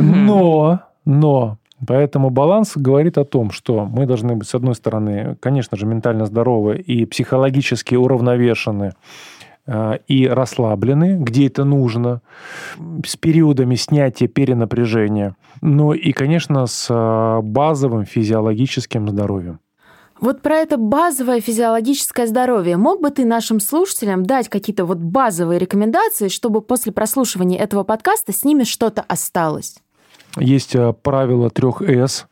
Но, 0.01 0.79
но, 1.05 1.57
Поэтому 1.87 2.29
баланс 2.29 2.73
говорит 2.75 3.17
о 3.17 3.25
том, 3.25 3.51
что 3.51 3.85
мы 3.85 4.05
должны 4.05 4.35
быть, 4.35 4.47
с 4.47 4.55
одной 4.55 4.75
стороны, 4.75 5.35
конечно 5.39 5.77
же, 5.77 5.85
ментально 5.85 6.25
здоровы 6.25 6.77
и 6.77 7.05
психологически 7.05 7.95
уравновешены, 7.95 8.93
и 10.07 10.27
расслаблены, 10.27 11.17
где 11.19 11.47
это 11.47 11.63
нужно, 11.63 12.21
с 13.05 13.15
периодами 13.15 13.75
снятия 13.75 14.27
перенапряжения, 14.27 15.35
ну 15.61 15.93
и, 15.93 16.11
конечно, 16.11 16.65
с 16.65 16.87
э, 16.89 17.41
базовым 17.41 18.05
физиологическим 18.05 19.07
здоровьем. 19.07 19.59
Вот 20.19 20.41
про 20.41 20.55
это 20.55 20.77
базовое 20.77 21.41
физиологическое 21.41 22.27
здоровье. 22.27 22.77
Мог 22.77 23.01
бы 23.01 23.09
ты 23.09 23.25
нашим 23.25 23.59
слушателям 23.59 24.25
дать 24.25 24.47
какие-то 24.47 24.85
вот 24.85 24.97
базовые 24.97 25.59
рекомендации, 25.59 26.27
чтобы 26.27 26.61
после 26.61 26.91
прослушивания 26.91 27.59
этого 27.59 27.83
подкаста 27.83 28.31
с 28.31 28.45
ними 28.45 28.63
что-то 28.63 29.01
осталось? 29.01 29.77
Есть 30.37 30.75
э, 30.75 30.93
правило 30.93 31.49
трех 31.49 31.81
С. 31.81 32.27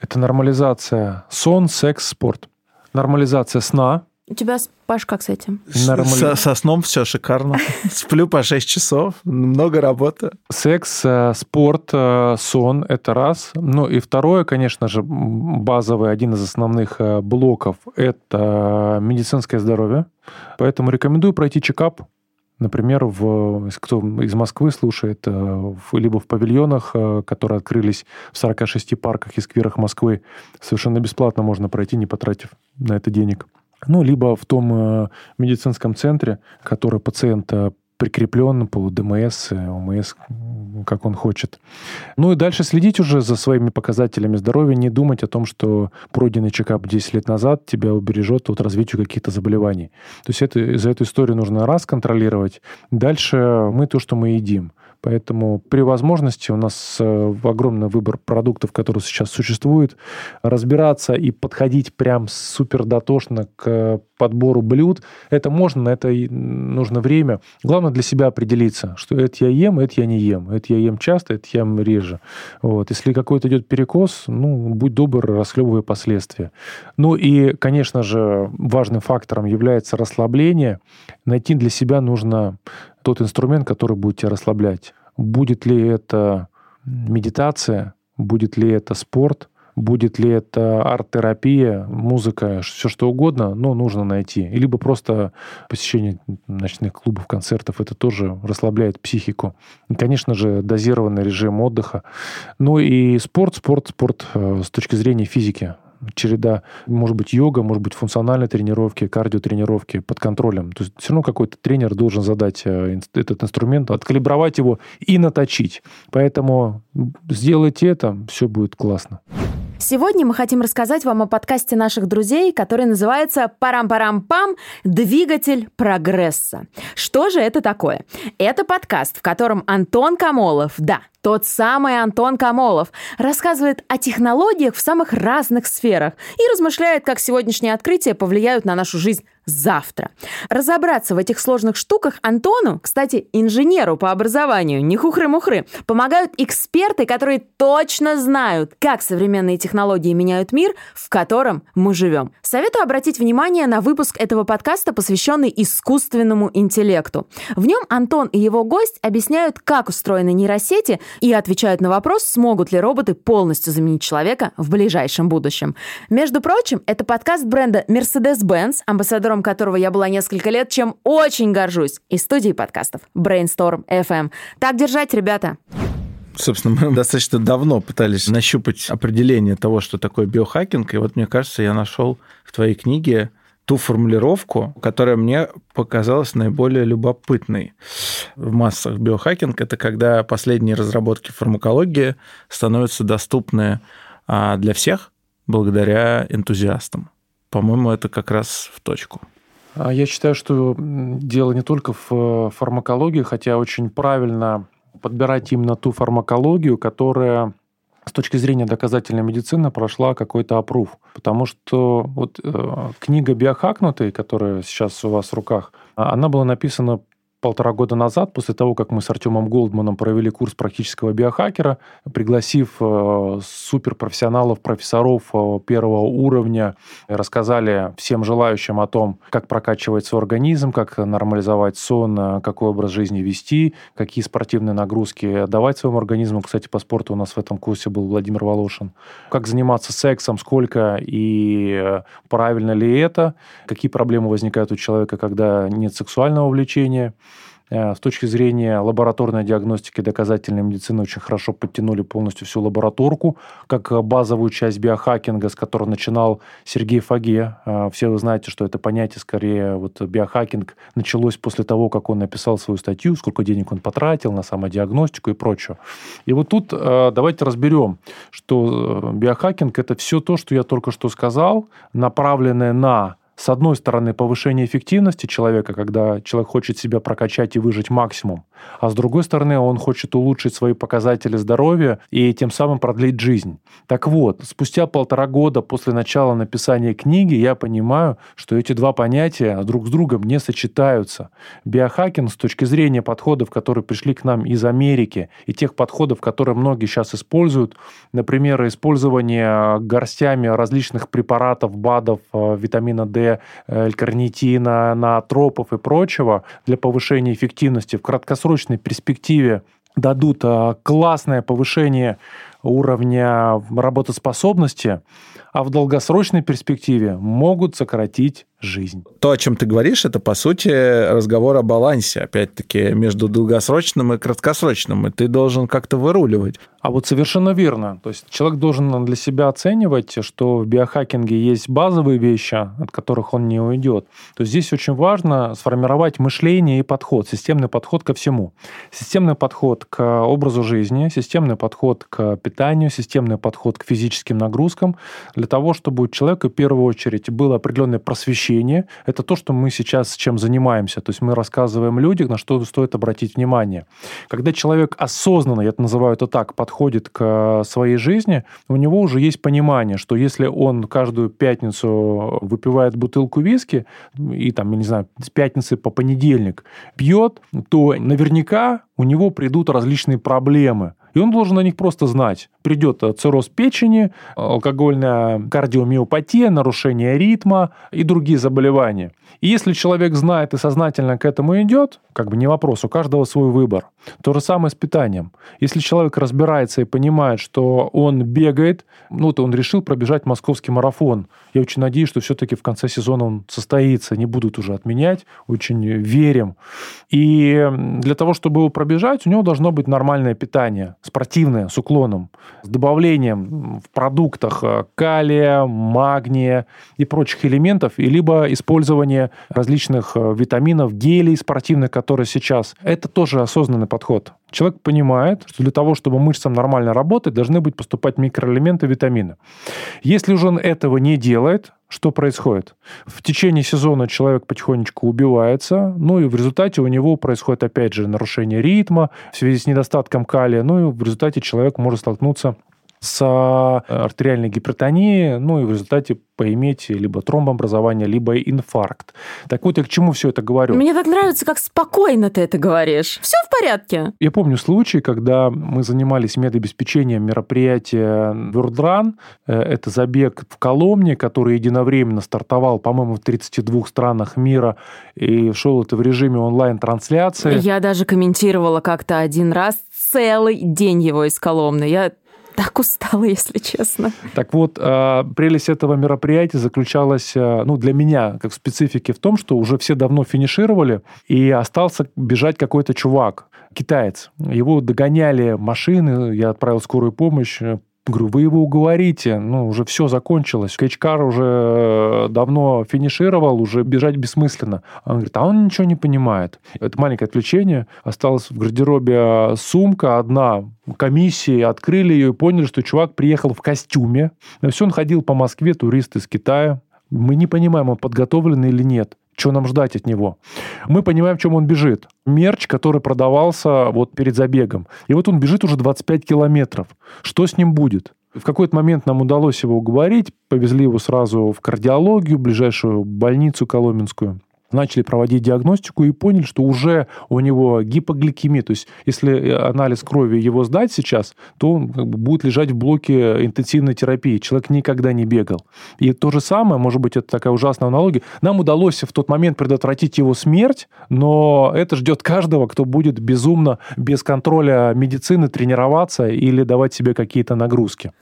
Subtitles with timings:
[0.00, 2.48] Это нормализация сон, секс, спорт.
[2.92, 5.60] Нормализация сна, у тебя, Паш, как с этим?
[5.86, 6.14] Нормально.
[6.16, 7.58] Со, со сном все шикарно.
[7.90, 10.30] Сплю по 6 часов, много работы.
[10.52, 13.50] Секс, э, спорт, э, сон– это раз.
[13.56, 20.06] Ну и второе, конечно же, базовый, один из основных э, блоков– это медицинское здоровье.
[20.58, 22.02] Поэтому рекомендую пройти чекап.
[22.60, 25.26] Например, в, если кто из Москвы слушает,
[25.92, 30.22] либо в павильонах, которые открылись в 46 парках и скверах Москвы,
[30.60, 33.46] совершенно бесплатно можно пройти, не потратив на это денег
[33.86, 40.14] ну, либо в том э, медицинском центре, который пациент э, прикреплен по ДМС, э, ОМС,
[40.86, 41.60] как он хочет.
[42.16, 46.50] Ну и дальше следить уже за своими показателями здоровья, не думать о том, что пройденный
[46.50, 49.90] чекап 10 лет назад тебя убережет от развития каких-то заболеваний.
[50.24, 52.62] То есть это, за эту историю нужно раз контролировать.
[52.90, 53.36] Дальше
[53.72, 54.72] мы то, что мы едим.
[55.02, 59.96] Поэтому при возможности у нас э, огромный выбор продуктов, которые сейчас существуют.
[60.42, 67.40] Разбираться и подходить прям супер дотошно к подбору блюд, это можно, на это нужно время.
[67.64, 70.50] Главное для себя определиться, что это я ем, это я не ем.
[70.50, 72.20] Это я ем часто, это я ем реже.
[72.60, 72.90] Вот.
[72.90, 76.52] Если какой-то идет перекос, ну, будь добр, расхлебывай последствия.
[76.98, 80.80] Ну и, конечно же, важным фактором является расслабление.
[81.24, 82.58] Найти для себя нужно
[83.02, 84.92] тот инструмент, который будет тебя расслаблять.
[85.16, 86.48] Будет ли это
[86.84, 94.04] медитация, будет ли это спорт, Будет ли это арт-терапия, музыка, все что угодно, но нужно
[94.04, 94.42] найти.
[94.42, 95.32] И либо просто
[95.68, 99.54] посещение ночных клубов, концертов, это тоже расслабляет психику.
[99.88, 102.02] И, конечно же, дозированный режим отдыха.
[102.58, 105.74] Ну и спорт, спорт, спорт э, с точки зрения физики
[106.14, 110.72] череда, может быть, йога, может быть, функциональные тренировки, кардиотренировки под контролем.
[110.72, 115.82] То есть все равно какой-то тренер должен задать э, этот инструмент, откалибровать его и наточить.
[116.10, 116.82] Поэтому
[117.28, 119.20] сделайте это, все будет классно.
[119.80, 124.56] Сегодня мы хотим рассказать вам о подкасте наших друзей, который называется «Парам-парам-пам.
[124.84, 126.66] Двигатель прогресса».
[126.94, 128.04] Что же это такое?
[128.36, 134.80] Это подкаст, в котором Антон Камолов, да, тот самый Антон Камолов рассказывает о технологиях в
[134.80, 140.10] самых разных сферах и размышляет, как сегодняшние открытия повлияют на нашу жизнь завтра.
[140.48, 147.40] Разобраться в этих сложных штуках Антону, кстати, инженеру по образованию, не хухры-мухры, помогают эксперты, которые
[147.40, 152.32] точно знают, как современные технологии меняют мир, в котором мы живем.
[152.42, 157.26] Советую обратить внимание на выпуск этого подкаста, посвященный искусственному интеллекту.
[157.56, 162.72] В нем Антон и его гость объясняют, как устроены нейросети и отвечают на вопрос, смогут
[162.72, 165.74] ли роботы полностью заменить человека в ближайшем будущем.
[166.08, 172.00] Между прочим, это подкаст бренда Mercedes-Benz, амбассадором которого я была несколько лет, чем очень горжусь,
[172.08, 174.30] из студии подкастов Brainstorm FM.
[174.58, 175.56] Так держать, ребята!
[176.36, 181.62] Собственно, мы достаточно давно пытались нащупать определение того, что такое биохакинг, и вот, мне кажется,
[181.62, 183.30] я нашел в твоей книге
[183.70, 187.72] ту формулировку, которая мне показалась наиболее любопытной
[188.34, 188.98] в массах.
[188.98, 192.16] Биохакинг– это когда последние разработки фармакологии
[192.48, 193.78] становятся доступны
[194.26, 195.12] а, для всех
[195.46, 197.10] благодаря энтузиастам.
[197.48, 199.20] По-моему, это как раз в точку.
[199.76, 204.66] А я считаю, что дело не только в э, фармакологии, хотя очень правильно
[205.00, 207.54] подбирать именно ту фармакологию, которая
[208.04, 210.96] с точки зрения доказательной медицины прошла какой-то опруф.
[211.14, 216.44] Потому что вот э, книга «Биохакнутый», которая сейчас у вас в руках, а, она была
[216.44, 217.00] написана
[217.40, 221.78] полтора года назад, после того, как мы с Артемом Голдманом провели курс практического биохакера,
[222.12, 226.76] пригласив э, суперпрофессионалов, профессоров э, первого уровня,
[227.08, 232.90] рассказали всем желающим о том, как прокачивать свой организм, как нормализовать сон, э, какой образ
[232.90, 236.42] жизни вести, какие спортивные нагрузки давать своему организму.
[236.42, 238.92] Кстати, по спорту у нас в этом курсе был Владимир Волошин.
[239.30, 243.34] Как заниматься сексом, сколько и правильно ли это,
[243.66, 247.14] какие проблемы возникают у человека, когда нет сексуального влечения–
[247.70, 254.50] с точки зрения лабораторной диагностики доказательной медицины очень хорошо подтянули полностью всю лабораторку, как базовую
[254.50, 257.56] часть биохакинга, с которой начинал Сергей Фаге.
[257.64, 262.18] Э, все вы знаете, что это понятие, скорее, вот биохакинг началось после того, как он
[262.18, 265.76] написал свою статью, сколько денег он потратил на самодиагностику и прочее.
[266.26, 267.98] И вот тут э, давайте разберем,
[268.30, 274.12] что биохакинг– это все то, что я только что сказал, направленное на с одной стороны,
[274.12, 278.44] повышение эффективности человека, когда человек хочет себя прокачать и выжить максимум,
[278.80, 283.58] а с другой стороны, он хочет улучшить свои показатели здоровья и тем самым продлить жизнь.
[283.86, 289.62] Так вот, спустя полтора года после начала написания книги я понимаю, что эти два понятия
[289.62, 291.30] друг с другом не сочетаются.
[291.64, 296.54] Биохакинг с точки зрения подходов, которые пришли к нам из Америки, и тех подходов, которые
[296.54, 297.74] многие сейчас используют,
[298.12, 303.29] например, использование горстями различных препаратов, БАДов, э, витамина D,
[303.68, 309.62] L-карнитина, наотропов и прочего для повышения эффективности в краткосрочной перспективе
[309.96, 312.18] дадут а, классное повышение
[312.62, 315.00] уровня работоспособности,
[315.52, 319.04] а в долгосрочной перспективе могут сократить жизнь.
[319.18, 320.68] То, о чем ты говоришь, это, по сути,
[321.10, 326.60] разговор о балансе, опять-таки, между долгосрочным и краткосрочным, и ты должен как-то выруливать.
[326.80, 328.00] А вот совершенно верно.
[328.02, 333.34] То есть человек должен для себя оценивать, что в биохакинге есть базовые вещи, от которых
[333.34, 334.06] он не уйдет.
[334.34, 338.54] То есть здесь очень важно сформировать мышление и подход, системный подход ко всему.
[338.90, 344.96] Системный подход к образу жизни, системный подход к питанию, системный подход к физическим нагрузкам,
[345.36, 348.86] для того, чтобы у человека в первую очередь было определенное просвещение.
[349.04, 351.02] Это то, что мы сейчас чем занимаемся.
[351.02, 353.84] То есть мы рассказываем людям, на что стоит обратить внимание.
[354.28, 356.69] Когда человек осознанно, я это называю это так, подходит
[357.08, 363.40] к своей жизни, у него уже есть понимание, что если он каждую пятницу выпивает бутылку
[363.40, 363.86] виски
[364.18, 366.64] и там, я не знаю, с пятницы по понедельник
[366.96, 372.48] пьет, то наверняка у него придут различные проблемы– И он должен на них просто знать.
[372.62, 379.12] Придет э, цирроз печени, алкогольная кардиомиопатия, нарушение ритма и другие заболевания.
[379.40, 383.24] И если человек знает и сознательно к этому идет, как бы не вопрос, у каждого
[383.24, 383.86] свой выбор.
[384.22, 385.32] То же самое с питанием.
[385.60, 391.28] Если человек разбирается и понимает, что он бегает, ну, то он решил пробежать московский марафон.
[391.54, 395.26] Я очень надеюсь, что все-таки в конце сезона он состоится, не будут уже отменять.
[395.46, 396.56] Очень верим.
[397.10, 397.66] И
[397.98, 402.30] для того, чтобы его пробежать, у него должно быть нормальное питание, спортивное, с уклоном,
[402.62, 410.34] с добавлением в продуктах э, калия, магния и прочих элементов, и либо использование различных э,
[410.36, 412.74] витаминов, гелей спортивных, которые сейчас.
[412.82, 414.32] Это тоже осознанный подход.
[414.50, 419.36] Человек понимает, что для того, чтобы мышцам нормально работать, должны быть поступать микроэлементы, витамины.
[420.02, 422.76] Если уже он этого не делает, что происходит?
[423.04, 428.06] В течение сезона человек потихонечку убивается, ну и в результате у него происходит, опять же,
[428.06, 432.56] нарушение ритма в связи с недостатком калия, ну и в результате человек может столкнуться
[433.00, 439.14] с э, артериальной гипертонией, ну и в результате поиметь либо тромбообразование, либо инфаркт.
[439.48, 440.74] Так вот, я к чему все это говорю?
[440.74, 443.18] Мне так нравится, как спокойно ты это говоришь.
[443.22, 444.12] Все в порядке.
[444.20, 449.14] Я помню случай, когда мы занимались медобеспечением мероприятия World
[449.46, 454.76] э, Это забег в Коломне, который единовременно стартовал, по-моему, в 32 странах мира,
[455.14, 457.58] и шел это в режиме онлайн-трансляции.
[457.60, 459.76] Я даже комментировала как-то один раз
[460.10, 461.84] целый день его из Коломны.
[461.84, 462.12] Я
[462.54, 464.12] так устала, если честно.
[464.34, 469.18] Так вот, а, прелесть этого мероприятия заключалась, а, ну, для меня, как в специфике, в
[469.18, 474.30] том, что уже все давно финишировали, и остался бежать какой-то чувак, китаец.
[474.38, 477.60] Его догоняли машины, я отправил скорую помощь,
[478.06, 480.76] Говорю, вы его уговорите, ну, уже все закончилось.
[480.76, 484.82] Кэчкар уже э, давно финишировал, уже бежать бессмысленно.
[485.04, 486.60] Он говорит, а он ничего не понимает.
[486.80, 487.86] Это маленькое отвлечение.
[488.02, 490.64] Осталась в гардеробе а, сумка одна,
[490.96, 494.30] комиссии, открыли ее и поняли, что чувак приехал в костюме.
[494.70, 496.80] Все, он ходил по Москве, турист из Китая.
[497.10, 500.38] Мы не понимаем, он подготовлен или нет что нам ждать от него.
[500.86, 502.06] Мы понимаем, в чем он бежит.
[502.26, 504.86] Мерч, который продавался вот перед забегом.
[505.08, 506.88] И вот он бежит уже 25 километров.
[507.22, 508.12] Что с ним будет?
[508.34, 514.40] В какой-то момент нам удалось его уговорить, повезли его сразу в кардиологию, ближайшую больницу Коломенскую
[514.72, 518.62] начали проводить диагностику и поняли, что уже у него гипогликемия.
[518.62, 522.76] То есть, если анализ крови его сдать сейчас, то он как бы будет лежать в
[522.76, 524.38] блоке интенсивной терапии.
[524.38, 525.64] Человек никогда не бегал.
[525.98, 529.56] И то же самое, может быть, это такая ужасная аналогия, нам удалось в тот момент
[529.56, 536.62] предотвратить его смерть, но это ждет каждого, кто будет безумно, без контроля медицины тренироваться или
[536.62, 538.12] давать себе какие-то нагрузки.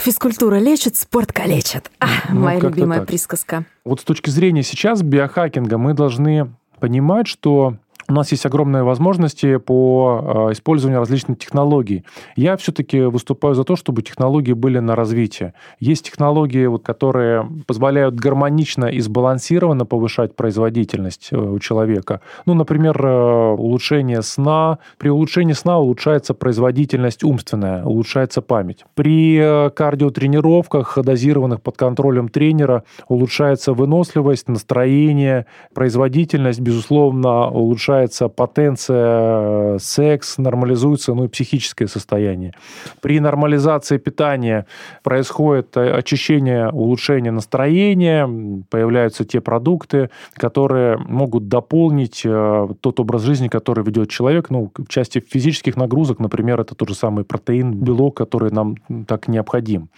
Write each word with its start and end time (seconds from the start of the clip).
Физкультура 0.00 0.56
лечит, 0.56 0.96
спорт 0.96 1.32
калечит. 1.32 1.90
А, 2.00 2.06
ну, 2.30 2.40
моя 2.40 2.60
любимая 2.60 3.00
так. 3.00 3.08
присказка. 3.08 3.64
Вот 3.84 4.00
с 4.00 4.04
точки 4.04 4.30
зрения 4.30 4.62
сейчас 4.62 5.02
биохакинга 5.02 5.78
мы 5.78 5.94
должны 5.94 6.52
понимать, 6.80 7.26
что 7.26 7.76
у 8.08 8.12
нас 8.12 8.30
есть 8.30 8.46
огромные 8.46 8.82
возможности 8.82 9.56
по 9.56 10.48
э, 10.48 10.52
использованию 10.52 11.00
различных 11.00 11.38
технологий. 11.38 12.04
Я 12.36 12.56
все-таки 12.56 13.00
выступаю 13.00 13.54
за 13.54 13.64
то, 13.64 13.74
чтобы 13.76 14.02
технологии 14.02 14.52
были 14.52 14.78
на 14.78 14.94
развитие. 14.94 15.54
Есть 15.80 16.06
технологии, 16.06 16.66
вот, 16.66 16.84
которые 16.84 17.48
позволяют 17.66 18.14
гармонично 18.14 18.86
и 18.86 19.00
сбалансированно 19.00 19.86
повышать 19.86 20.36
производительность 20.36 21.28
э, 21.32 21.36
у 21.36 21.58
человека. 21.58 22.20
Ну, 22.46 22.54
например, 22.54 23.04
э, 23.04 23.54
улучшение 23.54 24.22
сна. 24.22 24.78
При 24.98 25.08
улучшении 25.08 25.54
сна 25.54 25.78
улучшается 25.78 26.34
производительность 26.34 27.24
умственная, 27.24 27.84
улучшается 27.84 28.40
память. 28.40 28.84
При 28.94 29.70
кардиотренировках, 29.74 30.98
дозированных 31.02 31.60
под 31.60 31.76
контролем 31.76 32.28
тренера, 32.28 32.84
улучшается 33.08 33.72
выносливость, 33.72 34.48
настроение, 34.48 35.46
производительность, 35.74 36.60
безусловно, 36.60 37.48
улучшается 37.48 37.95
улучшается 37.96 38.28
потенция, 38.28 39.78
секс 39.78 40.38
нормализуется, 40.38 41.14
ну 41.14 41.24
и 41.24 41.28
психическое 41.28 41.86
состояние. 41.86 42.52
При 43.00 43.20
нормализации 43.20 43.98
питания 43.98 44.66
происходит 45.02 45.76
очищение, 45.76 46.70
улучшение 46.70 47.32
настроения, 47.32 48.28
появляются 48.70 49.24
те 49.24 49.40
продукты, 49.40 50.10
которые 50.34 50.98
могут 50.98 51.48
дополнить 51.48 52.22
э, 52.24 52.68
тот 52.80 53.00
образ 53.00 53.22
жизни, 53.22 53.48
который 53.48 53.84
ведет 53.84 54.10
человек. 54.10 54.50
Ну, 54.50 54.70
в 54.76 54.88
части 54.88 55.20
физических 55.20 55.76
нагрузок, 55.76 56.20
например, 56.20 56.60
это 56.60 56.74
тот 56.74 56.88
же 56.88 56.94
самый 56.94 57.24
протеин, 57.24 57.72
белок, 57.72 58.16
который 58.16 58.50
нам 58.50 58.76
так 59.06 59.28
необходим. 59.28 59.88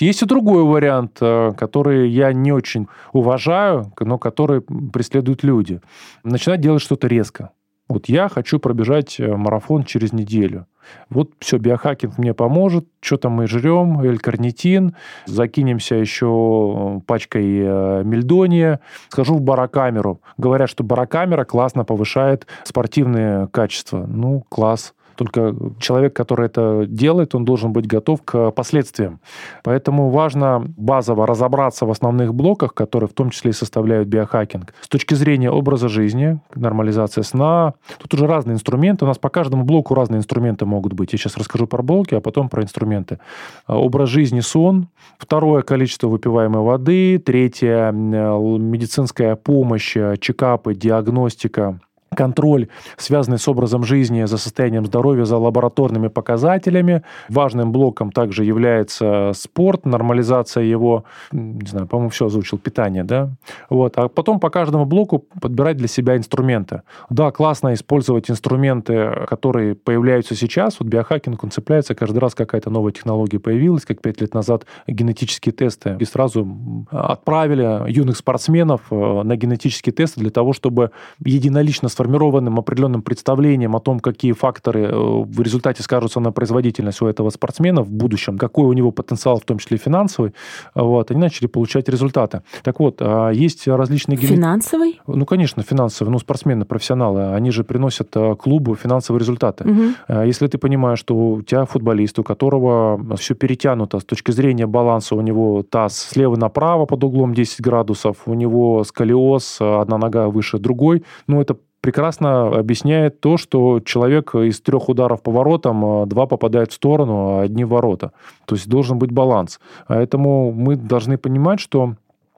Есть 0.00 0.22
и 0.22 0.26
другой 0.26 0.64
вариант, 0.64 1.18
э, 1.20 1.52
который 1.56 2.08
я 2.10 2.32
не 2.32 2.52
очень 2.52 2.86
уважаю, 3.12 3.92
но 4.00 4.18
который 4.18 4.60
преследуют 4.60 5.44
люди. 5.44 5.80
Начинать 6.24 6.60
делать 6.60 6.82
что-то 6.82 7.06
резко 7.06 7.27
резко. 7.28 7.50
Вот 7.88 8.08
я 8.08 8.28
хочу 8.28 8.58
пробежать 8.58 9.18
э, 9.18 9.34
марафон 9.34 9.84
через 9.84 10.12
неделю. 10.12 10.66
Вот 11.10 11.30
все, 11.38 11.58
биохакинг 11.58 12.18
мне 12.18 12.34
поможет. 12.34 12.86
Что 13.00 13.16
там 13.16 13.32
мы 13.32 13.46
жрем? 13.46 14.00
L-карнитин. 14.00 14.94
Закинемся 15.26 15.94
еще 15.94 16.26
э, 16.26 17.00
пачкой 17.06 17.44
э, 17.46 18.02
мельдония. 18.04 18.80
Схожу 19.08 19.36
в 19.36 19.40
барокамеру. 19.40 20.20
Говорят, 20.36 20.68
что 20.68 20.84
барокамера 20.84 21.44
классно 21.44 21.84
повышает 21.84 22.46
спортивные 22.64 23.48
качества. 23.48 24.06
Ну, 24.06 24.44
класс. 24.50 24.94
Только 25.18 25.52
человек, 25.80 26.14
который 26.14 26.46
это 26.46 26.86
делает, 26.86 27.34
он 27.34 27.44
должен 27.44 27.72
быть 27.72 27.88
готов 27.88 28.22
к 28.22 28.52
последствиям. 28.52 29.18
Поэтому 29.64 30.10
важно 30.10 30.64
базово 30.76 31.26
разобраться 31.26 31.86
в 31.86 31.90
основных 31.90 32.32
блоках, 32.32 32.72
которые 32.72 33.08
в 33.08 33.14
том 33.14 33.30
числе 33.30 33.50
и 33.50 33.52
составляют 33.52 34.06
биохакинг. 34.06 34.72
С 34.80 34.86
точки 34.86 35.14
зрения 35.14 35.50
образа 35.50 35.88
жизни, 35.88 36.38
нормализация 36.54 37.24
сна. 37.24 37.74
Тут 37.98 38.14
уже 38.14 38.28
разные 38.28 38.54
инструменты. 38.54 39.06
У 39.06 39.08
нас 39.08 39.18
по 39.18 39.28
каждому 39.28 39.64
блоку 39.64 39.94
разные 39.94 40.18
инструменты 40.18 40.66
могут 40.66 40.92
быть. 40.92 41.12
Я 41.12 41.18
сейчас 41.18 41.36
расскажу 41.36 41.66
про 41.66 41.82
блоки, 41.82 42.14
а 42.14 42.20
потом 42.20 42.48
про 42.48 42.62
инструменты. 42.62 43.18
А, 43.66 43.76
образ 43.76 44.10
жизни, 44.10 44.38
сон. 44.38 44.86
Второе, 45.18 45.62
количество 45.62 46.06
выпиваемой 46.06 46.62
воды. 46.62 47.18
Третье, 47.18 47.90
медицинская 47.90 49.34
помощь, 49.34 49.96
чекапы, 50.20 50.76
диагностика 50.76 51.80
контроль, 52.18 52.66
связанный 52.96 53.38
с 53.38 53.46
образом 53.46 53.84
жизни, 53.84 54.24
за 54.24 54.38
состоянием 54.38 54.84
здоровья, 54.84 55.24
за 55.24 55.36
лабораторными 55.36 56.08
показателями. 56.08 57.04
Важным 57.28 57.70
блоком 57.70 58.10
также 58.10 58.44
является 58.44 59.30
спорт, 59.36 59.86
нормализация 59.86 60.64
его, 60.64 61.04
не 61.30 61.68
знаю, 61.68 61.86
по-моему, 61.86 62.10
все 62.10 62.26
озвучил, 62.26 62.58
питание, 62.58 63.04
да? 63.04 63.30
Вот. 63.70 63.96
А 63.96 64.08
потом 64.08 64.40
по 64.40 64.50
каждому 64.50 64.84
блоку 64.84 65.26
подбирать 65.40 65.76
для 65.76 65.86
себя 65.86 66.16
инструменты. 66.16 66.82
Да, 67.08 67.30
классно 67.30 67.72
использовать 67.72 68.28
инструменты, 68.28 69.26
которые 69.28 69.76
появляются 69.76 70.34
сейчас. 70.34 70.80
Вот 70.80 70.88
биохакинг, 70.88 71.44
он 71.44 71.52
цепляется, 71.52 71.94
каждый 71.94 72.18
раз 72.18 72.34
какая-то 72.34 72.68
новая 72.68 72.90
технология 72.90 73.38
появилась, 73.38 73.84
как 73.84 74.02
пять 74.02 74.20
лет 74.20 74.34
назад 74.34 74.66
генетические 74.88 75.52
тесты. 75.52 75.96
И 76.00 76.04
сразу 76.04 76.48
отправили 76.90 77.88
юных 77.92 78.16
спортсменов 78.16 78.80
э, 78.90 79.22
на 79.22 79.36
генетические 79.36 79.92
тесты 79.92 80.18
для 80.18 80.30
того, 80.30 80.52
чтобы 80.52 80.90
единолично 81.24 81.88
сформированным 82.08 82.58
определенным 82.58 83.02
представлением 83.02 83.76
о 83.76 83.80
том, 83.80 84.00
какие 84.00 84.32
факторы 84.32 84.84
э, 84.84 84.90
в 84.92 85.42
результате 85.42 85.82
скажутся 85.82 86.20
на 86.20 86.32
производительность 86.32 87.02
у 87.02 87.06
этого 87.06 87.30
спортсмена 87.30 87.82
в 87.82 87.90
будущем, 87.90 88.38
какой 88.38 88.64
у 88.64 88.72
него 88.72 88.92
потенциал, 88.92 89.38
в 89.38 89.44
том 89.44 89.58
числе 89.58 89.76
финансовый, 89.76 90.32
вот, 90.74 91.10
они 91.10 91.20
начали 91.20 91.46
получать 91.46 91.88
результаты. 91.88 92.40
Так 92.62 92.80
вот, 92.80 92.96
а, 93.00 93.30
есть 93.30 93.68
различные... 93.68 94.16
Финансовый? 94.16 95.00
Ну, 95.06 95.26
конечно, 95.26 95.62
финансовый. 95.62 96.10
Ну, 96.10 96.18
спортсмены, 96.18 96.64
профессионалы, 96.64 97.34
они 97.34 97.50
же 97.50 97.62
приносят 97.62 98.16
э, 98.16 98.36
клубу 98.36 98.74
финансовые 98.74 99.20
результаты. 99.20 99.64
Угу. 99.64 100.22
Если 100.24 100.46
ты 100.46 100.58
понимаешь, 100.58 100.98
что 100.98 101.14
у 101.14 101.42
тебя 101.42 101.64
футболист, 101.66 102.18
у 102.18 102.22
которого 102.22 102.98
все 103.16 103.34
перетянуто 103.34 103.98
с 103.98 104.04
точки 104.04 104.30
зрения 104.30 104.66
баланса, 104.66 105.14
у 105.14 105.20
него 105.20 105.62
таз 105.62 105.98
слева 105.98 106.36
направо 106.36 106.86
под 106.86 107.04
углом 107.04 107.34
10 107.34 107.60
градусов, 107.60 108.16
у 108.26 108.34
него 108.34 108.84
сколиоз, 108.84 109.58
одна 109.60 109.98
нога 109.98 110.28
выше 110.28 110.58
другой, 110.58 111.04
ну, 111.26 111.40
это 111.40 111.56
прекрасно 111.80 112.48
объясняет 112.58 113.20
то, 113.20 113.36
что 113.36 113.80
человек 113.80 114.34
из 114.34 114.60
трех 114.60 114.88
ударов 114.88 115.22
по 115.22 115.30
воротам, 115.30 115.84
а, 115.84 116.06
два 116.06 116.26
попадает 116.26 116.70
в 116.70 116.74
сторону, 116.74 117.38
а 117.38 117.42
одни 117.42 117.64
в 117.64 117.70
ворота. 117.70 118.12
То 118.46 118.54
есть 118.54 118.68
должен 118.68 118.98
быть 118.98 119.12
баланс. 119.12 119.60
Поэтому 119.86 120.52
мы 120.52 120.76
должны 120.76 121.18
понимать, 121.18 121.60
что 121.60 121.94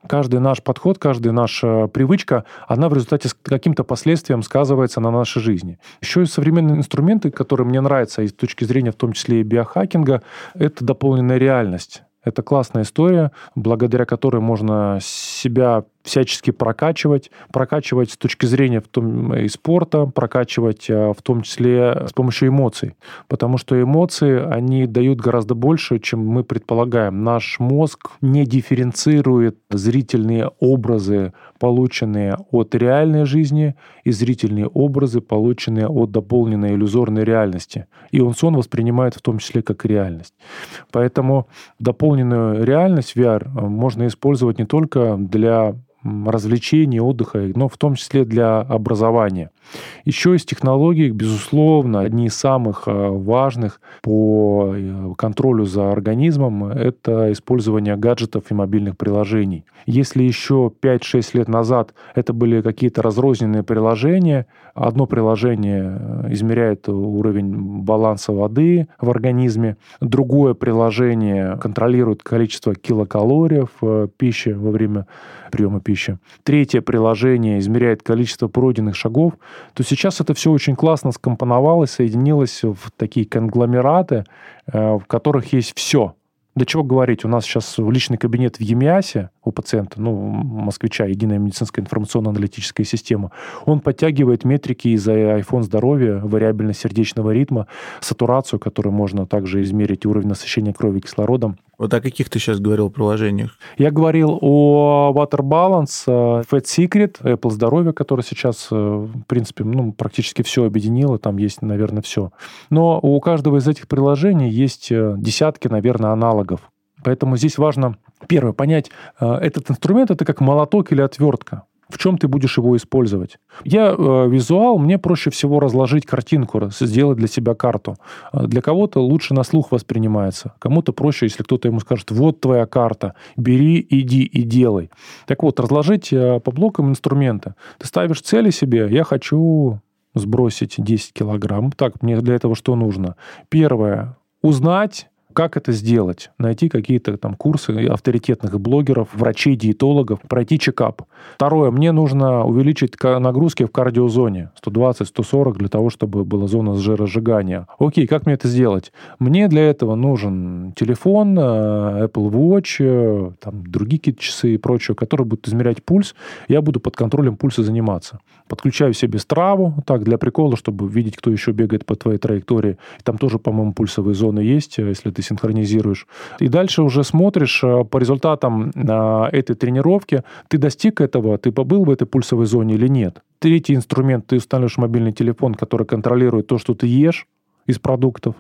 каждый 0.07 0.41
наш 0.41 0.63
подход, 0.63 0.99
каждая 0.99 1.33
наша 1.33 1.87
привычка, 1.89 2.45
она 2.69 2.89
в 2.89 2.95
результате 2.95 3.29
с 3.29 3.35
каким-то 3.35 3.85
последствием 3.85 4.43
сказывается 4.43 5.01
на 5.01 5.11
нашей 5.11 5.43
жизни. 5.43 5.79
Еще 6.01 6.23
и 6.23 6.27
современные 6.27 6.77
инструменты, 6.77 7.31
которые 7.31 7.67
мне 7.67 7.81
нравятся 7.81 8.23
и 8.23 8.29
с 8.29 8.33
точки 8.33 8.65
зрения 8.65 8.93
в 8.93 8.97
том 8.97 9.13
числе 9.13 9.41
и 9.41 9.45
биохакинга, 9.45 10.23
это 10.55 10.85
дополненная 10.85 11.39
реальность. 11.39 12.03
Это 12.23 12.43
классная 12.43 12.83
история, 12.83 13.33
благодаря 13.55 14.05
которой 14.05 14.43
можно 14.43 14.99
себя 15.01 15.85
всячески 16.03 16.51
прокачивать, 16.51 17.31
прокачивать 17.53 18.13
с 18.13 18.17
точки 18.17 18.47
зрения 18.47 18.81
в 18.81 18.89
том, 18.89 19.35
и 19.35 19.49
спорта, 19.49 20.07
прокачивать 20.07 20.89
а, 20.91 21.13
в 21.13 21.23
том 21.23 21.43
числе 21.43 22.07
с 22.09 22.13
помощью 22.13 22.49
эмоций. 22.49 22.95
Потому 23.29 23.59
что 23.59 23.81
эмоции, 23.81 24.43
они 24.43 24.87
дают 24.87 25.21
гораздо 25.21 25.55
больше, 25.55 25.99
чем 25.99 26.27
мы 26.27 26.45
предполагаем. 26.45 27.23
Наш 27.25 27.59
мозг 27.61 28.11
не 28.21 28.47
дифференцирует 28.47 29.59
зрительные 29.71 30.51
образы, 30.61 31.33
полученные 31.61 32.37
от 32.51 32.75
реальной 32.75 33.27
жизни, 33.27 33.77
и 34.03 34.11
зрительные 34.11 34.67
образы, 34.67 35.21
полученные 35.21 35.87
от 35.87 36.11
дополненной 36.11 36.75
иллюзорной 36.75 37.23
реальности. 37.23 37.87
И 38.11 38.21
он 38.21 38.35
сон 38.35 38.57
воспринимает 38.57 39.15
в 39.15 39.21
том 39.21 39.39
числе 39.39 39.63
как 39.63 39.85
реальность. 39.85 40.35
Поэтому 40.91 41.47
дополненную 41.79 42.65
реальность 42.65 43.15
VR 43.15 43.49
можно 43.69 44.07
использовать 44.07 44.59
не 44.59 44.65
только 44.65 45.17
для 45.19 45.77
развлечений, 46.03 47.01
отдыха, 47.01 47.51
но 47.55 47.69
в 47.69 47.77
том 47.77 47.95
числе 47.95 48.25
для 48.25 48.61
образования. 48.61 49.51
Еще 50.05 50.35
из 50.35 50.45
технологий, 50.45 51.11
безусловно, 51.11 52.01
одни 52.01 52.27
из 52.27 52.35
самых 52.35 52.85
э, 52.87 53.09
важных 53.09 53.81
по 54.03 54.73
э, 54.75 55.13
контролю 55.17 55.65
за 55.65 55.93
организмом– 55.93 56.65
это 56.65 57.31
использование 57.33 57.97
гаджетов 57.97 58.45
и 58.51 58.55
мобильных 58.55 58.97
приложений. 58.97 59.65
Если 59.87 60.23
еще 60.23 60.73
5-6 60.83 61.31
лет 61.35 61.49
назад 61.49 61.95
это 62.15 62.33
были 62.33 62.63
какие-то 62.63 63.03
разрозненные 63.03 63.63
приложения, 63.63 64.47
одно 64.75 65.07
приложение 65.07 65.99
э, 65.99 66.33
измеряет 66.33 66.89
уровень 66.89 67.83
баланса 67.83 68.33
воды 68.33 68.89
в 69.01 69.11
организме, 69.11 69.77
другое 70.01 70.55
приложение 70.55 71.59
контролирует 71.59 72.23
количество 72.23 72.75
килокалорий 72.75 73.67
в 73.81 74.09
пище 74.17 74.55
во 74.55 74.71
время 74.71 75.07
приема 75.51 75.81
пищи, 75.81 76.19
третье 76.43 76.81
приложение 76.81 77.59
измеряет 77.59 78.03
количество 78.03 78.49
пройденных 78.49 78.97
шагов, 78.97 79.35
то 79.75 79.83
сейчас 79.83 80.21
это 80.21 80.33
все 80.33 80.51
очень 80.51 80.77
классно 80.77 81.13
скомпоновалось, 81.13 81.91
соединилось 81.91 82.63
в 82.63 82.91
такие 82.97 83.27
конгломераты, 83.27 84.25
э, 84.73 84.95
в 84.95 85.05
которых 85.07 85.53
есть 85.53 85.77
все. 85.77 86.15
До 86.57 86.67
чего 86.67 86.83
говорить, 86.83 87.25
у 87.25 87.29
нас 87.29 87.45
сейчас 87.45 87.77
личный 87.79 88.19
кабинет 88.19 88.57
в 88.57 88.61
ЕМИАСе 88.61 89.31
у 89.45 89.53
пациента, 89.53 90.01
ну, 90.01 90.13
москвича, 90.13 91.05
единая 91.05 91.39
медицинская 91.39 91.85
информационно-аналитическая 91.85 92.85
система, 92.85 93.31
он 93.67 93.81
подтягивает 93.81 94.45
метрики 94.45 94.89
из 94.89 95.09
iPhone 95.09 95.63
здоровья, 95.63 96.17
вариабельность 96.17 96.81
сердечного 96.81 97.31
ритма, 97.31 97.69
сатурацию, 98.01 98.59
которую 98.59 98.93
можно 98.93 99.27
также 99.27 99.63
измерить, 99.63 100.05
уровень 100.07 100.29
насыщения 100.29 100.73
крови 100.73 101.01
кислородом, 101.01 101.57
вот 101.81 101.95
о 101.95 102.01
каких 102.03 102.29
ты 102.29 102.39
сейчас 102.39 102.61
говорил 102.61 102.91
приложениях? 102.91 103.57
Я 103.79 103.91
говорил 103.91 104.39
о 104.43 105.13
Water 105.17 105.41
Balance, 105.41 106.05
э, 106.07 106.43
Fat 106.43 106.65
Secret, 106.65 107.23
Apple 107.23 107.51
Здоровье, 107.51 107.95
которое 107.95 108.23
сейчас, 108.23 108.69
э, 108.71 108.77
в 108.77 109.25
принципе, 109.27 109.65
ну, 109.65 109.93
практически 109.93 110.43
все 110.43 110.67
объединило, 110.67 111.19
там 111.19 111.39
есть, 111.39 111.63
наверное, 111.63 112.03
все. 112.03 112.33
Но 112.69 113.01
у 113.01 113.19
каждого 113.21 113.57
из 113.57 113.67
этих 113.67 113.89
приложений 113.89 114.51
есть 114.51 114.93
э, 114.93 115.15
десятки, 115.17 115.69
наверное, 115.69 116.11
аналогов. 116.11 116.61
Поэтому 117.03 117.39
здесь 117.39 117.57
важно, 117.57 117.97
первое, 118.29 118.53
понять, 118.53 118.91
этот 119.19 119.71
инструмент 119.71 120.11
это 120.11 120.27
как 120.27 120.43
молоток 120.43 120.93
или 120.93 121.01
отвертка 121.01 121.63
в 121.91 121.99
чем 121.99 122.19
ты 122.19 122.29
будешь 122.29 122.59
его 122.59 122.77
использовать. 122.77 123.39
Я 123.65 123.95
э, 123.97 124.29
визуал, 124.29 124.79
мне 124.79 124.99
проще 124.99 125.31
всего 125.31 125.61
разложить 125.61 126.07
картинку, 126.07 126.71
сделать 126.71 127.19
для 127.19 127.29
себя 127.29 127.55
карту. 127.55 127.97
А 128.33 128.47
для 128.47 128.63
кого-то 128.63 129.01
лучше 129.01 129.35
на 129.35 129.43
слух 129.45 129.73
воспринимается. 129.73 130.55
Кому-то 130.59 130.93
проще, 130.93 131.27
если 131.27 131.43
кто-то 131.43 131.69
ему 131.69 131.81
скажет, 131.81 132.11
вот 132.11 132.41
твоя 132.41 132.67
карта, 132.67 133.15
бери, 133.37 133.87
иди 133.91 134.23
и 134.23 134.43
делай. 134.43 134.91
Так 135.27 135.43
вот, 135.43 135.61
разложить 135.61 136.13
э, 136.13 136.41
по 136.41 136.51
блокам 136.51 136.91
инструмента. 136.91 137.55
Ты 137.79 137.87
ставишь 137.87 138.23
цели 138.23 138.51
себе, 138.51 138.89
я 138.91 139.05
хочу 139.05 139.81
сбросить 140.15 140.75
10 140.79 141.13
килограмм. 141.13 141.73
Так, 141.73 142.03
мне 142.03 142.17
для 142.21 142.35
этого 142.35 142.55
что 142.55 142.75
нужно? 142.75 143.17
Первое, 143.49 144.17
узнать, 144.43 145.09
как 145.33 145.57
это 145.57 145.73
сделать? 145.73 146.31
Найти 146.39 146.69
какие-то 146.69 147.17
там 147.17 147.35
курсы 147.35 147.87
авторитетных 147.87 148.61
блогеров, 148.61 149.09
врачей, 149.15 149.57
диетологов, 149.57 150.21
пройти 150.23 150.59
чекап. 150.59 151.03
Второе, 151.35 151.71
мне 151.71 151.93
нужно 151.93 152.45
увеличить 152.45 152.95
нагрузки 153.03 153.65
в 153.65 153.71
кардиозоне 153.71 154.51
120-140 154.65 155.55
для 155.55 155.69
того, 155.69 155.91
чтобы 155.91 156.25
была 156.25 156.47
зона 156.47 156.75
жиросжигания. 156.75 157.67
Окей, 157.79 158.07
как 158.07 158.27
мне 158.27 158.35
это 158.35 158.49
сделать? 158.49 158.93
Мне 159.19 159.49
для 159.49 159.63
этого 159.63 159.95
нужен 159.95 160.73
телефон, 160.77 161.39
э, 161.39 162.07
Apple 162.07 162.31
Watch, 162.31 162.77
э, 162.81 163.33
там, 163.41 163.67
другие 163.67 163.99
какие-то 163.99 164.21
часы 164.21 164.55
и 164.55 164.59
прочее, 164.59 164.95
которые 164.95 165.27
будут 165.27 165.49
измерять 165.49 165.83
пульс. 165.85 166.15
Я 166.49 166.63
буду 166.63 166.81
под 166.81 166.97
контролем 166.97 167.37
пульса 167.37 167.63
заниматься. 167.63 168.21
Подключаю 168.49 168.95
себе 168.95 169.19
страву, 169.19 169.75
так, 169.87 170.05
для 170.05 170.19
прикола, 170.19 170.57
чтобы 170.57 170.89
видеть, 170.89 171.17
кто 171.17 171.31
еще 171.31 171.53
бегает 171.53 171.87
по 171.87 171.95
твоей 171.95 172.19
траектории. 172.19 172.79
Там 173.05 173.19
тоже, 173.19 173.39
по-моему, 173.39 173.73
пульсовые 173.73 174.15
зоны 174.15 174.41
есть, 174.41 174.79
если 174.79 175.11
ты 175.11 175.20
ты 175.21 175.27
синхронизируешь. 175.27 176.07
И 176.41 176.49
дальше 176.49 176.83
уже 176.83 177.05
смотришь 177.05 177.63
э, 177.65 177.85
по 177.85 177.99
результатам 177.99 178.71
э, 178.75 179.29
этой 179.33 179.55
тренировки, 179.55 180.23
ты 180.49 180.59
достиг 180.59 181.01
этого, 181.01 181.37
ты 181.39 181.53
побыл 181.53 181.85
в 181.85 181.91
этой 181.91 182.07
пульсовой 182.07 182.47
зоне 182.47 182.75
или 182.75 182.89
нет. 182.89 183.23
Третий 183.39 183.75
инструмент, 183.75 184.27
ты 184.27 184.37
устанавливаешь 184.37 184.79
мобильный 184.79 185.13
телефон, 185.13 185.55
который 185.55 185.87
контролирует 185.87 186.47
то, 186.47 186.59
что 186.59 186.75
ты 186.75 186.87
ешь 186.87 187.27
из 187.67 187.79
продуктов. 187.79 188.35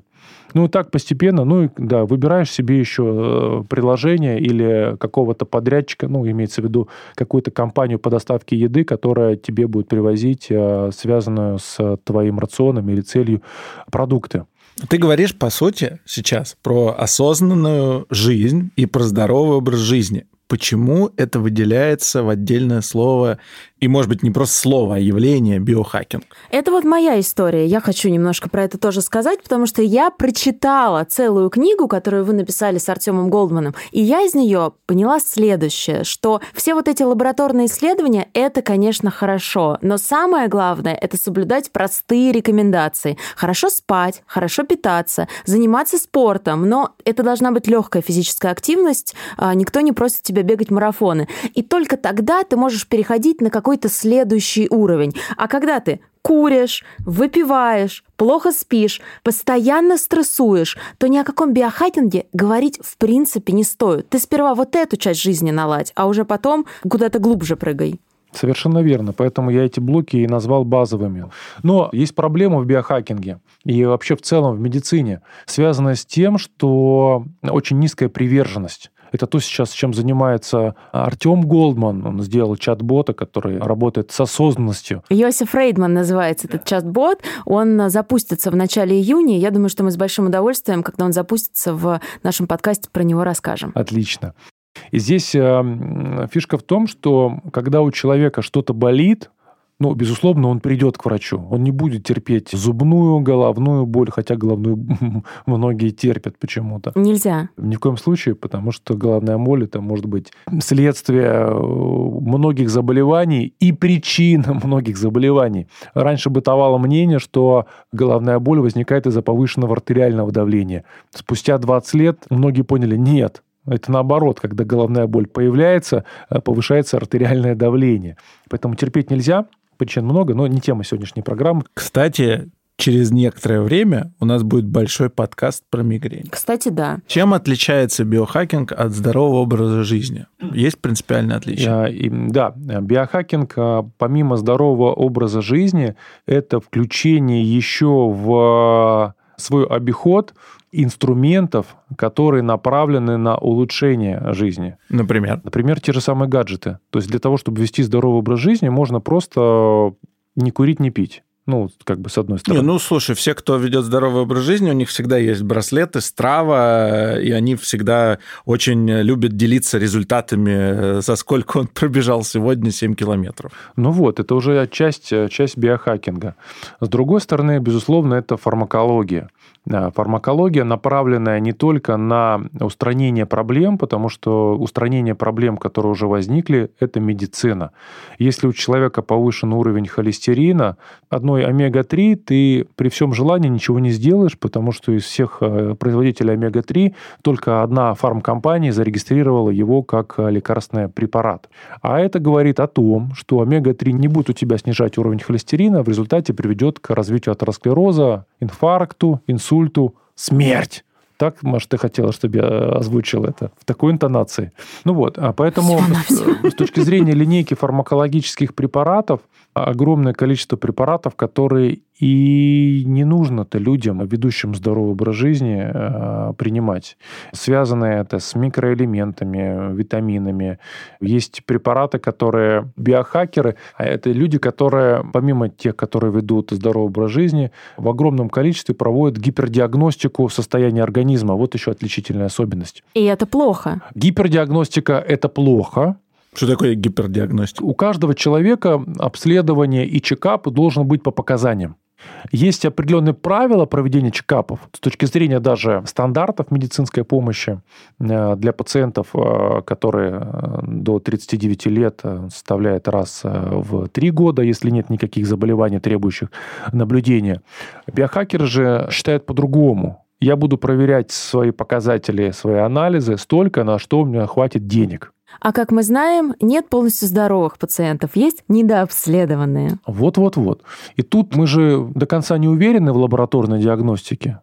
Ну 0.55 0.65
и 0.65 0.69
так 0.69 0.91
постепенно, 0.91 1.45
ну 1.45 1.65
и 1.65 1.69
да, 1.77 2.05
выбираешь 2.05 2.51
себе 2.51 2.79
еще 2.79 3.03
э, 3.05 3.65
приложение 3.69 4.41
или 4.41 4.97
какого-то 4.99 5.45
подрядчика, 5.45 6.09
ну 6.09 6.27
имеется 6.27 6.63
в 6.63 6.65
виду 6.65 6.89
какую-то 7.15 7.51
компанию 7.51 7.99
по 7.99 8.11
доставке 8.11 8.57
еды, 8.57 8.85
которая 8.85 9.37
тебе 9.37 9.67
будет 9.67 9.89
привозить 9.89 10.53
связанную 10.95 11.59
с 11.59 11.99
твоим 12.05 12.39
рационом 12.39 12.89
или 12.89 13.01
целью 13.01 13.43
продукты. 13.91 14.45
Ты 14.89 14.99
говоришь, 14.99 15.37
по 15.37 15.51
сути, 15.51 16.01
сейчас 16.07 16.57
про 16.63 16.95
осознанную 16.99 18.07
жизнь 18.11 18.71
и 18.77 18.87
про 18.87 19.03
здоровый 19.03 19.57
образ 19.57 19.81
жизни. 19.81 20.27
Почему 20.49 21.11
это 21.17 21.39
выделяется 21.39 22.23
в 22.23 22.29
отдельное 22.29 22.81
слово 22.81 23.39
И, 23.81 23.89
может 23.89 24.09
быть, 24.11 24.23
не 24.23 24.31
просто 24.31 24.57
слово, 24.57 24.97
а 24.97 24.99
явление 24.99 25.59
биохакинг. 25.59 26.25
Это 26.51 26.71
вот 26.71 26.85
моя 26.85 27.19
история. 27.19 27.67
Я 27.67 27.81
хочу 27.81 28.11
немножко 28.11 28.49
про 28.51 28.65
это 28.65 28.79
тоже 28.79 29.01
сказать, 29.01 29.43
потому 29.43 29.67
что 29.67 29.83
я 29.83 30.11
прочитала 30.11 31.05
целую 31.05 31.49
книгу, 31.51 31.89
которую 31.89 32.25
вы 32.25 32.35
написали 32.35 32.79
с 32.79 32.89
Артемом 32.89 33.31
Голдманом, 33.31 33.75
и 33.91 34.01
я 34.03 34.21
из 34.21 34.35
нее 34.35 34.73
поняла 34.87 35.19
следующее, 35.19 36.05
что 36.05 36.41
все 36.55 36.75
вот 36.75 36.89
эти 36.89 37.03
лабораторные 37.03 37.67
исследования— 37.67 38.29
это, 38.35 38.63
конечно, 38.63 39.11
хорошо, 39.11 39.79
но 39.81 39.97
самое 39.97 40.49
главное— 40.49 40.95
это 41.01 41.17
соблюдать 41.17 41.73
простые 41.73 42.33
рекомендации. 42.33 43.17
Хорошо 43.35 43.71
спать, 43.71 44.23
хорошо 44.27 44.63
питаться, 44.65 45.27
заниматься 45.47 45.99
спортом, 45.99 46.69
но 46.69 46.95
это 47.05 47.23
должна 47.23 47.51
быть 47.51 47.67
легкая 47.67 48.03
физическая 48.03 48.53
активность, 48.53 49.15
а, 49.37 49.55
никто 49.55 49.81
не 49.81 49.93
просит 49.93 50.23
тебя 50.23 50.43
бегать 50.43 50.71
марафоны. 50.71 51.29
И 51.55 51.63
только 51.63 51.97
тогда 51.97 52.45
ты 52.45 52.57
можешь 52.57 52.87
переходить 52.87 53.41
на 53.41 53.51
какой 53.51 53.70
какой-то 53.71 53.89
следующий 53.89 54.67
уровень. 54.69 55.13
А 55.37 55.47
когда 55.47 55.79
ты 55.79 56.01
куришь, 56.23 56.83
выпиваешь, 56.99 58.03
плохо 58.17 58.51
спишь, 58.51 59.01
постоянно 59.23 59.97
стрессуешь, 59.97 60.77
то 60.99 61.07
ни 61.07 61.17
о 61.19 61.23
каком 61.23 61.53
биохакинге 61.53 62.27
говорить 62.33 62.81
в 62.83 62.99
принципе 62.99 63.53
не 63.53 63.63
стоит. 63.63 64.09
Ты 64.09 64.19
сперва 64.19 64.57
вот 64.57 64.75
эту 64.75 64.97
часть 64.97 65.23
жизни 65.23 65.53
наладь, 65.53 65.93
а 65.95 66.09
уже 66.09 66.25
потом 66.25 66.67
куда-то 66.83 67.21
глубже 67.21 67.55
прыгай. 67.55 68.01
Совершенно 68.33 68.79
верно. 68.79 69.13
Поэтому 69.13 69.51
я 69.51 69.65
эти 69.65 69.79
блоки 69.79 70.17
и 70.17 70.27
назвал 70.27 70.65
базовыми. 70.65 71.31
Но 71.63 71.91
есть 71.93 72.17
проблема 72.17 72.59
в 72.59 72.67
биохакинге 72.67 73.39
и 73.65 73.85
вообще 73.85 74.17
в 74.17 74.23
целом 74.23 74.57
в 74.57 74.61
медицине, 74.61 75.21
связанная 75.47 75.95
с 75.95 76.05
тем, 76.05 76.39
что 76.39 77.25
очень 77.43 77.79
низкая 77.79 78.09
приверженность. 78.09 78.91
Это 79.13 79.27
то 79.27 79.39
сейчас, 79.41 79.71
чем 79.71 79.95
занимается 79.95 80.75
Артем 80.93 81.43
Голдман. 81.43 82.07
Он 82.07 82.23
сделал 82.23 82.57
чат-бота, 82.57 83.13
который 83.13 83.59
работает 83.59 84.11
с 84.11 84.21
осознанностью. 84.21 85.03
Йосиф 85.11 85.55
Рейдман 85.55 85.95
называется 85.95 86.47
этот 86.47 86.65
чат-бот. 86.65 87.23
Он 87.45 87.91
запустится 87.91 88.51
в 88.51 88.57
начале 88.57 88.99
июня. 88.99 89.39
Я 89.39 89.51
думаю, 89.51 89.69
что 89.69 89.85
мы 89.85 89.91
с 89.91 89.97
большим 89.97 90.27
удовольствием, 90.27 90.83
когда 90.83 91.05
он 91.05 91.13
запустится 91.13 91.75
в 91.75 92.01
нашем 92.23 92.47
подкасте, 92.47 92.89
про 92.91 93.03
него 93.03 93.25
расскажем. 93.25 93.73
Отлично. 93.75 94.35
И 94.91 94.99
здесь 94.99 95.35
э, 95.35 96.29
фишка 96.31 96.59
в 96.59 96.63
том, 96.63 96.87
что 96.87 97.41
когда 97.53 97.83
у 97.83 97.91
человека 97.91 98.43
что-то 98.43 98.73
болит, 98.73 99.31
ну, 99.81 99.95
безусловно, 99.95 100.49
он 100.49 100.61
придет 100.61 100.99
к 100.99 101.07
врачу. 101.07 101.43
Он 101.51 101.65
не 101.65 101.71
будет 101.71 102.05
терпеть 102.05 102.51
зубную, 102.53 103.21
головную 103.21 103.87
боль, 103.87 104.11
хотя 104.11 104.37
головную 104.37 104.77
многие 105.47 105.89
терпят 105.89 106.39
почему-то. 106.39 106.93
Нельзя. 106.95 107.49
Ни 107.57 107.77
в 107.77 107.81
коем 107.81 107.97
случае, 107.97 108.35
потому 108.35 108.73
что 108.73 108.95
головная 108.95 109.39
боль 109.39 109.65
это 109.65 109.81
может 109.81 110.05
быть 110.05 110.33
следствие 110.61 111.25
э, 111.25 111.51
многих 111.51 112.69
заболеваний 112.69 113.55
и 113.59 113.73
причина 113.73 114.61
многих 114.63 114.99
заболеваний. 114.99 115.67
Раньше 115.95 116.29
бытовало 116.29 116.77
мнение, 116.77 117.19
что 117.19 117.65
головная 117.91 118.39
боль 118.39 118.61
возникает 118.61 119.07
из-за 119.07 119.23
повышенного 119.23 119.73
артериального 119.73 120.31
давления. 120.31 120.85
Спустя 121.11 121.57
20 121.57 121.95
лет 121.95 122.27
многие 122.29 122.63
поняли, 122.63 122.97
нет, 122.97 123.43
это 123.67 123.93
наоборот, 123.93 124.41
когда 124.41 124.65
головная 124.65 125.07
боль 125.07 125.27
появляется, 125.27 126.05
э, 126.29 126.41
повышается 126.41 126.97
артериальное 126.97 127.55
давление. 127.55 128.17
Поэтому 128.49 128.75
терпеть 128.75 129.11
нельзя, 129.11 129.47
причин 129.81 130.05
много, 130.05 130.35
но 130.35 130.47
не 130.47 130.61
тема 130.61 130.85
сегодняшней 130.85 131.23
программы. 131.23 131.63
Кстати, 131.73 132.51
через 132.77 133.11
некоторое 133.11 133.63
время 133.63 134.13
у 134.21 134.27
нас 134.27 134.43
будет 134.43 134.67
большой 134.67 135.09
подкаст 135.09 135.65
про 135.71 135.83
мигрень. 135.83 136.29
Кстати, 136.31 136.69
да. 136.69 136.99
Чем 137.07 137.33
отличается 137.33 138.05
биохакинг 138.05 138.73
от 138.73 138.93
здорового 138.93 139.39
образа 139.39 139.83
жизни? 139.83 140.27
Есть 140.53 140.79
принципиальное 140.83 141.39
отличие? 141.39 142.11
Да, 142.29 142.53
биохакинг, 142.57 143.55
а, 143.57 143.89
помимо 143.97 144.37
здорового 144.37 144.93
образа 144.93 145.41
жизни, 145.41 145.97
это 146.27 146.61
включение 146.61 147.43
еще 147.43 147.87
в 147.87 149.15
свой 149.37 149.67
обиход 149.67 150.35
инструментов, 150.73 151.77
которые 151.97 152.43
направлены 152.43 153.17
на 153.17 153.37
улучшение 153.37 154.33
жизни. 154.33 154.77
Например? 154.89 155.41
Например, 155.43 155.81
те 155.81 155.93
же 155.93 156.01
самые 156.01 156.29
гаджеты. 156.29 156.79
То 156.91 156.99
есть 156.99 157.11
для 157.11 157.19
того, 157.19 157.37
чтобы 157.37 157.61
вести 157.61 157.83
здоровый 157.83 158.21
образ 158.21 158.41
жизни, 158.41 158.69
можно 158.69 159.01
просто 159.01 159.95
не 160.37 160.51
курить, 160.51 160.81
не 160.81 160.91
пить. 160.91 161.23
Ну, 161.47 161.69
как 161.85 162.01
бы 162.01 162.11
с 162.11 162.19
одной 162.19 162.39
стороны. 162.39 162.61
Не, 162.61 162.67
ну, 162.67 162.79
слушай, 162.79 163.15
все, 163.17 163.35
кто 163.35 163.57
ведет 163.57 163.85
здоровый 163.85 164.23
образ 164.23 164.43
жизни, 164.43 164.71
у 164.71 164.75
них 164.75 164.89
всегда 164.89 165.17
есть 165.17 165.43
браслеты, 165.43 166.01
страва, 166.01 167.19
и 167.19 167.31
они 167.33 167.57
всегда 167.57 168.19
очень 168.45 168.89
любят 168.89 169.37
делиться 169.37 169.79
результатами, 169.79 171.01
за 171.01 171.17
сколько 171.17 171.59
он 171.59 171.67
пробежал 171.67 172.23
сегодня 172.25 172.71
7 172.71 172.95
километров. 172.95 173.53
Ну 173.77 173.91
вот, 173.91 174.21
это 174.21 174.35
уже 174.35 174.69
часть, 174.71 175.13
часть 175.31 175.57
биохакинга. 175.57 176.37
С 176.81 176.89
другой 176.89 177.21
стороны, 177.21 177.59
безусловно, 177.59 178.15
это 178.15 178.37
фармакология. 178.37 179.29
Фармакология, 179.67 180.65
направленная 180.65 181.39
не 181.39 181.53
только 181.53 181.97
на 181.97 182.41
устранение 182.61 183.27
проблем, 183.27 183.77
потому 183.77 184.09
что 184.09 184.57
устранение 184.57 185.15
проблем, 185.15 185.59
которые 185.59 185.93
уже 185.93 186.07
возникли, 186.07 186.71
это 186.81 186.99
медицина. 186.99 187.73
Если 188.19 188.47
у 188.47 188.53
человека 188.53 189.03
повышен 189.03 189.53
уровень 189.53 189.87
холестерина, 189.87 190.77
одной 191.31 191.45
омега-3 191.45 192.17
ты 192.17 192.67
при 192.77 192.89
всем 192.89 193.15
желании 193.15 193.49
ничего 193.49 193.79
не 193.79 193.91
сделаешь, 193.91 194.39
потому 194.39 194.73
что 194.73 194.93
из 194.93 195.05
всех 195.05 195.39
э, 195.41 195.75
производителей 195.79 196.35
омега-3 196.35 196.95
только 197.23 197.63
одна 197.63 197.95
фармкомпания 197.95 198.73
зарегистрировала 198.73 199.51
его 199.51 199.83
как 199.83 200.15
э, 200.19 200.31
лекарственный 200.31 200.89
препарат. 200.89 201.49
А 201.83 202.01
это 202.01 202.19
говорит 202.19 202.61
о 202.61 202.67
том, 202.67 203.13
что 203.15 203.41
омега-3 203.41 203.93
не 203.93 204.09
будет 204.09 204.31
у 204.31 204.33
тебя 204.33 204.59
снижать 204.59 204.99
уровень 204.99 205.21
холестерина, 205.21 205.83
в 205.83 205.89
результате 205.89 206.33
приведет 206.33 206.79
к 206.81 206.91
развитию 206.91 207.33
атеросклероза, 207.33 208.27
инфаркту, 208.41 209.21
инсульту, 209.27 209.95
смерть. 210.15 210.85
Так, 211.21 211.43
может, 211.43 211.69
ты 211.69 211.77
хотела, 211.77 212.13
чтобы 212.13 212.39
я 212.39 212.77
озвучил 212.77 213.27
это 213.27 213.51
в 213.59 213.67
такой 213.67 213.93
интонации. 213.93 214.53
Ну 214.85 214.95
вот, 214.95 215.19
а 215.19 215.35
поэтому 215.35 215.79
с 216.09 216.55
точки 216.55 216.81
зрения 216.81 217.13
линейки 217.13 217.53
фармакологических 217.53 218.55
препаратов, 218.55 219.21
огромное 219.65 220.13
количество 220.13 220.57
препаратов, 220.57 221.15
которые 221.17 221.81
и 222.01 222.83
не 222.87 223.05
нужно-то 223.05 223.59
людям, 223.59 224.05
ведущим 224.07 224.55
здоровый 224.55 224.93
образ 224.93 225.17
жизни, 225.17 225.61
э, 225.63 226.33
принимать. 226.39 226.97
Связано 227.33 227.85
это 227.85 228.19
с 228.19 228.35
микроэлементами, 228.35 229.75
витаминами. 229.75 230.59
Есть 231.01 231.45
препараты, 231.45 231.99
которые 231.99 232.73
биохакеры, 232.77 233.57
а 233.77 233.85
это 233.85 234.11
люди, 234.13 234.39
которые, 234.39 235.05
помимо 235.13 235.51
тех, 235.51 235.77
которые 235.77 236.13
ведут 236.13 236.51
здоровый 236.53 236.89
образ 236.89 237.11
жизни, 237.11 237.51
в 237.77 237.89
огромном 237.89 238.31
количестве 238.31 238.75
проводят 238.75 239.19
гипердиагностику 239.19 240.29
состояния 240.31 240.83
организма. 240.83 241.35
Вот 241.35 241.55
еще 241.55 241.71
отличительная 241.71 242.27
особенность. 242.27 242.83
И 242.95 243.05
это 243.05 243.27
плохо. 243.27 243.83
Гипердиагностика– 243.95 244.95
это 245.09 245.29
плохо, 245.29 245.97
что 246.35 246.47
такое 246.47 246.75
гипердиагностика? 246.75 247.65
У 247.65 247.75
каждого 247.75 248.15
человека 248.15 248.85
обследование 248.99 249.87
и 249.87 250.01
чекап 250.01 250.49
должен 250.49 250.87
быть 250.87 251.03
по 251.03 251.11
показаниям. 251.11 251.77
Есть 252.33 252.65
определенные 252.65 253.15
правила 253.15 253.67
проведения 253.67 254.11
чекапов 254.11 254.61
с 254.73 254.81
точки 254.81 255.05
зрения 255.05 255.41
даже 255.41 255.83
стандартов 255.87 256.51
медицинской 256.51 257.05
помощи 257.05 257.61
э, 257.99 258.37
для 258.37 258.53
пациентов, 258.53 259.09
э, 259.15 259.63
которые 259.67 260.21
э, 260.23 260.61
до 260.67 260.99
39 260.99 261.67
лет 261.67 262.03
составляет 262.31 262.89
раз 262.89 263.23
в 263.25 263.89
3 263.89 264.11
года, 264.11 264.43
если 264.43 264.71
нет 264.71 264.91
никаких 264.91 265.27
заболеваний, 265.27 265.81
требующих 265.81 266.31
наблюдения. 266.73 267.43
Биохакеры 267.93 268.47
же 268.47 268.89
считают 268.91 269.27
по-другому. 269.27 270.05
Я 270.21 270.37
буду 270.37 270.59
проверять 270.59 271.11
свои 271.11 271.51
показатели, 271.51 272.31
свои 272.31 272.59
анализы 272.59 273.17
столько, 273.17 273.65
на 273.65 273.79
что 273.79 274.01
у 274.01 274.05
меня 274.05 274.27
хватит 274.27 274.67
денег. 274.67 275.13
А 275.39 275.53
как 275.53 275.71
мы 275.71 275.83
знаем, 275.83 276.35
нет 276.41 276.69
полностью 276.69 277.09
здоровых 277.09 277.59
пациентов, 277.59 278.11
есть 278.15 278.45
недообследованные. 278.49 279.79
Вот-вот-вот. 279.87 280.63
И 280.97 281.03
тут 281.03 281.37
мы 281.37 281.47
же 281.47 281.89
до 281.95 282.07
конца 282.07 282.37
не 282.39 282.49
уверены 282.49 282.93
в 282.93 282.97
лабораторной 282.97 283.61
диагностике. 283.61 284.41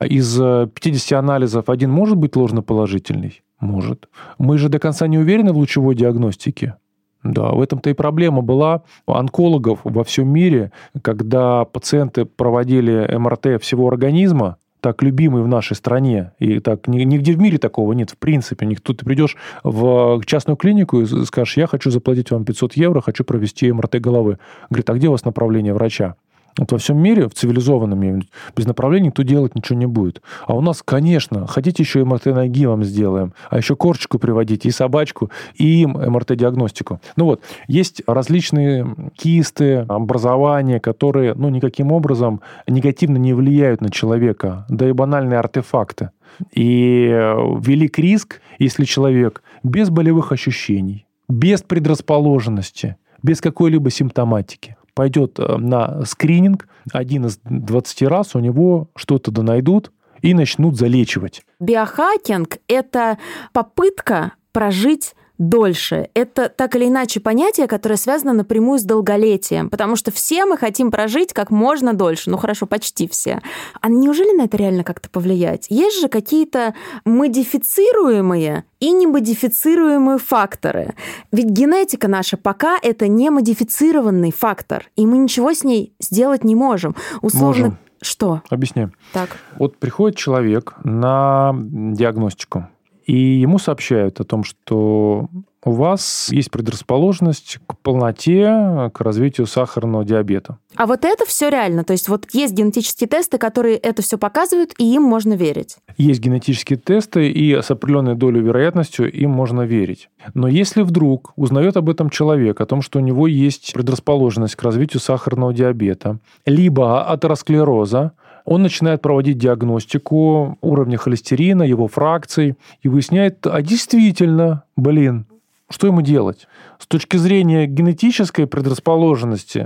Из 0.00 0.36
50 0.36 1.18
анализов 1.18 1.68
один 1.68 1.90
может 1.90 2.16
быть 2.16 2.36
ложноположительный? 2.36 3.42
Может. 3.60 4.08
Мы 4.38 4.58
же 4.58 4.68
до 4.68 4.78
конца 4.78 5.06
не 5.06 5.18
уверены 5.18 5.52
в 5.52 5.56
лучевой 5.56 5.94
диагностике. 5.94 6.76
Да, 7.22 7.52
в 7.52 7.60
этом-то 7.62 7.88
и 7.88 7.94
проблема 7.94 8.42
была 8.42 8.82
у 9.06 9.14
онкологов 9.14 9.80
во 9.82 10.04
всем 10.04 10.28
мире, 10.28 10.72
когда 11.00 11.64
пациенты 11.64 12.26
проводили 12.26 13.16
МРТ 13.16 13.62
всего 13.62 13.88
организма, 13.88 14.58
так 14.84 15.02
любимый 15.02 15.42
в 15.42 15.48
нашей 15.48 15.76
стране, 15.76 16.32
и 16.38 16.60
так 16.60 16.86
нигде 16.88 17.32
в 17.32 17.38
мире 17.38 17.56
такого 17.56 17.94
нет, 17.94 18.10
в 18.10 18.18
принципе. 18.18 18.66
Никто, 18.66 18.92
ты 18.92 19.02
придешь 19.02 19.34
в 19.62 20.20
частную 20.26 20.58
клинику 20.58 21.00
и 21.00 21.24
скажешь, 21.24 21.56
я 21.56 21.66
хочу 21.66 21.90
заплатить 21.90 22.30
вам 22.30 22.44
500 22.44 22.74
евро, 22.74 23.00
хочу 23.00 23.24
провести 23.24 23.72
МРТ 23.72 23.98
головы. 24.02 24.38
Говорит, 24.68 24.90
а 24.90 24.92
где 24.92 25.08
у 25.08 25.12
вас 25.12 25.24
направление 25.24 25.72
врача? 25.72 26.16
Вот 26.56 26.70
во 26.70 26.78
всем 26.78 26.98
мире, 26.98 27.28
в 27.28 27.34
цивилизованном 27.34 28.22
без 28.56 28.66
направления 28.66 29.06
никто 29.06 29.22
делать 29.22 29.54
ничего 29.54 29.78
не 29.78 29.86
будет. 29.86 30.22
А 30.46 30.54
у 30.54 30.60
нас, 30.60 30.82
конечно, 30.84 31.46
хотите 31.46 31.82
еще 31.82 32.04
МРТ 32.04 32.26
ноги 32.26 32.66
вам 32.66 32.84
сделаем, 32.84 33.34
а 33.50 33.56
еще 33.56 33.74
корчику 33.74 34.18
приводите, 34.18 34.68
и 34.68 34.72
собачку, 34.72 35.30
и 35.56 35.82
им 35.82 35.92
МРТ-диагностику. 35.92 37.00
Ну 37.16 37.24
вот, 37.24 37.42
есть 37.66 38.02
различные 38.06 38.94
кисты, 39.16 39.84
образования, 39.88 40.78
которые, 40.78 41.34
ну, 41.34 41.48
никаким 41.48 41.90
образом 41.90 42.40
негативно 42.68 43.16
не 43.16 43.32
влияют 43.34 43.80
на 43.80 43.90
человека, 43.90 44.64
да 44.68 44.88
и 44.88 44.92
банальные 44.92 45.38
артефакты. 45.38 46.10
И 46.52 47.06
велик 47.60 47.98
риск, 47.98 48.40
если 48.58 48.84
человек 48.84 49.42
без 49.62 49.90
болевых 49.90 50.30
ощущений, 50.32 51.06
без 51.28 51.62
предрасположенности, 51.62 52.96
без 53.22 53.40
какой-либо 53.40 53.90
симптоматики 53.90 54.76
пойдет 54.94 55.38
э, 55.38 55.56
на 55.56 56.04
скрининг, 56.04 56.68
один 56.92 57.26
из 57.26 57.38
20 57.44 58.02
раз 58.02 58.34
у 58.34 58.40
него 58.40 58.88
что-то 58.96 59.30
да 59.30 59.42
найдут 59.42 59.92
и 60.22 60.34
начнут 60.34 60.76
залечивать. 60.76 61.42
Биохакинг– 61.60 62.58
это 62.68 63.18
попытка 63.52 64.32
прожить 64.52 65.14
дольше. 65.38 66.08
Это 66.14 66.48
так 66.48 66.76
или 66.76 66.86
иначе 66.86 67.20
понятие, 67.20 67.66
которое 67.66 67.96
связано 67.96 68.32
напрямую 68.32 68.78
с 68.78 68.82
долголетием, 68.82 69.68
потому 69.68 69.96
что 69.96 70.12
все 70.12 70.44
мы 70.44 70.56
хотим 70.56 70.90
прожить 70.90 71.32
как 71.32 71.50
можно 71.50 71.92
дольше. 71.92 72.30
Ну 72.30 72.36
хорошо, 72.36 72.66
почти 72.66 73.08
все. 73.08 73.40
А 73.80 73.88
неужели 73.88 74.36
на 74.36 74.44
это 74.44 74.56
реально 74.56 74.84
как-то 74.84 75.10
повлиять? 75.10 75.66
Есть 75.70 76.00
же 76.00 76.08
какие-то 76.08 76.74
модифицируемые 77.04 78.64
и 78.80 78.92
немодифицируемые 78.92 80.18
факторы. 80.18 80.94
Ведь 81.32 81.46
генетика 81.46 82.06
наша 82.06 82.36
пока 82.36 82.78
это 82.80 83.08
не 83.08 83.30
модифицированный 83.30 84.30
фактор, 84.30 84.90
и 84.94 85.06
мы 85.06 85.18
ничего 85.18 85.52
с 85.52 85.64
ней 85.64 85.94
сделать 86.00 86.44
не 86.44 86.54
можем. 86.54 86.94
Условно, 87.22 87.46
можем. 87.46 87.78
Что? 88.02 88.42
Объясняю. 88.50 88.92
Так. 89.12 89.30
Вот 89.56 89.78
приходит 89.78 90.18
человек 90.18 90.74
на 90.84 91.52
диагностику, 91.54 92.68
и 93.06 93.16
ему 93.16 93.58
сообщают 93.58 94.20
о 94.20 94.24
том, 94.24 94.44
что 94.44 95.28
у 95.64 95.70
вас 95.72 96.28
есть 96.30 96.50
предрасположенность 96.50 97.58
к 97.66 97.78
полноте, 97.78 98.90
к 98.92 99.00
развитию 99.00 99.46
сахарного 99.46 100.04
диабета. 100.04 100.58
А 100.76 100.86
вот 100.86 101.04
это 101.04 101.24
все 101.24 101.48
реально? 101.48 101.84
То 101.84 101.92
есть 101.92 102.08
вот 102.08 102.26
есть 102.32 102.52
генетические 102.52 103.08
тесты, 103.08 103.38
которые 103.38 103.76
это 103.76 104.02
все 104.02 104.18
показывают, 104.18 104.74
и 104.78 104.94
им 104.94 105.02
можно 105.02 105.34
верить? 105.34 105.76
Есть 105.96 106.20
генетические 106.20 106.78
тесты, 106.78 107.30
и 107.30 107.54
с 107.54 107.70
определенной 107.70 108.14
долей 108.14 108.40
вероятностью 108.40 109.10
им 109.10 109.30
можно 109.30 109.62
верить. 109.62 110.10
Но 110.34 110.48
если 110.48 110.82
вдруг 110.82 111.32
узнает 111.36 111.76
об 111.76 111.88
этом 111.88 112.10
человек, 112.10 112.60
о 112.60 112.66
том, 112.66 112.82
что 112.82 112.98
у 112.98 113.02
него 113.02 113.26
есть 113.26 113.72
предрасположенность 113.72 114.56
к 114.56 114.62
развитию 114.62 115.00
сахарного 115.00 115.54
диабета, 115.54 116.18
либо 116.44 117.10
атеросклероза, 117.10 118.12
он 118.44 118.62
начинает 118.62 119.02
проводить 119.02 119.38
диагностику 119.38 120.58
уровня 120.60 120.98
холестерина, 120.98 121.62
его 121.62 121.88
фракций, 121.88 122.56
и 122.82 122.88
выясняет, 122.88 123.46
а 123.46 123.62
действительно, 123.62 124.64
блин, 124.76 125.26
что 125.70 125.86
ему 125.86 126.02
делать? 126.02 126.46
С 126.78 126.86
точки 126.86 127.16
зрения 127.16 127.66
генетической 127.66 128.46
предрасположенности, 128.46 129.60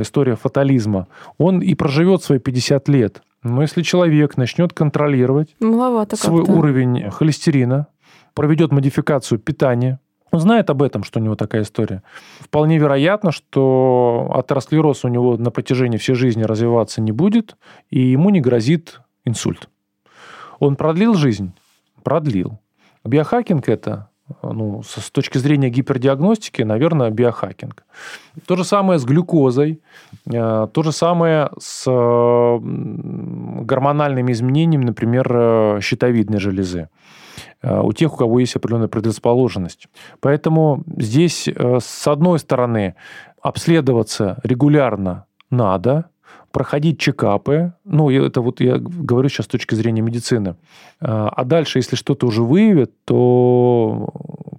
история 0.00 0.36
фатализма, 0.36 1.08
он 1.36 1.60
и 1.60 1.74
проживет 1.74 2.22
свои 2.22 2.38
50 2.38 2.88
лет. 2.88 3.22
Но 3.42 3.62
если 3.62 3.82
человек 3.82 4.36
начнет 4.36 4.72
контролировать 4.72 5.56
Маловато 5.58 6.16
свой 6.16 6.42
уровень 6.42 7.10
холестерина, 7.10 7.88
проведет 8.34 8.70
модификацию 8.70 9.40
питания, 9.40 9.98
он 10.32 10.40
знает 10.40 10.70
об 10.70 10.82
этом, 10.82 11.04
что 11.04 11.20
у 11.20 11.22
него 11.22 11.36
такая 11.36 11.62
история. 11.62 12.02
Вполне 12.40 12.78
вероятно, 12.78 13.32
что 13.32 14.30
атеросклероз 14.34 15.04
у 15.04 15.08
него 15.08 15.36
на 15.36 15.50
протяжении 15.50 15.98
всей 15.98 16.14
жизни 16.14 16.42
развиваться 16.42 17.02
не 17.02 17.12
будет, 17.12 17.56
и 17.90 18.00
ему 18.00 18.30
не 18.30 18.40
грозит 18.40 19.02
инсульт. 19.26 19.68
Он 20.58 20.76
продлил 20.76 21.14
жизнь? 21.14 21.52
Продлил. 22.02 22.58
Биохакинг 23.04 23.68
это 23.68 24.08
ну, 24.42 24.82
с 24.82 25.10
точки 25.10 25.38
зрения 25.38 25.68
гипердиагностики, 25.68 26.62
наверное, 26.62 27.10
биохакинг. 27.10 27.84
То 28.46 28.56
же 28.56 28.64
самое 28.64 28.98
с 28.98 29.04
глюкозой, 29.04 29.82
э, 30.26 30.68
то 30.72 30.82
же 30.82 30.92
самое 30.92 31.50
с 31.58 31.84
гормональными 33.64 34.32
изменениями, 34.32 34.84
например, 34.86 35.26
э, 35.30 35.80
щитовидной 35.82 36.38
железы. 36.38 36.88
Э, 37.62 37.80
у 37.80 37.92
тех, 37.92 38.14
у 38.14 38.16
кого 38.16 38.40
есть 38.40 38.56
определенная 38.56 38.88
предрасположенность. 38.88 39.88
Поэтому 40.20 40.82
здесь, 40.96 41.48
э, 41.48 41.78
с 41.80 42.06
одной 42.06 42.38
стороны, 42.38 42.94
обследоваться 43.40 44.38
регулярно 44.42 45.26
надо, 45.50 46.06
проходить 46.52 46.98
чекапы, 46.98 47.72
ну, 47.84 48.10
это 48.10 48.40
вот 48.40 48.60
я 48.60 48.76
говорю 48.78 49.28
сейчас 49.28 49.46
с 49.46 49.48
точки 49.48 49.74
зрения 49.74 50.02
медицины. 50.02 50.56
Э, 51.00 51.28
а 51.34 51.44
дальше, 51.44 51.78
если 51.78 51.96
что-то 51.96 52.26
уже 52.26 52.42
выявят, 52.42 52.92
то 53.04 54.08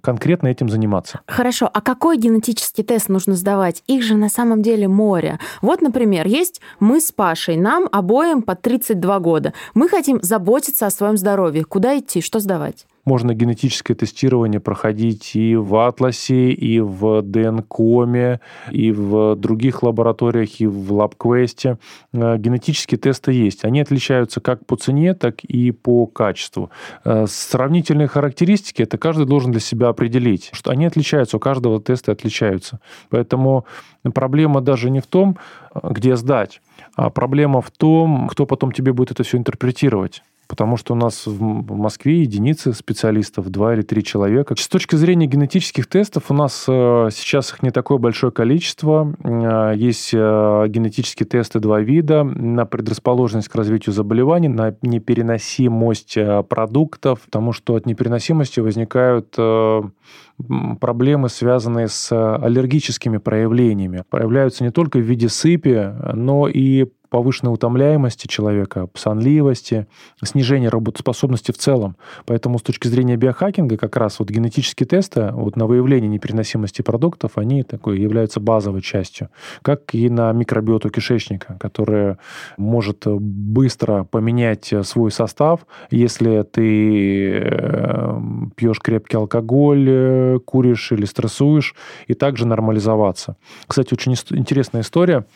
конкретно 0.02 0.48
этим 0.48 0.68
заниматься. 0.68 1.20
Хорошо, 1.26 1.70
а 1.72 1.80
какой 1.80 2.18
генетический 2.18 2.84
тест 2.84 3.08
нужно 3.08 3.34
сдавать? 3.34 3.82
Их 3.86 4.02
же 4.02 4.16
на 4.16 4.28
самом 4.28 4.60
деле 4.60 4.88
море. 4.88 5.38
Вот, 5.62 5.80
например, 5.80 6.26
есть 6.26 6.60
мы 6.80 7.00
с 7.00 7.12
Пашей, 7.12 7.56
нам 7.56 7.88
обоим 7.90 8.42
по 8.42 8.54
32 8.54 9.18
года. 9.20 9.54
Мы 9.74 9.88
хотим 9.88 10.18
заботиться 10.20 10.86
о 10.86 10.90
своем 10.90 11.16
здоровье. 11.16 11.64
Куда 11.64 11.98
идти, 11.98 12.20
что 12.20 12.40
сдавать? 12.40 12.86
Можно 13.04 13.34
генетическое 13.34 13.94
тестирование 13.94 14.60
проходить 14.60 15.36
и 15.36 15.56
в 15.56 15.76
Атласе, 15.76 16.50
и 16.50 16.80
в 16.80 17.22
ДНКоме, 17.22 18.40
и 18.70 18.92
в 18.92 19.36
других 19.36 19.82
лабораториях, 19.82 20.60
и 20.60 20.66
в 20.66 20.92
LabQuest. 20.92 21.78
Э, 22.12 22.38
генетические 22.38 22.98
тесты 22.98 23.32
есть. 23.32 23.64
Они 23.64 23.80
отличаются 23.80 24.40
как 24.40 24.64
по 24.64 24.76
цене, 24.76 25.14
так 25.14 25.44
и 25.44 25.70
по 25.70 26.06
качеству. 26.06 26.70
Э, 27.04 27.26
сравнительные 27.28 28.08
характеристики 28.08 28.82
это 28.82 28.96
каждый 28.96 29.26
должен 29.26 29.52
для 29.52 29.60
себя 29.60 29.88
определить. 29.88 30.50
Что 30.52 30.70
они 30.70 30.86
отличаются, 30.86 31.36
у 31.36 31.40
каждого 31.40 31.80
теста 31.80 32.12
отличаются. 32.12 32.80
Поэтому 33.10 33.66
проблема 34.14 34.60
даже 34.62 34.88
не 34.90 35.00
в 35.00 35.06
том, 35.06 35.36
э, 35.74 35.80
где 35.90 36.16
сдать, 36.16 36.62
а 36.96 37.10
проблема 37.10 37.60
в 37.60 37.70
том, 37.70 38.28
кто 38.28 38.46
потом 38.46 38.72
тебе 38.72 38.92
будет 38.92 39.10
это 39.10 39.24
все 39.24 39.36
интерпретировать 39.36 40.22
потому 40.46 40.76
что 40.76 40.94
у 40.94 40.96
нас 40.96 41.26
в 41.26 41.74
Москве 41.74 42.20
единицы 42.20 42.72
специалистов, 42.72 43.50
два 43.50 43.74
или 43.74 43.82
три 43.82 44.02
человека. 44.02 44.54
С 44.58 44.68
точки 44.68 44.96
зрения 44.96 45.26
генетических 45.26 45.86
тестов 45.86 46.30
у 46.30 46.34
нас 46.34 46.64
э, 46.68 47.08
сейчас 47.12 47.52
их 47.52 47.62
не 47.62 47.70
такое 47.70 47.98
большое 47.98 48.32
количество. 48.32 49.14
Э, 49.22 49.74
есть 49.76 50.10
э, 50.12 50.64
генетические 50.68 51.26
тесты 51.26 51.60
два 51.60 51.80
вида 51.80 52.24
на 52.24 52.66
предрасположенность 52.66 53.48
к 53.48 53.54
развитию 53.54 53.94
заболеваний, 53.94 54.48
на 54.48 54.74
непереносимость 54.82 56.16
продуктов, 56.48 57.20
потому 57.22 57.52
что 57.52 57.74
от 57.74 57.86
непереносимости 57.86 58.60
возникают 58.60 59.36
проблемы, 60.80 61.28
связанные 61.28 61.88
с 61.88 62.10
аллергическими 62.12 63.18
проявлениями. 63.18 64.02
Проявляются 64.08 64.64
не 64.64 64.70
только 64.70 64.98
в 64.98 65.02
виде 65.02 65.28
сыпи, 65.28 65.92
но 66.12 66.48
и 66.48 66.86
повышенной 67.14 67.54
утомляемости 67.54 68.26
человека, 68.26 68.88
сонливости, 68.94 69.86
снижения 70.24 70.68
работоспособности 70.68 71.52
в 71.52 71.58
целом. 71.58 71.94
Поэтому 72.26 72.58
с 72.58 72.62
точки 72.62 72.88
зрения 72.88 73.14
биохакинга 73.14 73.76
как 73.76 73.96
раз 73.96 74.18
вот 74.18 74.30
генетические 74.30 74.88
тесты 74.88 75.30
вот 75.32 75.54
на 75.54 75.66
выявление 75.66 76.08
непереносимости 76.08 76.82
продуктов, 76.82 77.38
они 77.38 77.62
такой 77.62 78.00
являются 78.00 78.40
базовой 78.40 78.82
частью. 78.82 79.28
Как 79.62 79.94
и 79.94 80.10
на 80.10 80.32
микробиоту 80.32 80.90
кишечника, 80.90 81.56
которая 81.60 82.18
может 82.56 83.06
быстро 83.06 84.02
поменять 84.02 84.74
свой 84.82 85.12
состав, 85.12 85.68
если 85.92 86.42
ты 86.42 87.30
э, 87.30 88.20
пьешь 88.56 88.80
крепкий 88.80 89.18
алкоголь, 89.18 89.86
э, 89.88 90.38
куришь 90.44 90.90
или 90.90 91.04
стрессуешь, 91.04 91.76
и 92.08 92.14
также 92.14 92.44
нормализоваться. 92.44 93.36
Кстати, 93.68 93.94
очень 93.94 94.14
интересная 94.14 94.82
история. 94.82 95.26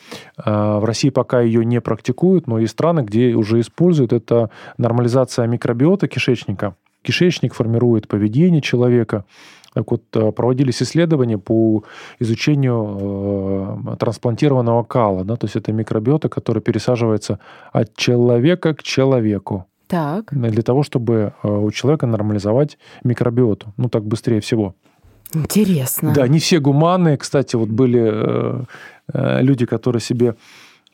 Э, 0.45 0.79
в 0.81 0.85
России 0.85 1.11
пока 1.11 1.41
ее 1.41 1.68
не 1.69 1.81
практикуют, 1.81 2.47
но 2.47 2.59
есть 2.59 2.73
страны, 2.73 3.01
где 3.01 3.35
уже 3.35 3.61
используют. 3.61 4.13
Это 4.13 4.51
нормализация 4.79 5.47
микробиота 5.47 6.09
кишечника. 6.09 6.75
Кишечник 7.03 7.55
формирует 7.55 8.09
поведение 8.09 8.61
человека. 8.61 9.25
Так 9.75 9.91
вот, 9.91 10.03
э, 10.15 10.33
проводились 10.33 10.83
исследования 10.83 11.39
по 11.39 11.85
изучению 12.19 13.87
э, 13.93 13.97
трансплантированного 13.97 14.83
кала. 14.83 15.25
Да? 15.25 15.37
То 15.37 15.47
есть 15.47 15.57
это 15.57 15.73
микробиота, 15.73 16.29
которая 16.29 16.63
пересаживается 16.63 17.39
от 17.73 17.95
человека 17.95 18.75
к 18.75 18.83
человеку. 18.83 19.67
Так. 19.87 20.33
Для 20.33 20.63
того, 20.63 20.83
чтобы 20.83 21.33
э, 21.43 21.49
у 21.49 21.71
человека 21.71 22.07
нормализовать 22.07 22.79
микробиоту. 23.05 23.73
Ну, 23.77 23.89
так 23.89 24.05
быстрее 24.05 24.41
всего. 24.41 24.75
Интересно. 25.35 26.13
Да, 26.15 26.27
не 26.27 26.39
все 26.39 26.59
гуманные. 26.59 27.19
Кстати, 27.19 27.55
вот 27.55 27.69
были 27.69 28.67
люди, 29.13 29.67
которые 29.67 30.01
себе 30.01 30.31
Э, 30.31 30.35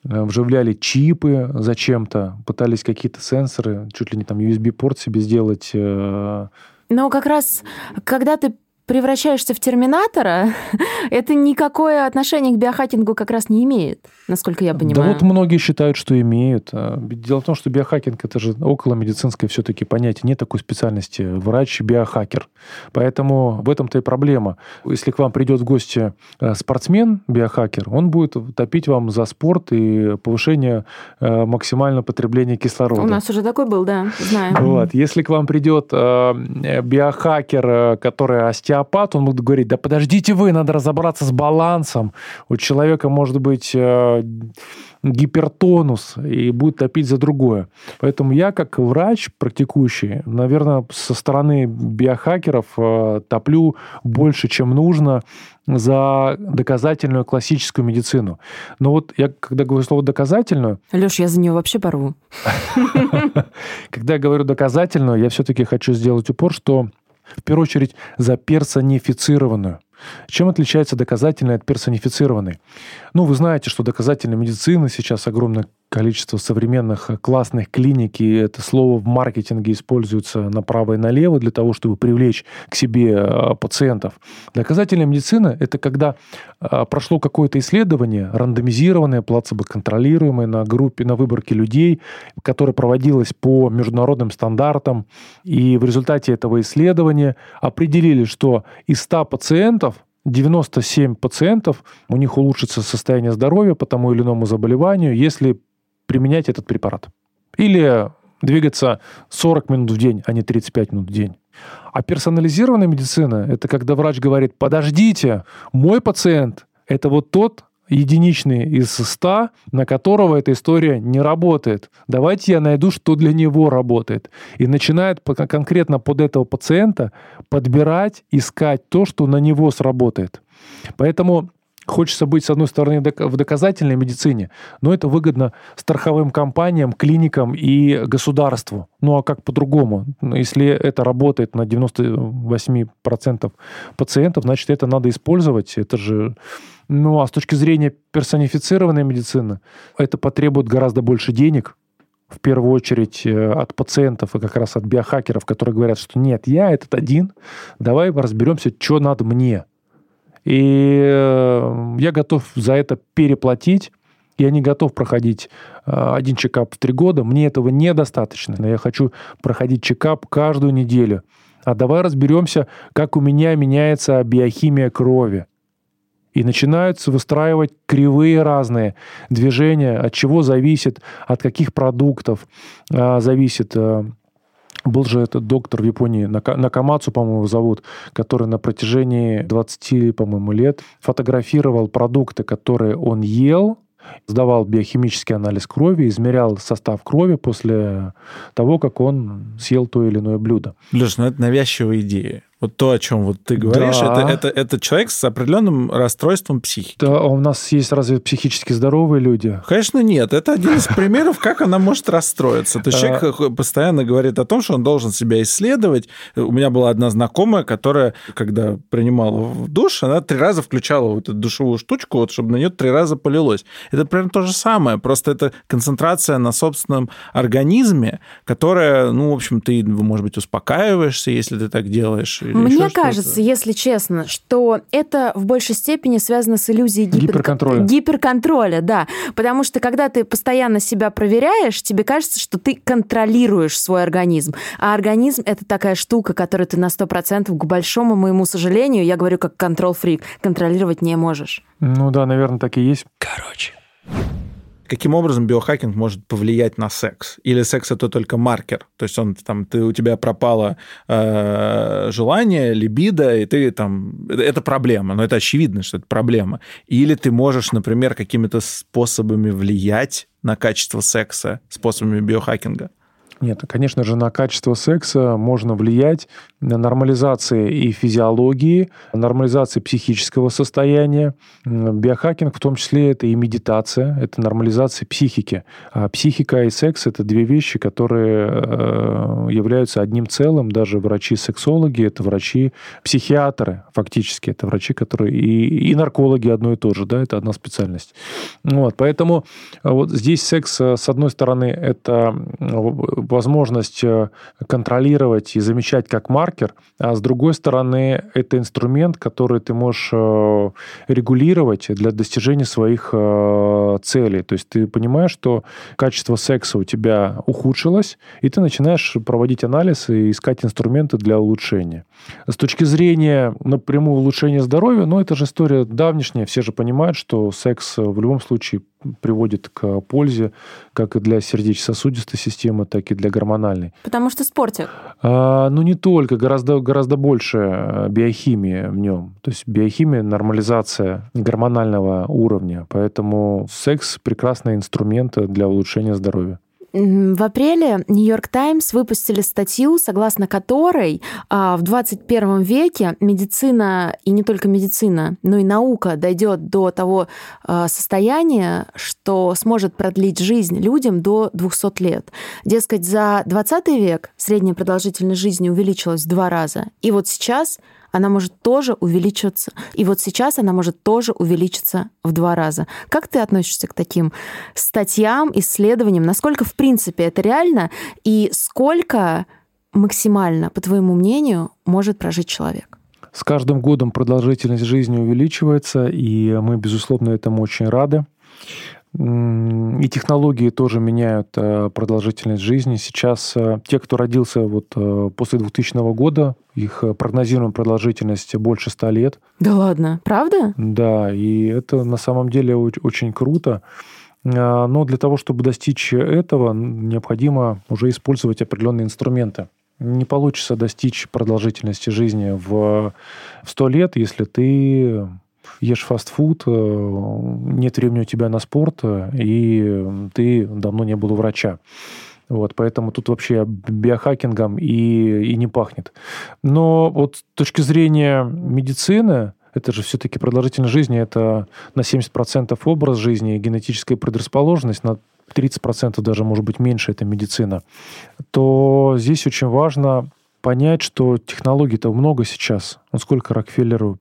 вживляли 0.05 0.75
чипы 0.75 1.51
зачем-то, 1.55 2.39
пытались 2.47 2.85
какие-то 2.85 3.21
сенсоры, 3.21 3.89
чуть 3.93 4.13
ли 4.13 4.19
не 4.19 4.25
там 4.25 4.39
USB-порт 4.39 4.99
себе 4.99 5.21
сделать. 5.21 5.71
Э. 5.75 6.49
Но 6.91 7.11
как 7.11 7.27
раз, 7.27 7.63
когда 8.05 8.37
ты 8.37 8.55
превращаешься 8.87 9.55
в 9.55 9.61
терминатора, 9.61 10.49
это 11.11 11.35
никакое 11.35 12.07
отношение 12.07 12.55
к 12.55 12.59
биохакингу 12.59 13.15
как 13.15 13.31
раз 13.31 13.49
не 13.49 13.65
имеет, 13.65 14.07
насколько 14.29 14.65
я 14.65 14.75
понимаю. 14.75 14.95
Да 14.95 15.13
вот 15.13 15.23
многие 15.23 15.59
считают, 15.59 15.97
что 15.97 16.19
имеют. 16.21 16.71
А, 16.73 16.99
Дело 16.99 17.41
в 17.41 17.45
том, 17.45 17.55
что 17.55 17.71
биохакинг 17.71 18.23
это 18.25 18.39
же 18.39 18.55
около 18.61 18.95
медицинское 18.95 19.47
все-таки 19.47 19.85
понятие. 19.85 20.23
Нет 20.25 20.39
такой 20.39 20.61
специальности 20.61 21.23
врач-биохакер. 21.23 22.49
Поэтому 22.93 23.63
в 23.63 23.71
этом-то 23.71 23.99
и 23.99 24.01
проблема. 24.01 24.57
Если 24.85 25.11
к 25.11 25.19
вам 25.19 25.33
придет 25.33 25.61
в 25.61 25.65
гости 25.65 26.13
э, 26.41 26.55
спортсмен-биохакер, 26.55 27.89
он 27.91 28.11
будет 28.11 28.37
топить 28.55 28.89
вам 28.89 29.11
за 29.11 29.25
спорт 29.25 29.73
и 29.73 30.17
повышение 30.17 30.85
э, 31.21 31.45
максимального 31.47 32.03
потребления 32.03 32.57
кислорода. 32.57 33.03
У 33.03 33.07
нас 33.07 33.29
уже 33.31 33.43
такой 33.43 33.67
был, 33.67 33.85
да, 33.85 34.09
знаю. 34.19 34.57
Вот. 34.61 34.95
Если 34.95 35.23
к 35.23 35.31
вам 35.31 35.47
придет 35.47 35.89
э, 35.93 36.81
биохакер, 36.83 37.97
который 37.97 38.49
остеопат, 38.75 39.15
он 39.15 39.25
будет 39.25 39.41
говорить, 39.41 39.69
да 39.69 39.77
подождите 39.77 40.35
вы, 40.35 40.53
надо 40.53 40.73
разобраться 40.73 41.25
с 41.25 41.33
балансом. 41.33 42.13
У 42.49 42.57
человека 42.57 43.09
может 43.09 43.41
быть 43.41 43.73
э, 43.75 44.23
гипертонус 45.03 46.17
и 46.17 46.51
будет 46.51 46.77
топить 46.77 47.07
за 47.07 47.19
другое. 47.19 47.69
Поэтому 48.01 48.33
я, 48.33 48.53
как 48.53 48.79
врач 48.79 49.31
практикующий, 49.39 50.23
наверное, 50.27 50.85
со 50.91 51.15
стороны 51.15 51.67
биохакеров 51.67 52.67
э, 52.77 53.21
топлю 53.29 53.77
больше, 54.03 54.49
чем 54.49 54.71
нужно 54.71 55.23
за 55.67 56.37
доказательную 56.39 57.25
классическую 57.25 57.87
медицину. 57.87 58.39
Но 58.79 58.91
вот 58.91 59.15
я, 59.17 59.29
когда 59.41 59.65
говорю 59.65 59.85
слово 59.85 60.03
доказательную, 60.03 60.79
Леш, 60.93 61.19
я 61.19 61.29
за 61.29 61.41
нее 61.41 61.53
вообще 61.53 61.79
порву. 61.79 62.15
когда 63.91 64.15
я 64.15 64.19
говорю 64.19 64.45
доказательную, 64.45 65.23
я 65.23 65.29
все-таки 65.31 65.65
хочу 65.65 65.95
сделать 65.95 66.29
упор, 66.29 66.53
что 66.53 66.89
в 67.37 67.43
первую 67.43 67.65
очередь 67.65 67.95
за 68.19 68.37
персонифицированную. 68.37 69.81
Чем 70.27 70.49
отличается 70.49 70.97
доказательная 70.97 71.57
от 71.57 71.65
персонифицированной? 71.65 72.61
Ну, 73.15 73.25
вы 73.25 73.35
знаете, 73.35 73.71
что 73.71 73.83
доказательная 73.83 74.37
медицина 74.37 74.89
сейчас 74.89 75.27
огромное 75.27 75.67
количество 75.95 76.39
современных 76.39 77.09
классных 77.21 77.71
клиник, 77.71 78.21
и 78.21 78.35
это 78.35 78.61
слово 78.63 78.99
в 78.99 79.07
маркетинге 79.07 79.71
используется 79.71 80.41
направо 80.41 80.95
и 80.95 80.97
налево 80.97 81.39
для 81.39 81.53
того, 81.53 81.73
чтобы 81.73 81.97
привлечь 81.97 82.45
к 82.69 82.75
себе 82.75 83.15
э, 83.17 83.55
пациентов. 83.55 84.15
Доказательная 84.55 85.07
медицина– 85.07 85.57
это 85.61 85.79
когда 85.79 86.17
э, 86.61 86.85
прошло 86.91 87.21
какое-то 87.21 87.61
исследование, 87.61 88.29
рандомизированное, 88.33 89.23
плацебо-контролируемое 89.23 90.49
на 90.49 90.65
группе, 90.65 91.05
на 91.05 91.15
выборке 91.15 91.55
людей, 91.55 92.01
которое 92.43 92.73
проводилось 92.73 93.33
по 93.33 93.71
международным 93.71 94.33
стандартам, 94.33 95.07
и 95.45 95.77
в 95.77 95.85
результате 95.85 96.33
этого 96.33 96.61
исследования 96.61 97.37
определили, 97.61 98.25
что 98.25 98.65
из 98.89 99.01
100 99.03 99.27
пациентов 99.27 99.95
97 100.25 101.15
пациентов, 101.17 101.85
у 102.09 102.17
них 102.17 102.39
улучшится 102.39 102.81
состояние 102.81 103.31
здоровья 103.31 103.75
по 103.75 103.85
тому 103.85 104.13
или 104.13 104.23
иному 104.23 104.47
заболеванию, 104.47 105.15
если 105.15 105.61
применять 106.07 106.49
этот 106.49 106.67
препарат. 106.67 107.09
Или 107.57 108.11
двигаться 108.43 109.01
40 109.31 109.71
минут 109.71 109.91
в 109.91 109.99
день, 109.99 110.23
а 110.27 110.33
не 110.33 110.43
35 110.43 110.93
минут 110.93 111.11
в 111.11 111.13
день. 111.13 111.37
А 111.93 112.03
персонализированная 112.03 112.89
медицина– 112.89 113.47
это 113.49 113.69
когда 113.69 113.95
врач 113.95 114.19
говорит, 114.19 114.55
подождите, 114.59 115.45
мой 115.73 116.01
пациент– 116.01 116.67
это 116.87 117.09
вот 117.09 117.31
тот 117.31 117.65
единичный 117.89 118.65
из 118.65 118.91
100, 118.91 119.51
на 119.73 119.87
которого 119.87 120.37
эта 120.37 120.53
история 120.53 120.99
не 120.99 121.21
работает. 121.21 121.91
Давайте 122.09 122.53
я 122.53 122.61
найду, 122.61 122.91
что 122.91 123.15
для 123.15 123.33
него 123.33 123.71
работает. 123.71 124.31
И 124.59 124.67
начинает 124.67 125.21
конкретно 125.21 125.99
под 125.99 126.21
этого 126.21 126.45
пациента 126.45 127.13
подбирать, 127.49 128.25
искать 128.31 128.89
то, 128.89 129.05
что 129.05 129.27
на 129.27 129.37
него 129.37 129.71
сработает. 129.71 130.41
Поэтому 130.97 131.51
Хочется 131.87 132.27
быть, 132.27 132.45
с 132.45 132.51
одной 132.51 132.67
стороны, 132.67 133.01
в 133.01 133.37
доказательной 133.37 133.97
медицине, 133.97 134.51
но 134.81 134.93
это 134.95 135.09
выгодно 135.09 135.53
страховым 135.77 136.31
компаниям, 136.31 136.93
клиникам 136.93 137.55
и 137.55 138.05
государству. 138.07 138.89
Ну 139.01 139.17
а 139.17 139.23
как 139.23 139.43
по-другому? 139.43 140.07
Если 140.23 140.67
это 140.67 141.05
работает 141.05 141.55
на 141.55 141.63
98% 141.63 143.53
пациентов, 143.97 144.45
значит, 144.45 144.71
это 144.71 144.87
надо 144.87 145.09
использовать. 145.09 145.77
Это 145.77 145.97
же... 145.97 146.37
Ну 146.89 147.21
а 147.21 147.27
с 147.27 147.31
точки 147.31 147.55
зрения 147.55 147.95
персонифицированной 148.13 149.05
медицины, 149.05 149.61
это 149.97 150.19
потребует 150.19 150.69
гораздо 150.69 151.03
больше 151.03 151.33
денег, 151.33 151.77
в 152.29 152.41
первую 152.41 152.73
очередь 152.73 153.27
э, 153.27 153.53
от 153.53 153.75
пациентов 153.75 154.35
и 154.35 154.41
как 154.41 154.57
раз 154.57 154.77
от 154.77 154.85
биохакеров, 154.85 155.45
которые 155.45 155.75
говорят, 155.75 155.99
что 155.99 156.19
нет, 156.19 156.47
я 156.47 156.71
этот 156.71 156.95
один, 156.95 157.33
давай 157.79 158.11
разберемся, 158.11 158.73
что 158.77 158.99
надо 158.99 159.25
мне. 159.25 159.65
И 160.45 161.01
э, 161.03 161.97
я 161.99 162.13
готов 162.13 162.45
за 162.55 162.75
это 162.75 162.99
переплатить. 163.15 163.93
Я 164.37 164.51
не 164.51 164.61
готов 164.61 164.95
проходить 164.95 165.49
э, 165.87 165.93
один 165.93 166.37
чекап 166.37 166.75
в 166.75 166.79
три 166.79 166.93
года. 166.93 167.25
Мне 167.25 167.47
этого 167.47 167.69
недостаточно. 167.69 168.67
Я 168.67 168.77
хочу 168.77 169.13
проходить 169.43 169.83
чекап 169.83 170.27
каждую 170.27 170.73
неделю. 170.73 171.23
А 171.65 171.75
давай 171.75 172.03
разберемся, 172.03 172.67
как 172.93 173.17
у 173.17 173.21
меня 173.21 173.55
меняется 173.55 174.23
биохимия 174.23 174.91
крови. 174.91 175.47
И 176.35 176.43
начинаются 176.43 177.11
выстраивать 177.11 177.71
кривые 177.87 178.43
разные 178.43 178.97
движения, 179.31 179.97
от 179.97 180.13
чего 180.13 180.43
зависит, 180.43 181.01
от 181.27 181.41
каких 181.41 181.73
продуктов 181.73 182.47
э, 182.93 183.21
зависит 183.21 183.75
был 184.85 185.05
же 185.05 185.21
этот 185.21 185.47
доктор 185.47 185.83
в 185.83 185.85
Японии, 185.85 186.27
Накамацу, 186.27 187.11
по-моему, 187.13 187.47
зовут, 187.47 187.83
который 188.13 188.47
на 188.47 188.59
протяжении 188.59 189.43
20, 189.43 190.15
по-моему, 190.15 190.53
лет 190.53 190.83
фотографировал 191.01 191.89
продукты, 191.89 192.43
которые 192.45 192.97
он 192.97 193.23
ел, 193.23 193.79
сдавал 194.27 194.65
биохимический 194.65 195.35
анализ 195.35 195.67
крови, 195.67 196.09
измерял 196.09 196.59
состав 196.59 197.03
крови 197.03 197.37
после 197.37 198.13
того, 198.55 198.79
как 198.79 199.01
он 199.01 199.57
съел 199.59 199.87
то 199.87 200.07
или 200.07 200.19
иное 200.19 200.39
блюдо. 200.39 200.75
Леш, 200.93 201.17
ну 201.17 201.25
это 201.25 201.41
навязчивая 201.41 202.01
идея. 202.01 202.43
Вот 202.65 202.79
то, 202.79 202.93
о 202.93 202.99
чем 202.99 203.25
вот 203.25 203.37
ты 203.45 203.57
говоришь, 203.57 203.99
да. 203.99 204.23
это, 204.23 204.49
это, 204.49 204.49
это 204.49 204.81
человек 204.81 205.11
с 205.11 205.23
определенным 205.23 205.91
расстройством 205.91 206.63
психики. 206.63 206.97
Да, 206.99 207.19
а 207.19 207.25
у 207.25 207.39
нас 207.39 207.71
есть 207.73 207.93
разве 207.93 208.21
психически 208.21 208.73
здоровые 208.73 209.21
люди? 209.21 209.61
Конечно, 209.67 209.99
нет. 210.03 210.33
Это 210.33 210.55
один 210.55 210.75
из 210.75 210.87
примеров, 210.97 211.39
как 211.39 211.61
она 211.61 211.79
может 211.79 212.09
расстроиться. 212.09 212.81
То 212.81 212.89
есть 212.89 213.01
человек 213.01 213.55
постоянно 213.55 214.05
говорит 214.05 214.39
о 214.39 214.47
том, 214.47 214.63
что 214.63 214.77
он 214.77 214.83
должен 214.83 215.13
себя 215.13 215.43
исследовать. 215.43 216.09
У 216.37 216.53
меня 216.53 216.71
была 216.71 216.89
одна 216.89 217.11
знакомая, 217.11 217.65
которая, 217.65 218.15
когда 218.33 218.79
принимала 218.89 219.55
душ, 219.69 220.03
она 220.03 220.23
три 220.23 220.39
раза 220.39 220.63
включала 220.63 221.11
вот 221.11 221.25
эту 221.25 221.35
душевую 221.35 221.77
штучку, 221.77 222.17
вот, 222.17 222.31
чтобы 222.31 222.53
на 222.53 222.57
нее 222.57 222.71
три 222.71 222.91
раза 222.91 223.17
полилось. 223.17 223.67
Это 223.91 224.07
примерно 224.07 224.31
то 224.31 224.41
же 224.41 224.55
самое, 224.55 224.97
просто 224.97 225.33
это 225.33 225.53
концентрация 225.67 226.39
на 226.39 226.53
собственном 226.53 227.11
организме, 227.35 228.21
которая, 228.47 229.13
ну, 229.13 229.33
в 229.33 229.35
общем, 229.35 229.61
ты, 229.61 229.85
может 229.85 230.25
быть, 230.25 230.39
успокаиваешься, 230.39 231.31
если 231.31 231.59
ты 231.59 231.69
так 231.69 231.91
делаешь, 231.91 232.41
мне 232.55 232.91
кажется, 232.91 233.41
если 233.41 233.73
честно, 233.73 234.27
что 234.27 234.81
это 234.91 235.33
в 235.35 235.45
большей 235.45 235.75
степени 235.75 236.19
связано 236.19 236.57
с 236.57 236.71
иллюзией 236.71 237.07
гипер... 237.07 237.29
гиперконтроля. 237.29 237.81
Гиперконтроля, 237.81 238.81
да. 238.81 239.07
Потому 239.35 239.65
что 239.65 239.81
когда 239.81 240.09
ты 240.09 240.25
постоянно 240.25 240.81
себя 240.81 241.11
проверяешь, 241.11 241.83
тебе 241.83 242.05
кажется, 242.05 242.41
что 242.41 242.59
ты 242.59 242.81
контролируешь 242.83 243.79
свой 243.79 244.03
организм. 244.03 244.55
А 244.79 244.95
организм— 244.95 245.43
это 245.47 245.65
такая 245.65 245.95
штука, 245.95 246.33
которую 246.33 246.67
ты 246.67 246.79
на 246.79 246.87
100% 246.87 247.57
к 247.57 247.65
большому 247.65 248.15
моему 248.15 248.47
сожалению, 248.47 249.05
я 249.05 249.17
говорю 249.17 249.39
как 249.39 249.57
контрол-фрик, 249.57 250.23
контролировать 250.41 251.03
не 251.03 251.17
можешь. 251.17 251.63
Ну 251.81 252.11
да, 252.11 252.27
наверное, 252.27 252.59
так 252.59 252.77
и 252.79 252.81
есть. 252.81 253.05
Короче. 253.19 253.73
Каким 254.87 255.15
образом 255.15 255.47
биохакинг 255.47 255.95
может 255.97 256.27
повлиять 256.27 256.79
на 256.79 256.91
секс? 256.91 257.39
Или 257.43 257.63
секс 257.63 257.91
это 257.91 258.09
только 258.09 258.37
маркер? 258.37 258.87
То 258.97 259.05
есть 259.05 259.19
он 259.19 259.35
там 259.35 259.65
ты 259.65 259.83
у 259.83 259.93
тебя 259.93 260.17
пропало 260.17 260.77
э, 261.09 262.09
желание, 262.11 262.75
либидо, 262.75 263.35
и 263.37 263.47
ты 263.47 263.71
там 263.71 264.29
это 264.29 264.61
проблема, 264.61 265.15
но 265.15 265.25
это 265.25 265.37
очевидно, 265.37 265.83
что 265.83 265.97
это 265.97 266.07
проблема. 266.07 266.61
Или 266.87 267.15
ты 267.15 267.31
можешь, 267.31 267.73
например, 267.73 268.15
какими-то 268.15 268.61
способами 268.61 269.51
влиять 269.51 270.29
на 270.43 270.57
качество 270.57 271.01
секса 271.01 271.61
способами 271.69 272.21
биохакинга? 272.21 272.91
Нет, 273.41 273.63
конечно 273.69 274.05
же, 274.05 274.17
на 274.17 274.31
качество 274.31 274.75
секса 274.75 275.37
можно 275.37 275.75
влиять 275.75 276.29
на 276.61 276.79
нормализации 276.79 277.71
и 277.71 277.93
физиологии, 277.93 278.91
нормализации 279.13 279.81
психического 279.81 280.49
состояния. 280.49 281.35
Биохакинг 281.65 282.57
в 282.57 282.61
том 282.61 282.77
числе 282.77 283.11
это 283.11 283.27
и 283.27 283.35
медитация, 283.35 284.17
это 284.19 284.41
нормализация 284.41 285.07
психики. 285.07 285.65
А 285.93 286.09
психика 286.09 286.65
и 286.65 286.71
секс— 286.71 287.07
это 287.09 287.25
две 287.25 287.45
вещи, 287.45 287.79
которые 287.79 288.49
э, 288.49 289.49
являются 289.51 290.01
одним 290.01 290.27
целым. 290.27 290.71
Даже 290.71 290.99
врачи-сексологи— 290.99 292.05
это 292.07 292.23
врачи-психиатры, 292.23 293.83
фактически. 293.93 294.51
Это 294.51 294.67
врачи, 294.67 294.95
которые... 294.95 295.35
И, 295.35 295.91
и 295.91 295.95
наркологи 295.95 296.49
одно 296.49 296.73
и 296.73 296.77
то 296.77 296.95
же, 296.95 297.05
да, 297.05 297.23
это 297.23 297.37
одна 297.37 297.53
специальность. 297.53 298.15
Вот, 298.63 298.95
поэтому 298.97 299.45
вот 299.83 300.11
здесь 300.11 300.43
секс, 300.43 300.81
с 300.81 301.09
одной 301.09 301.31
стороны, 301.31 301.67
это 301.67 302.35
возможность 303.29 304.05
э, 304.05 304.31
контролировать 304.67 305.57
и 305.57 305.61
замечать 305.61 306.09
как 306.09 306.29
маркер, 306.29 306.75
а 306.99 307.15
с 307.15 307.21
другой 307.21 307.55
стороны, 307.55 308.25
это 308.35 308.59
инструмент, 308.59 309.17
который 309.17 309.61
ты 309.61 309.75
можешь 309.75 310.11
э, 310.13 310.71
регулировать 311.09 311.87
для 311.89 312.11
достижения 312.11 312.65
своих 312.65 313.11
э, 313.13 313.99
целей. 314.03 314.43
То 314.43 314.55
есть 314.55 314.69
ты 314.69 314.87
понимаешь, 314.87 315.31
что 315.31 315.65
качество 315.97 316.37
секса 316.37 316.79
у 316.79 316.85
тебя 316.85 317.43
ухудшилось, 317.47 318.19
и 318.41 318.49
ты 318.49 318.61
начинаешь 318.61 319.17
проводить 319.25 319.65
анализ 319.65 320.09
и 320.09 320.31
искать 320.31 320.65
инструменты 320.65 321.17
для 321.17 321.39
улучшения. 321.39 322.05
С 322.47 322.57
точки 322.57 322.85
зрения 322.85 323.55
напрямую 323.65 324.19
улучшения 324.19 324.63
здоровья, 324.63 325.07
ну, 325.07 325.21
это 325.21 325.35
же 325.35 325.45
история 325.45 325.85
давнишняя. 325.85 326.47
Все 326.47 326.63
же 326.63 326.73
понимают, 326.73 327.17
что 327.17 327.51
секс 327.51 327.99
в 327.99 328.21
любом 328.21 328.41
случае 328.41 328.83
приводит 329.21 329.69
к 329.69 330.01
пользе 330.01 330.53
как 330.93 331.17
и 331.17 331.21
для 331.21 331.41
сердечно-сосудистой 331.41 332.39
системы, 332.39 332.87
так 332.87 333.11
и 333.11 333.14
для 333.15 333.31
гормональной. 333.31 333.93
Потому 334.03 334.31
что 334.31 334.45
спортик. 334.45 334.89
А, 335.23 335.71
ну, 335.71 335.83
не 335.83 335.95
только, 335.95 336.37
гораздо, 336.37 336.81
гораздо 336.81 337.17
больше 337.17 337.59
э, 337.59 338.09
биохимии 338.09 338.87
в 338.89 338.97
нем. 338.97 339.35
То 339.43 339.51
есть 339.51 339.65
биохимия, 339.67 340.23
нормализация 340.23 341.31
гормонального 341.35 342.27
уровня. 342.29 342.87
Поэтому 342.89 343.67
секс– 343.71 344.19
прекрасный 344.23 344.75
инструмент 344.75 345.37
для 345.37 345.69
улучшения 345.69 346.15
здоровья. 346.15 346.59
В 346.95 347.43
апреле 347.43 348.05
Нью-Йорк 348.07 348.47
Таймс 348.47 348.93
выпустили 348.93 349.41
статью, 349.41 349.99
согласно 349.99 350.47
которой 350.47 351.23
а, 351.51 351.77
в 351.77 351.83
21 351.83 352.63
веке 352.63 353.17
медицина, 353.19 354.17
и 354.23 354.31
не 354.31 354.45
только 354.45 354.69
медицина, 354.69 355.37
но 355.43 355.57
и 355.57 355.65
наука 355.65 356.15
дойдет 356.15 356.69
до 356.69 356.93
того 356.93 357.27
а, 357.65 357.89
состояния, 357.89 358.87
что 358.95 359.57
сможет 359.57 359.97
продлить 359.97 360.39
жизнь 360.39 360.79
людям 360.79 361.21
до 361.21 361.51
200 361.53 362.01
лет. 362.01 362.31
Дескать, 362.65 363.05
за 363.05 363.43
20 363.45 363.89
век 363.89 364.31
средняя 364.37 364.77
продолжительность 364.77 365.41
жизни 365.41 365.69
увеличилась 365.69 366.23
в 366.23 366.29
два 366.29 366.49
раза. 366.49 366.91
И 367.03 367.11
вот 367.11 367.27
сейчас 367.27 367.81
она 368.15 368.29
может 368.29 368.61
тоже 368.63 368.93
увеличиваться. 369.01 369.73
И 369.93 370.05
вот 370.05 370.21
сейчас 370.21 370.61
она 370.61 370.73
может 370.73 371.03
тоже 371.03 371.33
увеличиться 371.33 372.11
в 372.23 372.31
два 372.31 372.55
раза. 372.55 372.87
Как 373.09 373.27
ты 373.27 373.41
относишься 373.41 373.89
к 373.89 373.95
таким 373.95 374.33
статьям, 374.75 375.51
исследованиям? 375.53 376.23
Насколько, 376.23 376.65
в 376.65 376.75
принципе, 376.75 377.25
это 377.25 377.43
реально? 377.43 377.91
И 378.23 378.51
сколько 378.53 379.47
максимально, 379.93 380.71
по 380.71 380.81
твоему 380.81 381.15
мнению, 381.15 381.73
может 381.85 382.19
прожить 382.19 382.47
человек? 382.47 382.99
С 383.33 383.43
каждым 383.43 383.81
годом 383.81 384.13
продолжительность 384.13 384.85
жизни 384.85 385.19
увеличивается, 385.19 386.07
и 386.07 386.53
мы, 386.53 386.77
безусловно, 386.77 387.31
этому 387.31 387.63
очень 387.63 387.89
рады. 387.89 388.25
И 389.17 390.09
технологии 390.09 390.71
тоже 390.71 390.99
меняют 390.99 391.51
э, 391.57 391.89
продолжительность 391.95 392.63
жизни. 392.63 392.97
Сейчас 392.97 393.53
э, 393.57 393.79
те, 393.87 394.01
кто 394.01 394.17
родился 394.17 394.61
вот 394.63 394.87
э, 394.97 395.31
после 395.37 395.61
2000 395.61 396.13
года, 396.15 396.57
их 396.75 397.05
прогнозируемая 397.17 397.73
продолжительность 397.73 398.57
больше 398.57 398.91
100 398.91 399.11
лет. 399.11 399.39
Да 399.61 399.77
ладно, 399.77 400.21
правда? 400.25 400.75
Да, 400.77 401.33
и 401.33 401.67
это 401.67 402.03
на 402.03 402.17
самом 402.17 402.49
деле 402.49 402.75
очень 402.75 403.33
круто. 403.33 403.83
Но 404.43 405.05
для 405.05 405.17
того, 405.17 405.39
чтобы 405.39 405.65
достичь 405.65 406.13
этого, 406.13 406.75
необходимо 406.75 407.81
уже 407.89 408.11
использовать 408.11 408.61
определенные 408.61 409.05
инструменты. 409.05 409.69
Не 410.01 410.27
получится 410.27 410.77
достичь 410.77 411.29
продолжительности 411.31 412.11
жизни 412.11 412.51
в 412.51 413.15
100 413.65 413.89
лет, 413.89 414.17
если 414.17 414.45
ты 414.45 415.27
ешь 415.81 416.05
фастфуд, 416.05 416.65
э, 416.67 416.71
нет 416.71 417.97
времени 417.97 418.21
у 418.21 418.25
тебя 418.25 418.49
на 418.49 418.59
спорт, 418.59 419.01
э, 419.03 419.31
и 419.35 420.29
ты 420.35 420.67
давно 420.67 421.05
не 421.05 421.17
был 421.17 421.33
у 421.33 421.37
врача. 421.37 421.79
Вот, 422.49 422.75
поэтому 422.75 423.11
тут 423.11 423.29
вообще 423.29 423.65
биохакингом 423.67 424.79
и, 424.79 425.45
и 425.45 425.57
не 425.57 425.67
пахнет. 425.67 426.13
Но 426.63 427.11
вот 427.11 427.37
с 427.37 427.45
точки 427.55 427.81
зрения 427.81 428.45
медицины, 428.45 429.55
это 429.73 429.93
же 429.93 430.03
все-таки 430.03 430.39
продолжительность 430.39 430.93
жизни, 430.93 431.19
это 431.19 431.67
на 431.95 432.03
70% 432.03 432.79
образ 432.85 433.19
жизни, 433.19 433.59
генетическая 433.59 434.17
предрасположенность, 434.17 435.05
на 435.05 435.19
30% 435.55 436.21
даже, 436.21 436.45
может 436.45 436.65
быть, 436.65 436.79
меньше 436.79 437.13
это 437.13 437.25
медицина, 437.25 437.83
то 438.51 439.17
здесь 439.19 439.47
очень 439.47 439.69
важно 439.69 440.29
понять, 440.61 441.03
что 441.03 441.37
технологий-то 441.37 442.13
много 442.13 442.45
сейчас. 442.45 442.99
Вот 443.13 443.21
сколько 443.21 443.53
Рокфеллеру 443.53 444.19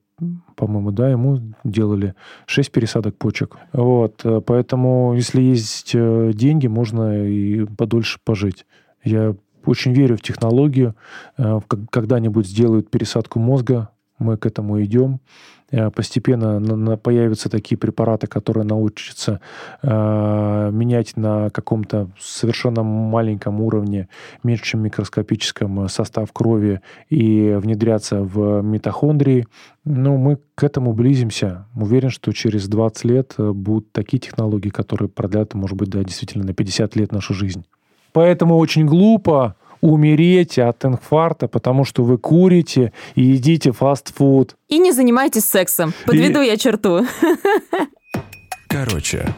по-моему, 0.55 0.91
да, 0.91 1.09
ему 1.09 1.39
делали 1.63 2.15
6 2.45 2.71
пересадок 2.71 3.17
почек. 3.17 3.57
Вот, 3.71 4.21
э, 4.23 4.41
поэтому, 4.45 5.13
если 5.15 5.41
есть 5.41 5.91
э, 5.93 6.31
деньги, 6.33 6.67
можно 6.67 7.25
и 7.27 7.65
подольше 7.65 8.19
пожить. 8.23 8.65
Я 9.03 9.35
очень 9.65 9.93
верю 9.93 10.17
в 10.17 10.21
технологию. 10.21 10.95
Э, 11.37 11.59
когда-нибудь 11.89 12.47
сделают 12.47 12.89
пересадку 12.89 13.39
мозга, 13.39 13.89
мы 14.19 14.37
к 14.37 14.45
этому 14.45 14.81
идем. 14.83 15.19
Э, 15.73 15.89
постепенно 15.89 16.97
появятся 16.97 17.49
такие 17.49 17.77
препараты, 17.77 18.27
которые 18.27 18.63
научатся 18.63 19.41
э, 19.81 20.69
менять 20.71 21.17
на 21.17 21.49
каком-то 21.49 22.09
совершенно 22.19 22.83
маленьком 22.83 23.59
уровне, 23.59 24.07
меньше, 24.43 24.65
чем 24.65 24.81
микроскопическом, 24.81 25.89
состав 25.89 26.31
крови 26.31 26.81
и 27.09 27.57
внедряться 27.59 28.21
в 28.21 28.61
митохондрии. 28.61 29.47
Но 29.83 30.15
мы 30.17 30.37
к 30.53 30.63
этому 30.63 30.93
близимся. 30.93 31.65
Уверен, 31.75 32.11
что 32.11 32.31
через 32.33 32.67
20 32.67 33.05
лет 33.05 33.33
э, 33.39 33.51
будут 33.51 33.91
такие 33.91 34.19
технологии, 34.19 34.69
которые 34.69 35.09
продлят, 35.09 35.55
может 35.55 35.75
быть, 35.75 35.89
да, 35.89 36.03
действительно 36.03 36.45
на 36.45 36.53
50 36.53 36.95
лет 36.95 37.11
нашу 37.11 37.33
жизнь. 37.33 37.65
Поэтому 38.11 38.57
очень 38.57 38.85
глупо 38.85 39.55
умереть 39.83 40.57
от 40.57 40.85
инфаркта, 40.85 41.49
потому 41.49 41.83
что 41.83 42.03
вы 42.03 42.17
курите 42.17 42.93
и 43.15 43.21
едите 43.21 43.73
фастфуд. 43.73 44.55
И 44.69 44.79
не 44.79 44.93
занимайтесь 44.93 45.43
сексом. 45.43 45.93
Подведу 46.05 46.41
и... 46.41 46.47
я 46.47 46.57
черту. 46.57 47.05
Короче. 48.69 49.33